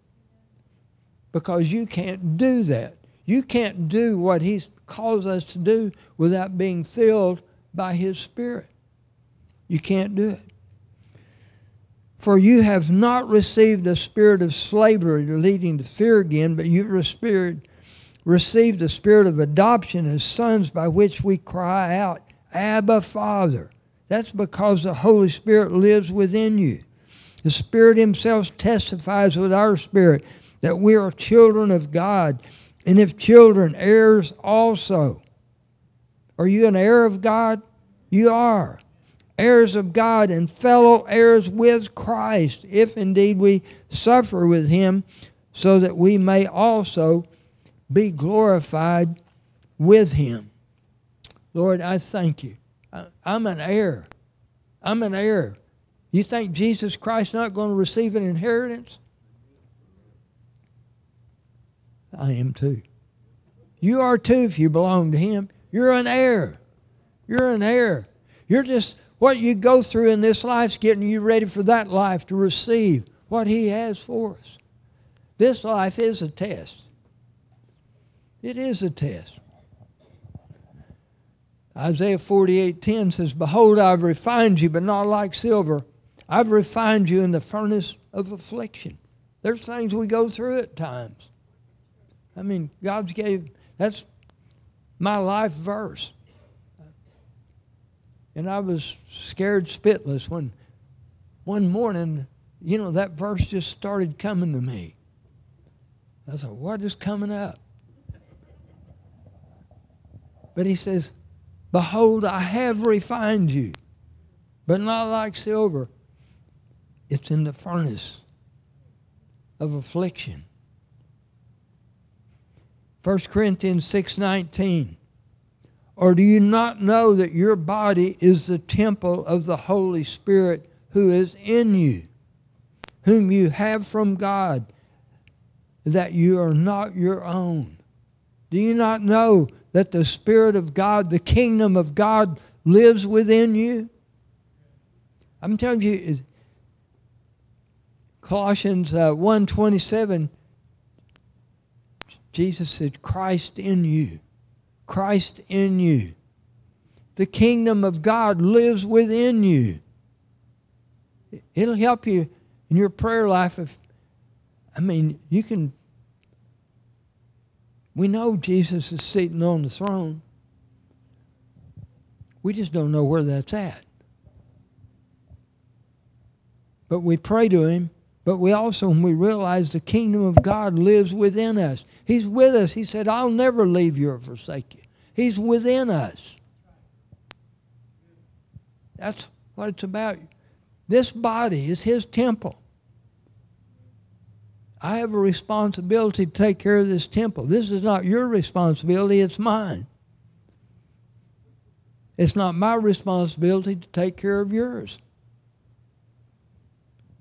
because 1.31 1.71
you 1.71 1.85
can't 1.85 2.37
do 2.37 2.63
that. 2.63 2.95
You 3.25 3.43
can't 3.43 3.87
do 3.89 4.17
what 4.17 4.41
He 4.41 4.63
calls 4.87 5.25
us 5.25 5.43
to 5.45 5.57
do 5.57 5.91
without 6.17 6.57
being 6.57 6.83
filled 6.83 7.41
by 7.73 7.93
His 7.93 8.17
Spirit. 8.17 8.67
You 9.69 9.79
can't 9.79 10.15
do 10.15 10.31
it. 10.31 10.41
For 12.17 12.37
you 12.37 12.61
have 12.63 12.91
not 12.91 13.29
received 13.29 13.87
a 13.87 13.95
spirit 13.95 14.41
of 14.41 14.53
slavery 14.53 15.25
leading 15.25 15.77
to 15.77 15.85
fear 15.85 16.19
again, 16.19 16.55
but 16.55 16.65
you 16.65 16.83
have 16.83 17.61
received 18.25 18.79
the 18.79 18.89
spirit 18.89 19.27
of 19.27 19.39
adoption 19.39 20.05
as 20.05 20.21
sons 20.21 20.69
by 20.69 20.89
which 20.89 21.23
we 21.23 21.37
cry 21.37 21.95
out, 21.95 22.21
Abba, 22.53 22.99
Father. 22.99 23.69
That's 24.09 24.31
because 24.31 24.83
the 24.83 24.93
Holy 24.93 25.29
Spirit 25.29 25.71
lives 25.71 26.11
within 26.11 26.57
you. 26.57 26.83
The 27.43 27.51
Spirit 27.51 27.97
Himself 27.97 28.57
testifies 28.57 29.37
with 29.37 29.53
our 29.53 29.77
spirit 29.77 30.25
that 30.59 30.77
we 30.77 30.95
are 30.95 31.11
children 31.11 31.71
of 31.71 31.91
God, 31.91 32.43
and 32.85 32.99
if 32.99 33.17
children, 33.17 33.75
heirs 33.75 34.33
also. 34.43 35.21
Are 36.37 36.47
you 36.47 36.67
an 36.67 36.75
heir 36.75 37.05
of 37.05 37.21
God? 37.21 37.61
You 38.09 38.31
are. 38.31 38.79
Heirs 39.39 39.75
of 39.75 39.93
God 39.93 40.29
and 40.29 40.51
fellow 40.51 41.03
heirs 41.03 41.47
with 41.47 41.95
Christ, 41.95 42.65
if 42.69 42.97
indeed 42.97 43.37
we 43.37 43.63
suffer 43.89 44.45
with 44.45 44.67
him, 44.67 45.05
so 45.53 45.79
that 45.79 45.95
we 45.95 46.17
may 46.17 46.45
also 46.45 47.25
be 47.91 48.11
glorified 48.11 49.21
with 49.77 50.11
him. 50.11 50.51
Lord, 51.53 51.79
I 51.79 51.99
thank 51.99 52.43
you. 52.43 52.57
I'm 53.23 53.47
an 53.47 53.61
heir. 53.61 54.07
I'm 54.83 55.01
an 55.03 55.15
heir. 55.15 55.55
You 56.11 56.23
think 56.23 56.51
Jesus 56.51 56.97
Christ 56.97 57.33
not 57.33 57.53
going 57.53 57.69
to 57.69 57.75
receive 57.75 58.15
an 58.15 58.23
inheritance? 58.23 58.97
I 62.17 62.33
am 62.33 62.53
too. 62.53 62.81
You 63.79 64.01
are 64.01 64.17
too 64.17 64.43
if 64.43 64.59
you 64.59 64.69
belong 64.69 65.13
to 65.13 65.17
him. 65.17 65.49
You're 65.71 65.93
an 65.93 66.07
heir. 66.07 66.59
You're 67.25 67.51
an 67.51 67.63
heir. 67.63 68.09
You're 68.49 68.63
just 68.63 68.97
what 69.19 69.37
you 69.37 69.53
go 69.53 69.81
through 69.81 70.09
in 70.09 70.21
this 70.21 70.43
life's 70.43 70.77
getting 70.77 71.07
you 71.07 71.21
ready 71.21 71.45
for 71.45 71.61
that 71.63 71.89
life 71.89 72.25
to 72.27 72.35
receive 72.35 73.05
what 73.27 73.47
he 73.47 73.67
has 73.67 73.99
for 73.99 74.37
us. 74.39 74.57
This 75.37 75.63
life 75.63 75.99
is 75.99 76.21
a 76.21 76.29
test. 76.29 76.81
It 78.41 78.57
is 78.57 78.81
a 78.81 78.89
test. 78.89 79.39
Isaiah 81.77 82.17
48:10 82.17 83.11
says, 83.11 83.33
"Behold, 83.33 83.79
I've 83.79 84.03
refined 84.03 84.59
you, 84.59 84.69
but 84.69 84.83
not 84.83 85.07
like 85.07 85.35
silver. 85.35 85.85
I've 86.27 86.51
refined 86.51 87.09
you 87.09 87.21
in 87.21 87.31
the 87.31 87.41
furnace 87.41 87.95
of 88.11 88.31
affliction." 88.31 88.97
There's 89.41 89.61
things 89.61 89.95
we 89.95 90.07
go 90.07 90.29
through 90.29 90.59
at 90.59 90.75
times. 90.75 91.29
I 92.35 92.41
mean, 92.41 92.69
God's 92.83 93.13
gave 93.13 93.49
that's 93.77 94.03
my 94.97 95.17
life 95.17 95.53
verse. 95.53 96.11
And 98.39 98.49
I 98.49 98.59
was 98.59 98.95
scared 99.11 99.67
spitless 99.67 100.29
when 100.29 100.53
one 101.43 101.67
morning, 101.67 102.25
you 102.61 102.77
know, 102.77 102.89
that 102.91 103.11
verse 103.11 103.45
just 103.45 103.69
started 103.69 104.17
coming 104.17 104.53
to 104.53 104.61
me. 104.61 104.95
I 106.25 106.37
thought, 106.37 106.55
what 106.55 106.81
is 106.81 106.95
coming 106.95 107.33
up? 107.33 107.59
But 110.55 110.67
he 110.67 110.75
says, 110.75 111.11
Behold, 111.73 112.23
I 112.23 112.39
have 112.39 112.83
refined 112.83 113.51
you, 113.51 113.73
but 114.65 114.79
not 114.79 115.09
like 115.09 115.35
silver. 115.35 115.89
It's 117.09 117.31
in 117.31 117.43
the 117.43 117.51
furnace 117.51 118.21
of 119.59 119.73
affliction. 119.73 120.45
1 123.03 123.19
Corinthians 123.27 123.85
6:19 123.85 124.95
Or 125.99 126.15
do 126.15 126.23
you 126.23 126.39
not 126.39 126.81
know 126.81 127.13
that 127.15 127.33
your 127.33 127.57
body 127.57 128.15
is 128.21 128.47
the 128.47 128.57
temple 128.57 129.25
of 129.25 129.43
the 129.43 129.57
Holy 129.57 130.05
Spirit 130.05 130.65
who 130.91 131.11
is 131.11 131.35
in 131.43 131.75
you, 131.75 132.07
whom 133.01 133.31
you 133.31 133.49
have 133.49 133.85
from 133.85 134.15
God, 134.15 134.65
that 135.85 136.13
you 136.13 136.39
are 136.39 136.53
not 136.53 136.95
your 136.95 137.25
own? 137.25 137.79
Do 138.49 138.57
you 138.57 138.73
not 138.75 139.01
know 139.01 139.49
that 139.73 139.91
the 139.91 140.05
Spirit 140.05 140.55
of 140.55 140.73
God, 140.73 141.09
the 141.09 141.19
kingdom 141.19 141.75
of 141.75 141.95
God, 141.95 142.39
lives 142.63 143.05
within 143.05 143.53
you? 143.53 143.89
I'm 145.41 145.57
telling 145.57 145.81
you, 145.81 146.21
Colossians 148.21 148.93
uh, 148.93 149.11
1.27, 149.11 150.29
Jesus 152.31 152.69
said, 152.69 153.01
Christ 153.01 153.59
in 153.59 153.83
you. 153.83 154.21
Christ 154.89 155.39
in 155.47 155.79
you. 155.79 156.15
The 157.15 157.25
kingdom 157.25 157.83
of 157.83 158.01
God 158.01 158.41
lives 158.41 158.85
within 158.85 159.43
you. 159.43 159.79
It'll 161.53 161.75
help 161.75 162.07
you 162.07 162.29
in 162.69 162.75
your 162.75 162.89
prayer 162.89 163.29
life 163.29 163.59
if, 163.59 163.77
I 164.75 164.81
mean, 164.81 165.19
you 165.29 165.43
can 165.43 165.73
we 167.95 168.07
know 168.07 168.37
Jesus 168.37 168.91
is 168.93 169.03
sitting 169.03 169.43
on 169.43 169.63
the 169.63 169.69
throne. 169.69 170.21
We 172.41 172.53
just 172.53 172.71
don't 172.71 172.93
know 172.93 173.03
where 173.03 173.23
that's 173.23 173.53
at. 173.53 173.83
But 176.87 177.01
we 177.01 177.17
pray 177.17 177.49
to 177.49 177.65
him, 177.65 177.89
but 178.23 178.37
we 178.37 178.53
also, 178.53 178.87
when 178.87 179.01
we 179.01 179.13
realize 179.13 179.73
the 179.73 179.81
kingdom 179.81 180.23
of 180.23 180.41
God 180.41 180.79
lives 180.79 181.13
within 181.13 181.57
us, 181.57 181.83
he's 182.09 182.25
with 182.25 182.55
us. 182.55 182.73
He 182.73 182.85
said, 182.85 183.07
I'll 183.07 183.29
never 183.29 183.67
leave 183.67 183.95
you 183.97 184.09
or 184.09 184.19
forsake 184.19 184.73
you. 184.73 184.81
He's 185.13 185.37
within 185.37 185.91
us. 185.91 186.35
That's 188.97 189.27
what 189.53 189.69
it's 189.69 189.83
about. 189.83 190.17
This 190.87 191.11
body 191.11 191.69
is 191.69 191.83
his 191.83 192.05
temple. 192.05 192.59
I 194.81 194.97
have 194.97 195.13
a 195.13 195.19
responsibility 195.19 196.25
to 196.25 196.31
take 196.31 196.57
care 196.57 196.77
of 196.77 196.87
this 196.87 197.05
temple. 197.05 197.45
This 197.45 197.69
is 197.69 197.83
not 197.83 198.05
your 198.05 198.27
responsibility, 198.27 199.21
it's 199.21 199.37
mine. 199.37 199.85
It's 202.17 202.35
not 202.35 202.55
my 202.55 202.73
responsibility 202.73 203.75
to 203.75 203.87
take 203.89 204.17
care 204.17 204.41
of 204.41 204.51
yours. 204.51 204.97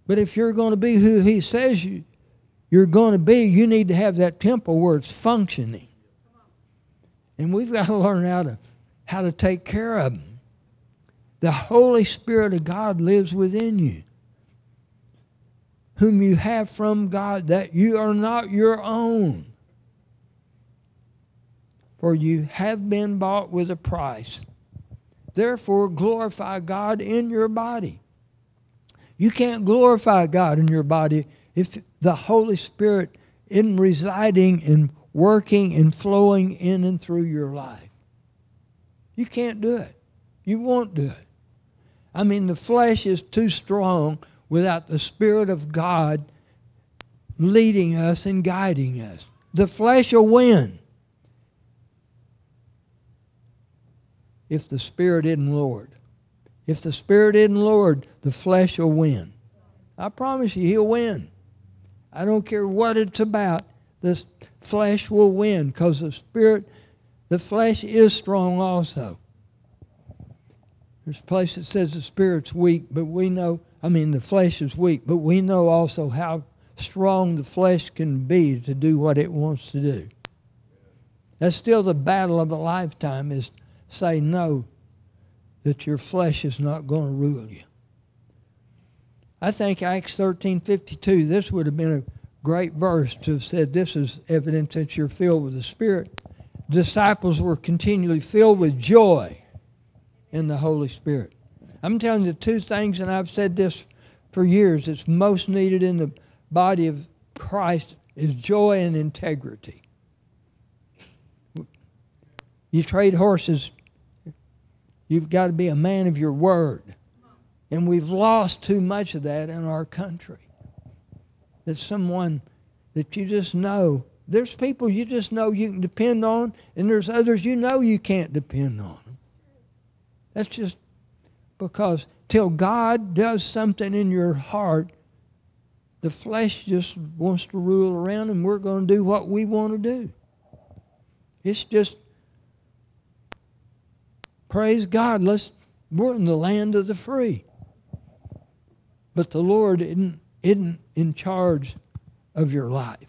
But 0.06 0.18
if 0.18 0.34
you're 0.36 0.54
going 0.54 0.70
to 0.70 0.78
be 0.78 0.94
who 0.94 1.20
he 1.20 1.42
says 1.42 1.84
you, 1.84 2.04
you're 2.70 2.86
going 2.86 3.12
to 3.12 3.18
be, 3.18 3.44
you 3.44 3.66
need 3.66 3.88
to 3.88 3.94
have 3.94 4.16
that 4.16 4.40
temple 4.40 4.78
where 4.78 4.96
it's 4.96 5.12
functioning. 5.12 5.88
And 7.38 7.52
we've 7.52 7.72
got 7.72 7.86
to 7.86 7.96
learn 7.96 8.24
how 8.24 8.42
to, 8.42 8.58
how 9.04 9.22
to 9.22 9.32
take 9.32 9.64
care 9.64 9.98
of 9.98 10.12
them. 10.12 10.40
The 11.40 11.52
Holy 11.52 12.04
Spirit 12.04 12.52
of 12.52 12.64
God 12.64 13.00
lives 13.00 13.32
within 13.32 13.78
you 13.78 14.02
whom 15.98 16.22
you 16.22 16.36
have 16.36 16.70
from 16.70 17.08
God, 17.08 17.48
that 17.48 17.74
you 17.74 17.98
are 17.98 18.14
not 18.14 18.50
your 18.50 18.82
own. 18.82 19.46
For 21.98 22.14
you 22.14 22.42
have 22.44 22.88
been 22.88 23.18
bought 23.18 23.50
with 23.50 23.70
a 23.70 23.76
price. 23.76 24.40
Therefore, 25.34 25.88
glorify 25.88 26.60
God 26.60 27.02
in 27.02 27.30
your 27.30 27.48
body. 27.48 28.00
You 29.16 29.32
can't 29.32 29.64
glorify 29.64 30.28
God 30.28 30.60
in 30.60 30.68
your 30.68 30.84
body 30.84 31.26
if 31.58 31.76
the 32.00 32.14
Holy 32.14 32.54
Spirit 32.54 33.16
isn't 33.48 33.78
residing 33.78 34.62
and 34.62 34.90
working 35.12 35.74
and 35.74 35.92
flowing 35.92 36.52
in 36.52 36.84
and 36.84 37.00
through 37.00 37.22
your 37.22 37.50
life. 37.50 37.90
You 39.16 39.26
can't 39.26 39.60
do 39.60 39.78
it. 39.78 40.00
You 40.44 40.60
won't 40.60 40.94
do 40.94 41.06
it. 41.06 41.26
I 42.14 42.22
mean, 42.22 42.46
the 42.46 42.54
flesh 42.54 43.06
is 43.06 43.22
too 43.22 43.50
strong 43.50 44.18
without 44.48 44.86
the 44.86 45.00
Spirit 45.00 45.50
of 45.50 45.72
God 45.72 46.30
leading 47.38 47.96
us 47.96 48.24
and 48.24 48.44
guiding 48.44 49.00
us. 49.00 49.26
The 49.52 49.66
flesh 49.66 50.12
will 50.12 50.28
win 50.28 50.78
if 54.48 54.68
the 54.68 54.78
Spirit 54.78 55.26
isn't 55.26 55.52
Lord. 55.52 55.90
If 56.68 56.82
the 56.82 56.92
Spirit 56.92 57.34
isn't 57.34 57.56
Lord, 57.56 58.06
the 58.22 58.30
flesh 58.30 58.78
will 58.78 58.92
win. 58.92 59.32
I 59.96 60.08
promise 60.08 60.54
you, 60.54 60.68
he'll 60.68 60.86
win. 60.86 61.30
I 62.18 62.24
don't 62.24 62.44
care 62.44 62.66
what 62.66 62.96
it's 62.96 63.20
about. 63.20 63.62
The 64.00 64.22
flesh 64.60 65.08
will 65.08 65.32
win 65.32 65.68
because 65.68 66.00
the 66.00 66.12
Spirit, 66.12 66.68
the 67.28 67.38
flesh 67.38 67.84
is 67.84 68.12
strong 68.12 68.60
also. 68.60 69.18
There's 71.04 71.20
a 71.20 71.24
place 71.24 71.54
that 71.54 71.64
says 71.64 71.92
the 71.92 72.02
Spirit's 72.02 72.52
weak, 72.52 72.86
but 72.90 73.04
we 73.04 73.30
know 73.30 73.60
I 73.82 73.88
mean, 73.88 74.10
the 74.10 74.20
flesh 74.20 74.60
is 74.60 74.76
weak, 74.76 75.02
but 75.06 75.18
we 75.18 75.40
know 75.40 75.68
also 75.68 76.08
how 76.08 76.42
strong 76.76 77.36
the 77.36 77.44
flesh 77.44 77.90
can 77.90 78.24
be 78.24 78.60
to 78.60 78.74
do 78.74 78.98
what 78.98 79.18
it 79.18 79.32
wants 79.32 79.70
to 79.72 79.80
do. 79.80 80.08
That's 81.38 81.56
still 81.56 81.84
the 81.84 81.94
battle 81.94 82.40
of 82.40 82.50
a 82.50 82.56
lifetime 82.56 83.30
is 83.30 83.50
say 83.88 84.20
no, 84.20 84.64
that 85.62 85.86
your 85.86 85.98
flesh 85.98 86.44
is 86.44 86.58
not 86.58 86.86
going 86.86 87.06
to 87.06 87.12
rule 87.12 87.48
you. 87.48 87.62
I 89.40 89.50
think 89.50 89.82
Acts 89.82 90.16
13:52, 90.16 91.28
this 91.28 91.52
would 91.52 91.66
have 91.66 91.76
been 91.76 91.92
a 91.92 92.02
great 92.42 92.72
verse 92.72 93.14
to 93.22 93.34
have 93.34 93.44
said 93.44 93.72
this 93.72 93.94
is 93.94 94.20
evidence 94.28 94.74
that 94.74 94.96
you're 94.96 95.08
filled 95.08 95.44
with 95.44 95.54
the 95.54 95.62
Spirit. 95.62 96.20
Disciples 96.70 97.40
were 97.40 97.56
continually 97.56 98.20
filled 98.20 98.58
with 98.58 98.78
joy 98.78 99.38
in 100.32 100.48
the 100.48 100.56
Holy 100.56 100.88
Spirit. 100.88 101.32
I'm 101.82 101.98
telling 101.98 102.24
you 102.24 102.32
two 102.32 102.60
things, 102.60 103.00
and 103.00 103.10
I've 103.10 103.30
said 103.30 103.56
this 103.56 103.86
for 104.32 104.44
years. 104.44 104.88
It's 104.88 105.06
most 105.06 105.48
needed 105.48 105.82
in 105.82 105.96
the 105.96 106.10
body 106.50 106.88
of 106.88 107.06
Christ 107.36 107.96
is 108.16 108.34
joy 108.34 108.80
and 108.80 108.96
integrity. 108.96 109.82
You 112.70 112.82
trade 112.82 113.14
horses, 113.14 113.70
you've 115.06 115.30
got 115.30 115.46
to 115.46 115.52
be 115.52 115.68
a 115.68 115.76
man 115.76 116.06
of 116.06 116.18
your 116.18 116.32
word. 116.32 116.96
And 117.70 117.86
we've 117.86 118.08
lost 118.08 118.62
too 118.62 118.80
much 118.80 119.14
of 119.14 119.24
that 119.24 119.50
in 119.50 119.64
our 119.64 119.84
country. 119.84 120.38
That 121.64 121.76
someone 121.76 122.40
that 122.94 123.14
you 123.16 123.26
just 123.26 123.54
know, 123.54 124.04
there's 124.26 124.54
people 124.54 124.88
you 124.88 125.04
just 125.04 125.32
know 125.32 125.52
you 125.52 125.70
can 125.70 125.80
depend 125.80 126.24
on, 126.24 126.54
and 126.76 126.88
there's 126.88 127.08
others 127.08 127.44
you 127.44 127.56
know 127.56 127.80
you 127.80 127.98
can't 127.98 128.32
depend 128.32 128.80
on. 128.80 128.98
That's 130.34 130.48
just 130.48 130.76
because 131.58 132.06
till 132.28 132.48
God 132.48 133.14
does 133.14 133.42
something 133.42 133.94
in 133.94 134.10
your 134.10 134.34
heart, 134.34 134.92
the 136.00 136.10
flesh 136.10 136.64
just 136.64 136.96
wants 136.96 137.46
to 137.46 137.58
rule 137.58 137.92
around 137.92 138.30
and 138.30 138.44
we're 138.44 138.58
going 138.58 138.86
to 138.86 138.94
do 138.94 139.02
what 139.02 139.28
we 139.28 139.44
want 139.44 139.72
to 139.72 139.78
do. 139.78 140.12
It's 141.42 141.64
just 141.64 141.96
praise 144.48 144.86
God. 144.86 145.22
Let's 145.22 145.50
we're 145.90 146.14
in 146.14 146.24
the 146.24 146.36
land 146.36 146.74
of 146.74 146.86
the 146.86 146.94
free. 146.94 147.44
But 149.18 149.30
the 149.30 149.42
Lord 149.42 149.82
isn't, 149.82 150.20
isn't 150.44 150.78
in 150.94 151.12
charge 151.12 151.74
of 152.36 152.52
your 152.52 152.70
life. 152.70 153.08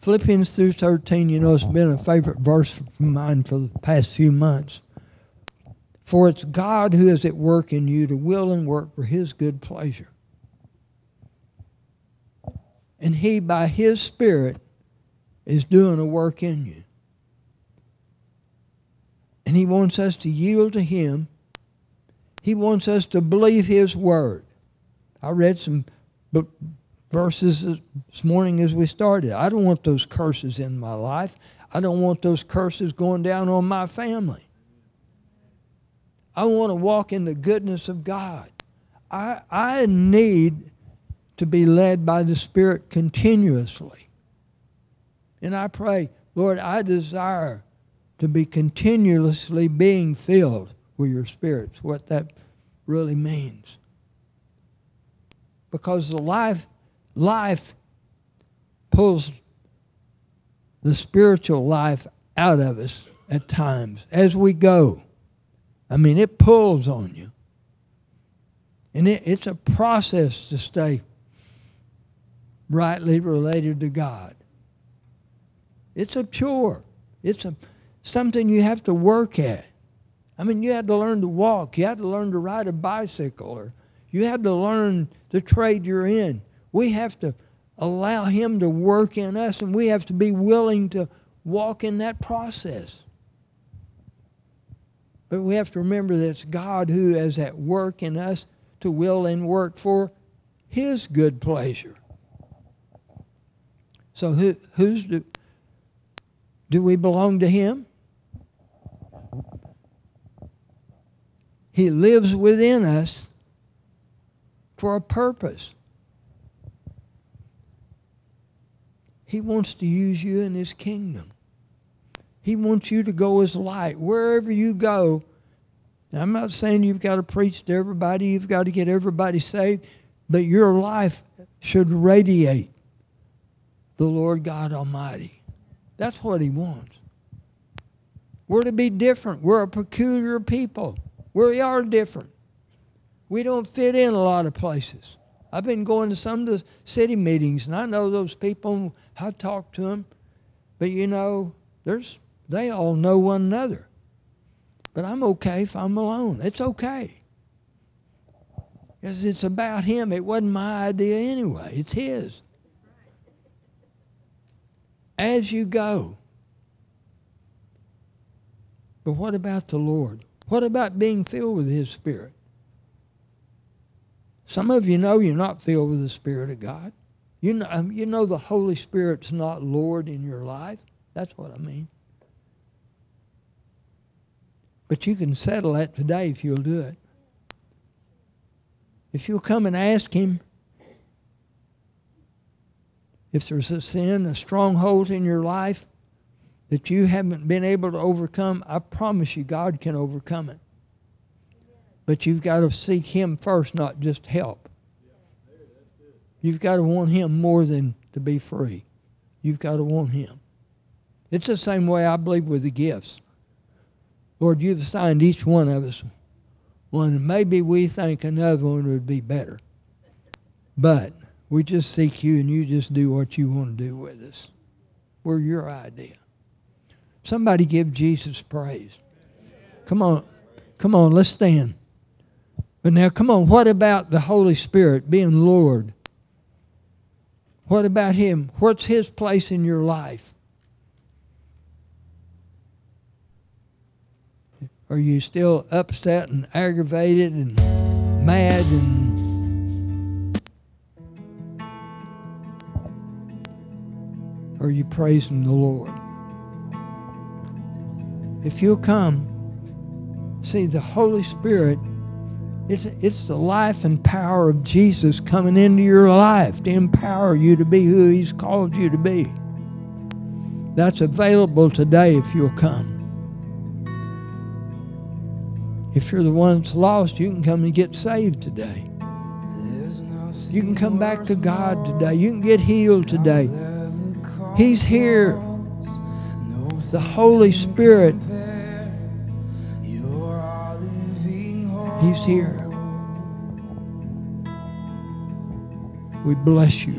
Philippians 0.00 0.48
3.13, 0.56 1.28
you 1.28 1.38
know, 1.38 1.54
it's 1.54 1.64
been 1.64 1.90
a 1.90 1.98
favorite 1.98 2.38
verse 2.38 2.80
of 2.80 2.98
mine 2.98 3.42
for 3.42 3.58
the 3.58 3.70
past 3.82 4.08
few 4.08 4.32
months. 4.32 4.80
For 6.06 6.30
it's 6.30 6.44
God 6.44 6.94
who 6.94 7.08
is 7.08 7.26
at 7.26 7.36
work 7.36 7.74
in 7.74 7.88
you 7.88 8.06
to 8.06 8.16
will 8.16 8.52
and 8.52 8.66
work 8.66 8.94
for 8.94 9.02
his 9.02 9.34
good 9.34 9.60
pleasure. 9.60 10.08
And 12.98 13.16
he, 13.16 13.38
by 13.38 13.66
his 13.66 14.00
Spirit, 14.00 14.56
is 15.44 15.66
doing 15.66 15.98
a 16.00 16.06
work 16.06 16.42
in 16.42 16.64
you. 16.64 16.84
And 19.44 19.54
he 19.54 19.66
wants 19.66 19.98
us 19.98 20.16
to 20.16 20.30
yield 20.30 20.72
to 20.72 20.80
him. 20.80 21.28
He 22.44 22.54
wants 22.54 22.88
us 22.88 23.06
to 23.06 23.22
believe 23.22 23.64
his 23.64 23.96
word. 23.96 24.44
I 25.22 25.30
read 25.30 25.58
some 25.58 25.86
verses 27.10 27.62
this 27.62 28.22
morning 28.22 28.60
as 28.60 28.74
we 28.74 28.86
started. 28.86 29.32
I 29.32 29.48
don't 29.48 29.64
want 29.64 29.82
those 29.82 30.04
curses 30.04 30.58
in 30.58 30.78
my 30.78 30.92
life. 30.92 31.36
I 31.72 31.80
don't 31.80 32.02
want 32.02 32.20
those 32.20 32.42
curses 32.42 32.92
going 32.92 33.22
down 33.22 33.48
on 33.48 33.64
my 33.64 33.86
family. 33.86 34.46
I 36.36 36.44
want 36.44 36.68
to 36.68 36.74
walk 36.74 37.14
in 37.14 37.24
the 37.24 37.34
goodness 37.34 37.88
of 37.88 38.04
God. 38.04 38.50
I, 39.10 39.40
I 39.50 39.86
need 39.86 40.70
to 41.38 41.46
be 41.46 41.64
led 41.64 42.04
by 42.04 42.24
the 42.24 42.36
Spirit 42.36 42.90
continuously. 42.90 44.10
And 45.40 45.56
I 45.56 45.68
pray, 45.68 46.10
Lord, 46.34 46.58
I 46.58 46.82
desire 46.82 47.64
to 48.18 48.28
be 48.28 48.44
continuously 48.44 49.66
being 49.66 50.14
filled 50.14 50.73
with 50.96 51.10
your 51.10 51.26
spirits, 51.26 51.82
what 51.82 52.06
that 52.08 52.32
really 52.86 53.14
means. 53.14 53.76
Because 55.70 56.08
the 56.08 56.18
life 56.18 56.66
life 57.14 57.74
pulls 58.90 59.30
the 60.82 60.94
spiritual 60.94 61.66
life 61.66 62.06
out 62.36 62.60
of 62.60 62.78
us 62.78 63.06
at 63.28 63.48
times 63.48 64.04
as 64.12 64.36
we 64.36 64.52
go. 64.52 65.02
I 65.88 65.96
mean, 65.96 66.18
it 66.18 66.38
pulls 66.38 66.88
on 66.88 67.14
you. 67.14 67.30
And 68.92 69.08
it, 69.08 69.22
it's 69.24 69.46
a 69.46 69.54
process 69.54 70.48
to 70.48 70.58
stay 70.58 71.02
rightly 72.70 73.20
related 73.20 73.80
to 73.80 73.88
God. 73.88 74.36
It's 75.94 76.16
a 76.16 76.24
chore. 76.24 76.82
It's 77.22 77.44
a 77.44 77.54
something 78.02 78.48
you 78.48 78.62
have 78.62 78.84
to 78.84 78.94
work 78.94 79.38
at. 79.38 79.66
I 80.36 80.44
mean, 80.44 80.62
you 80.62 80.72
had 80.72 80.86
to 80.88 80.96
learn 80.96 81.20
to 81.20 81.28
walk. 81.28 81.78
You 81.78 81.84
had 81.86 81.98
to 81.98 82.08
learn 82.08 82.32
to 82.32 82.38
ride 82.38 82.66
a 82.66 82.72
bicycle, 82.72 83.50
or 83.50 83.72
you 84.10 84.24
had 84.24 84.42
to 84.44 84.52
learn 84.52 85.08
the 85.30 85.40
trade 85.40 85.86
you're 85.86 86.06
in. 86.06 86.42
We 86.72 86.90
have 86.92 87.18
to 87.20 87.34
allow 87.78 88.24
Him 88.24 88.60
to 88.60 88.68
work 88.68 89.16
in 89.16 89.36
us, 89.36 89.62
and 89.62 89.74
we 89.74 89.88
have 89.88 90.06
to 90.06 90.12
be 90.12 90.32
willing 90.32 90.88
to 90.90 91.08
walk 91.44 91.84
in 91.84 91.98
that 91.98 92.20
process. 92.20 93.00
But 95.28 95.42
we 95.42 95.54
have 95.54 95.70
to 95.72 95.80
remember 95.80 96.16
that 96.16 96.30
it's 96.30 96.44
God 96.44 96.90
who 96.90 97.16
is 97.16 97.38
at 97.38 97.56
work 97.56 98.02
in 98.02 98.16
us 98.16 98.46
to 98.80 98.90
will 98.90 99.26
and 99.26 99.46
work 99.46 99.78
for 99.78 100.12
His 100.68 101.06
good 101.06 101.40
pleasure. 101.40 101.96
So 104.14 104.32
who, 104.32 104.54
who's 104.72 105.04
do, 105.04 105.24
do 106.70 106.82
we 106.82 106.96
belong 106.96 107.40
to 107.40 107.48
Him? 107.48 107.86
He 111.74 111.90
lives 111.90 112.36
within 112.36 112.84
us 112.84 113.26
for 114.76 114.94
a 114.94 115.00
purpose. 115.00 115.74
He 119.24 119.40
wants 119.40 119.74
to 119.74 119.86
use 119.86 120.22
you 120.22 120.42
in 120.42 120.54
his 120.54 120.72
kingdom. 120.72 121.30
He 122.42 122.54
wants 122.54 122.92
you 122.92 123.02
to 123.02 123.12
go 123.12 123.40
as 123.40 123.56
light 123.56 123.98
wherever 123.98 124.52
you 124.52 124.72
go. 124.72 125.24
Now, 126.12 126.22
I'm 126.22 126.30
not 126.30 126.52
saying 126.52 126.84
you've 126.84 127.00
got 127.00 127.16
to 127.16 127.24
preach 127.24 127.64
to 127.64 127.72
everybody, 127.72 128.26
you've 128.26 128.46
got 128.46 128.66
to 128.66 128.70
get 128.70 128.86
everybody 128.86 129.40
saved, 129.40 129.84
but 130.30 130.44
your 130.44 130.74
life 130.74 131.24
should 131.58 131.90
radiate 131.90 132.70
the 133.96 134.06
Lord 134.06 134.44
God 134.44 134.72
Almighty. 134.72 135.42
That's 135.96 136.22
what 136.22 136.40
he 136.40 136.50
wants. 136.50 136.92
We're 138.46 138.62
to 138.62 138.70
be 138.70 138.90
different. 138.90 139.42
We're 139.42 139.62
a 139.62 139.68
peculiar 139.68 140.38
people. 140.38 140.98
We 141.34 141.60
are 141.60 141.82
different. 141.82 142.30
We 143.28 143.42
don't 143.42 143.66
fit 143.66 143.96
in 143.96 144.14
a 144.14 144.22
lot 144.22 144.46
of 144.46 144.54
places. 144.54 145.16
I've 145.52 145.64
been 145.64 145.84
going 145.84 146.10
to 146.10 146.16
some 146.16 146.40
of 146.40 146.46
the 146.46 146.64
city 146.84 147.16
meetings, 147.16 147.66
and 147.66 147.76
I 147.76 147.86
know 147.86 148.08
those 148.08 148.34
people. 148.34 148.94
I 149.18 149.30
talk 149.32 149.72
to 149.74 149.82
them, 149.82 150.06
but 150.78 150.90
you 150.90 151.06
know, 151.06 151.52
there's 151.84 152.18
they 152.48 152.70
all 152.70 152.94
know 152.94 153.18
one 153.18 153.42
another. 153.42 153.88
But 154.94 155.04
I'm 155.04 155.24
okay 155.24 155.62
if 155.62 155.74
I'm 155.74 155.96
alone. 155.96 156.40
It's 156.42 156.60
okay. 156.60 157.20
Because 159.00 159.24
it's 159.24 159.44
about 159.44 159.84
him. 159.84 160.12
It 160.12 160.24
wasn't 160.24 160.52
my 160.52 160.86
idea 160.86 161.18
anyway. 161.18 161.72
It's 161.74 161.92
his. 161.92 162.42
As 165.18 165.50
you 165.50 165.64
go. 165.64 166.16
But 169.02 169.12
what 169.12 169.34
about 169.34 169.68
the 169.68 169.78
Lord? 169.78 170.24
What 170.46 170.62
about 170.62 170.98
being 170.98 171.24
filled 171.24 171.56
with 171.56 171.70
his 171.70 171.90
Spirit? 171.90 172.32
Some 174.46 174.70
of 174.70 174.86
you 174.86 174.98
know 174.98 175.18
you're 175.18 175.34
not 175.34 175.62
filled 175.62 175.90
with 175.90 176.02
the 176.02 176.08
Spirit 176.08 176.50
of 176.50 176.60
God. 176.60 176.92
You 177.40 177.54
know, 177.54 177.66
um, 177.70 177.92
you 177.92 178.06
know 178.06 178.26
the 178.26 178.38
Holy 178.38 178.76
Spirit's 178.76 179.32
not 179.32 179.62
Lord 179.62 180.08
in 180.08 180.22
your 180.22 180.44
life. 180.44 180.78
That's 181.14 181.36
what 181.36 181.52
I 181.52 181.58
mean. 181.58 181.88
But 184.88 185.06
you 185.06 185.16
can 185.16 185.34
settle 185.34 185.72
that 185.74 185.96
today 185.96 186.28
if 186.28 186.44
you'll 186.44 186.56
do 186.58 186.80
it. 186.80 186.96
If 189.12 189.28
you'll 189.28 189.40
come 189.40 189.66
and 189.66 189.76
ask 189.76 190.12
Him 190.12 190.40
if 193.32 193.48
there's 193.48 193.70
a 193.70 193.80
sin, 193.80 194.26
a 194.26 194.34
stronghold 194.34 195.10
in 195.10 195.24
your 195.24 195.42
life 195.42 195.86
that 196.70 196.90
you 196.90 197.06
haven't 197.06 197.46
been 197.46 197.64
able 197.64 197.92
to 197.92 197.98
overcome, 197.98 198.64
I 198.66 198.78
promise 198.78 199.36
you 199.36 199.44
God 199.44 199.80
can 199.80 199.94
overcome 199.94 200.50
it. 200.50 200.58
But 202.06 202.26
you've 202.26 202.42
got 202.42 202.60
to 202.60 202.70
seek 202.70 203.06
Him 203.06 203.36
first, 203.36 203.74
not 203.74 204.00
just 204.00 204.26
help. 204.26 204.68
You've 206.40 206.60
got 206.60 206.76
to 206.76 206.82
want 206.82 207.10
Him 207.10 207.40
more 207.40 207.64
than 207.64 207.94
to 208.12 208.20
be 208.20 208.38
free. 208.38 208.84
You've 209.42 209.58
got 209.58 209.76
to 209.76 209.84
want 209.84 210.10
Him. 210.10 210.40
It's 211.30 211.46
the 211.46 211.56
same 211.56 211.86
way 211.86 212.06
I 212.06 212.16
believe 212.16 212.44
with 212.44 212.62
the 212.62 212.70
gifts. 212.70 213.20
Lord, 214.40 214.60
you've 214.60 214.82
assigned 214.82 215.22
each 215.22 215.46
one 215.46 215.68
of 215.68 215.84
us 215.84 216.02
one. 216.94 217.08
And 217.08 217.26
maybe 217.26 217.60
we 217.60 217.88
think 217.88 218.24
another 218.24 218.64
one 218.64 218.88
would 218.88 219.06
be 219.06 219.20
better. 219.20 219.58
But 220.78 221.12
we 221.50 221.62
just 221.62 221.92
seek 221.92 222.24
you 222.24 222.38
and 222.38 222.48
you 222.48 222.64
just 222.64 222.92
do 222.92 223.10
what 223.10 223.36
you 223.36 223.50
want 223.50 223.76
to 223.76 223.84
do 223.84 223.96
with 223.96 224.22
us. 224.22 224.48
We're 225.24 225.40
your 225.40 225.68
idea. 225.68 226.14
Somebody 227.24 227.64
give 227.64 227.92
Jesus 227.92 228.42
praise. 228.42 228.92
Come 229.86 230.02
on. 230.02 230.24
Come 230.78 230.94
on, 230.94 231.12
let's 231.12 231.30
stand. 231.30 231.74
But 232.82 232.92
now, 232.92 233.08
come 233.08 233.30
on, 233.30 233.46
what 233.46 233.66
about 233.66 234.10
the 234.10 234.20
Holy 234.20 234.54
Spirit 234.54 235.08
being 235.08 235.40
Lord? 235.40 235.94
What 237.66 237.86
about 237.86 238.14
Him? 238.14 238.50
What's 238.58 238.84
His 238.84 239.08
place 239.08 239.50
in 239.50 239.64
your 239.64 239.82
life? 239.82 240.34
Are 244.90 244.98
you 244.98 245.20
still 245.20 245.66
upset 245.70 246.28
and 246.28 246.46
aggravated 246.52 247.32
and 247.32 247.56
mad 248.26 248.66
and 248.66 249.14
are 254.60 254.70
you 254.70 254.84
praising 254.84 255.44
the 255.44 255.52
Lord? 255.52 256.03
If 258.44 258.62
you'll 258.62 258.76
come, 258.76 260.40
see 260.42 260.66
the 260.66 260.80
Holy 260.80 261.22
Spirit 261.22 261.78
it's, 262.66 262.86
it's 262.86 263.28
the 263.28 263.36
life 263.36 263.84
and 263.84 264.02
power 264.02 264.48
of 264.48 264.62
Jesus 264.62 265.20
coming 265.20 265.56
into 265.56 265.82
your 265.82 266.08
life 266.08 266.62
to 266.62 266.70
empower 266.70 267.36
you 267.36 267.56
to 267.56 267.64
be 267.64 267.84
who 267.84 268.10
He's 268.10 268.32
called 268.32 268.74
you 268.74 268.88
to 268.88 268.96
be. 268.96 269.30
That's 270.74 271.02
available 271.02 271.68
today 271.68 272.16
if 272.16 272.34
you'll 272.34 272.48
come. 272.50 272.92
If 275.94 276.10
you're 276.10 276.22
the 276.22 276.32
one 276.32 276.62
that's 276.62 276.74
lost, 276.74 277.20
you 277.20 277.30
can 277.30 277.42
come 277.42 277.64
and 277.64 277.74
get 277.74 277.94
saved 277.94 278.40
today. 278.40 278.90
You 280.50 280.62
can 280.62 280.74
come 280.74 280.98
back 280.98 281.24
to 281.24 281.34
God 281.34 281.84
today. 281.84 282.14
You 282.14 282.30
can 282.30 282.40
get 282.40 282.60
healed 282.60 283.08
today. 283.08 283.50
He's 284.56 284.82
here. 284.82 285.34
The 286.94 287.00
Holy 287.00 287.50
Spirit. 287.50 288.14
He's 292.00 292.24
here. 292.24 292.54
We 296.24 296.36
bless 296.36 296.86
you. 296.86 296.94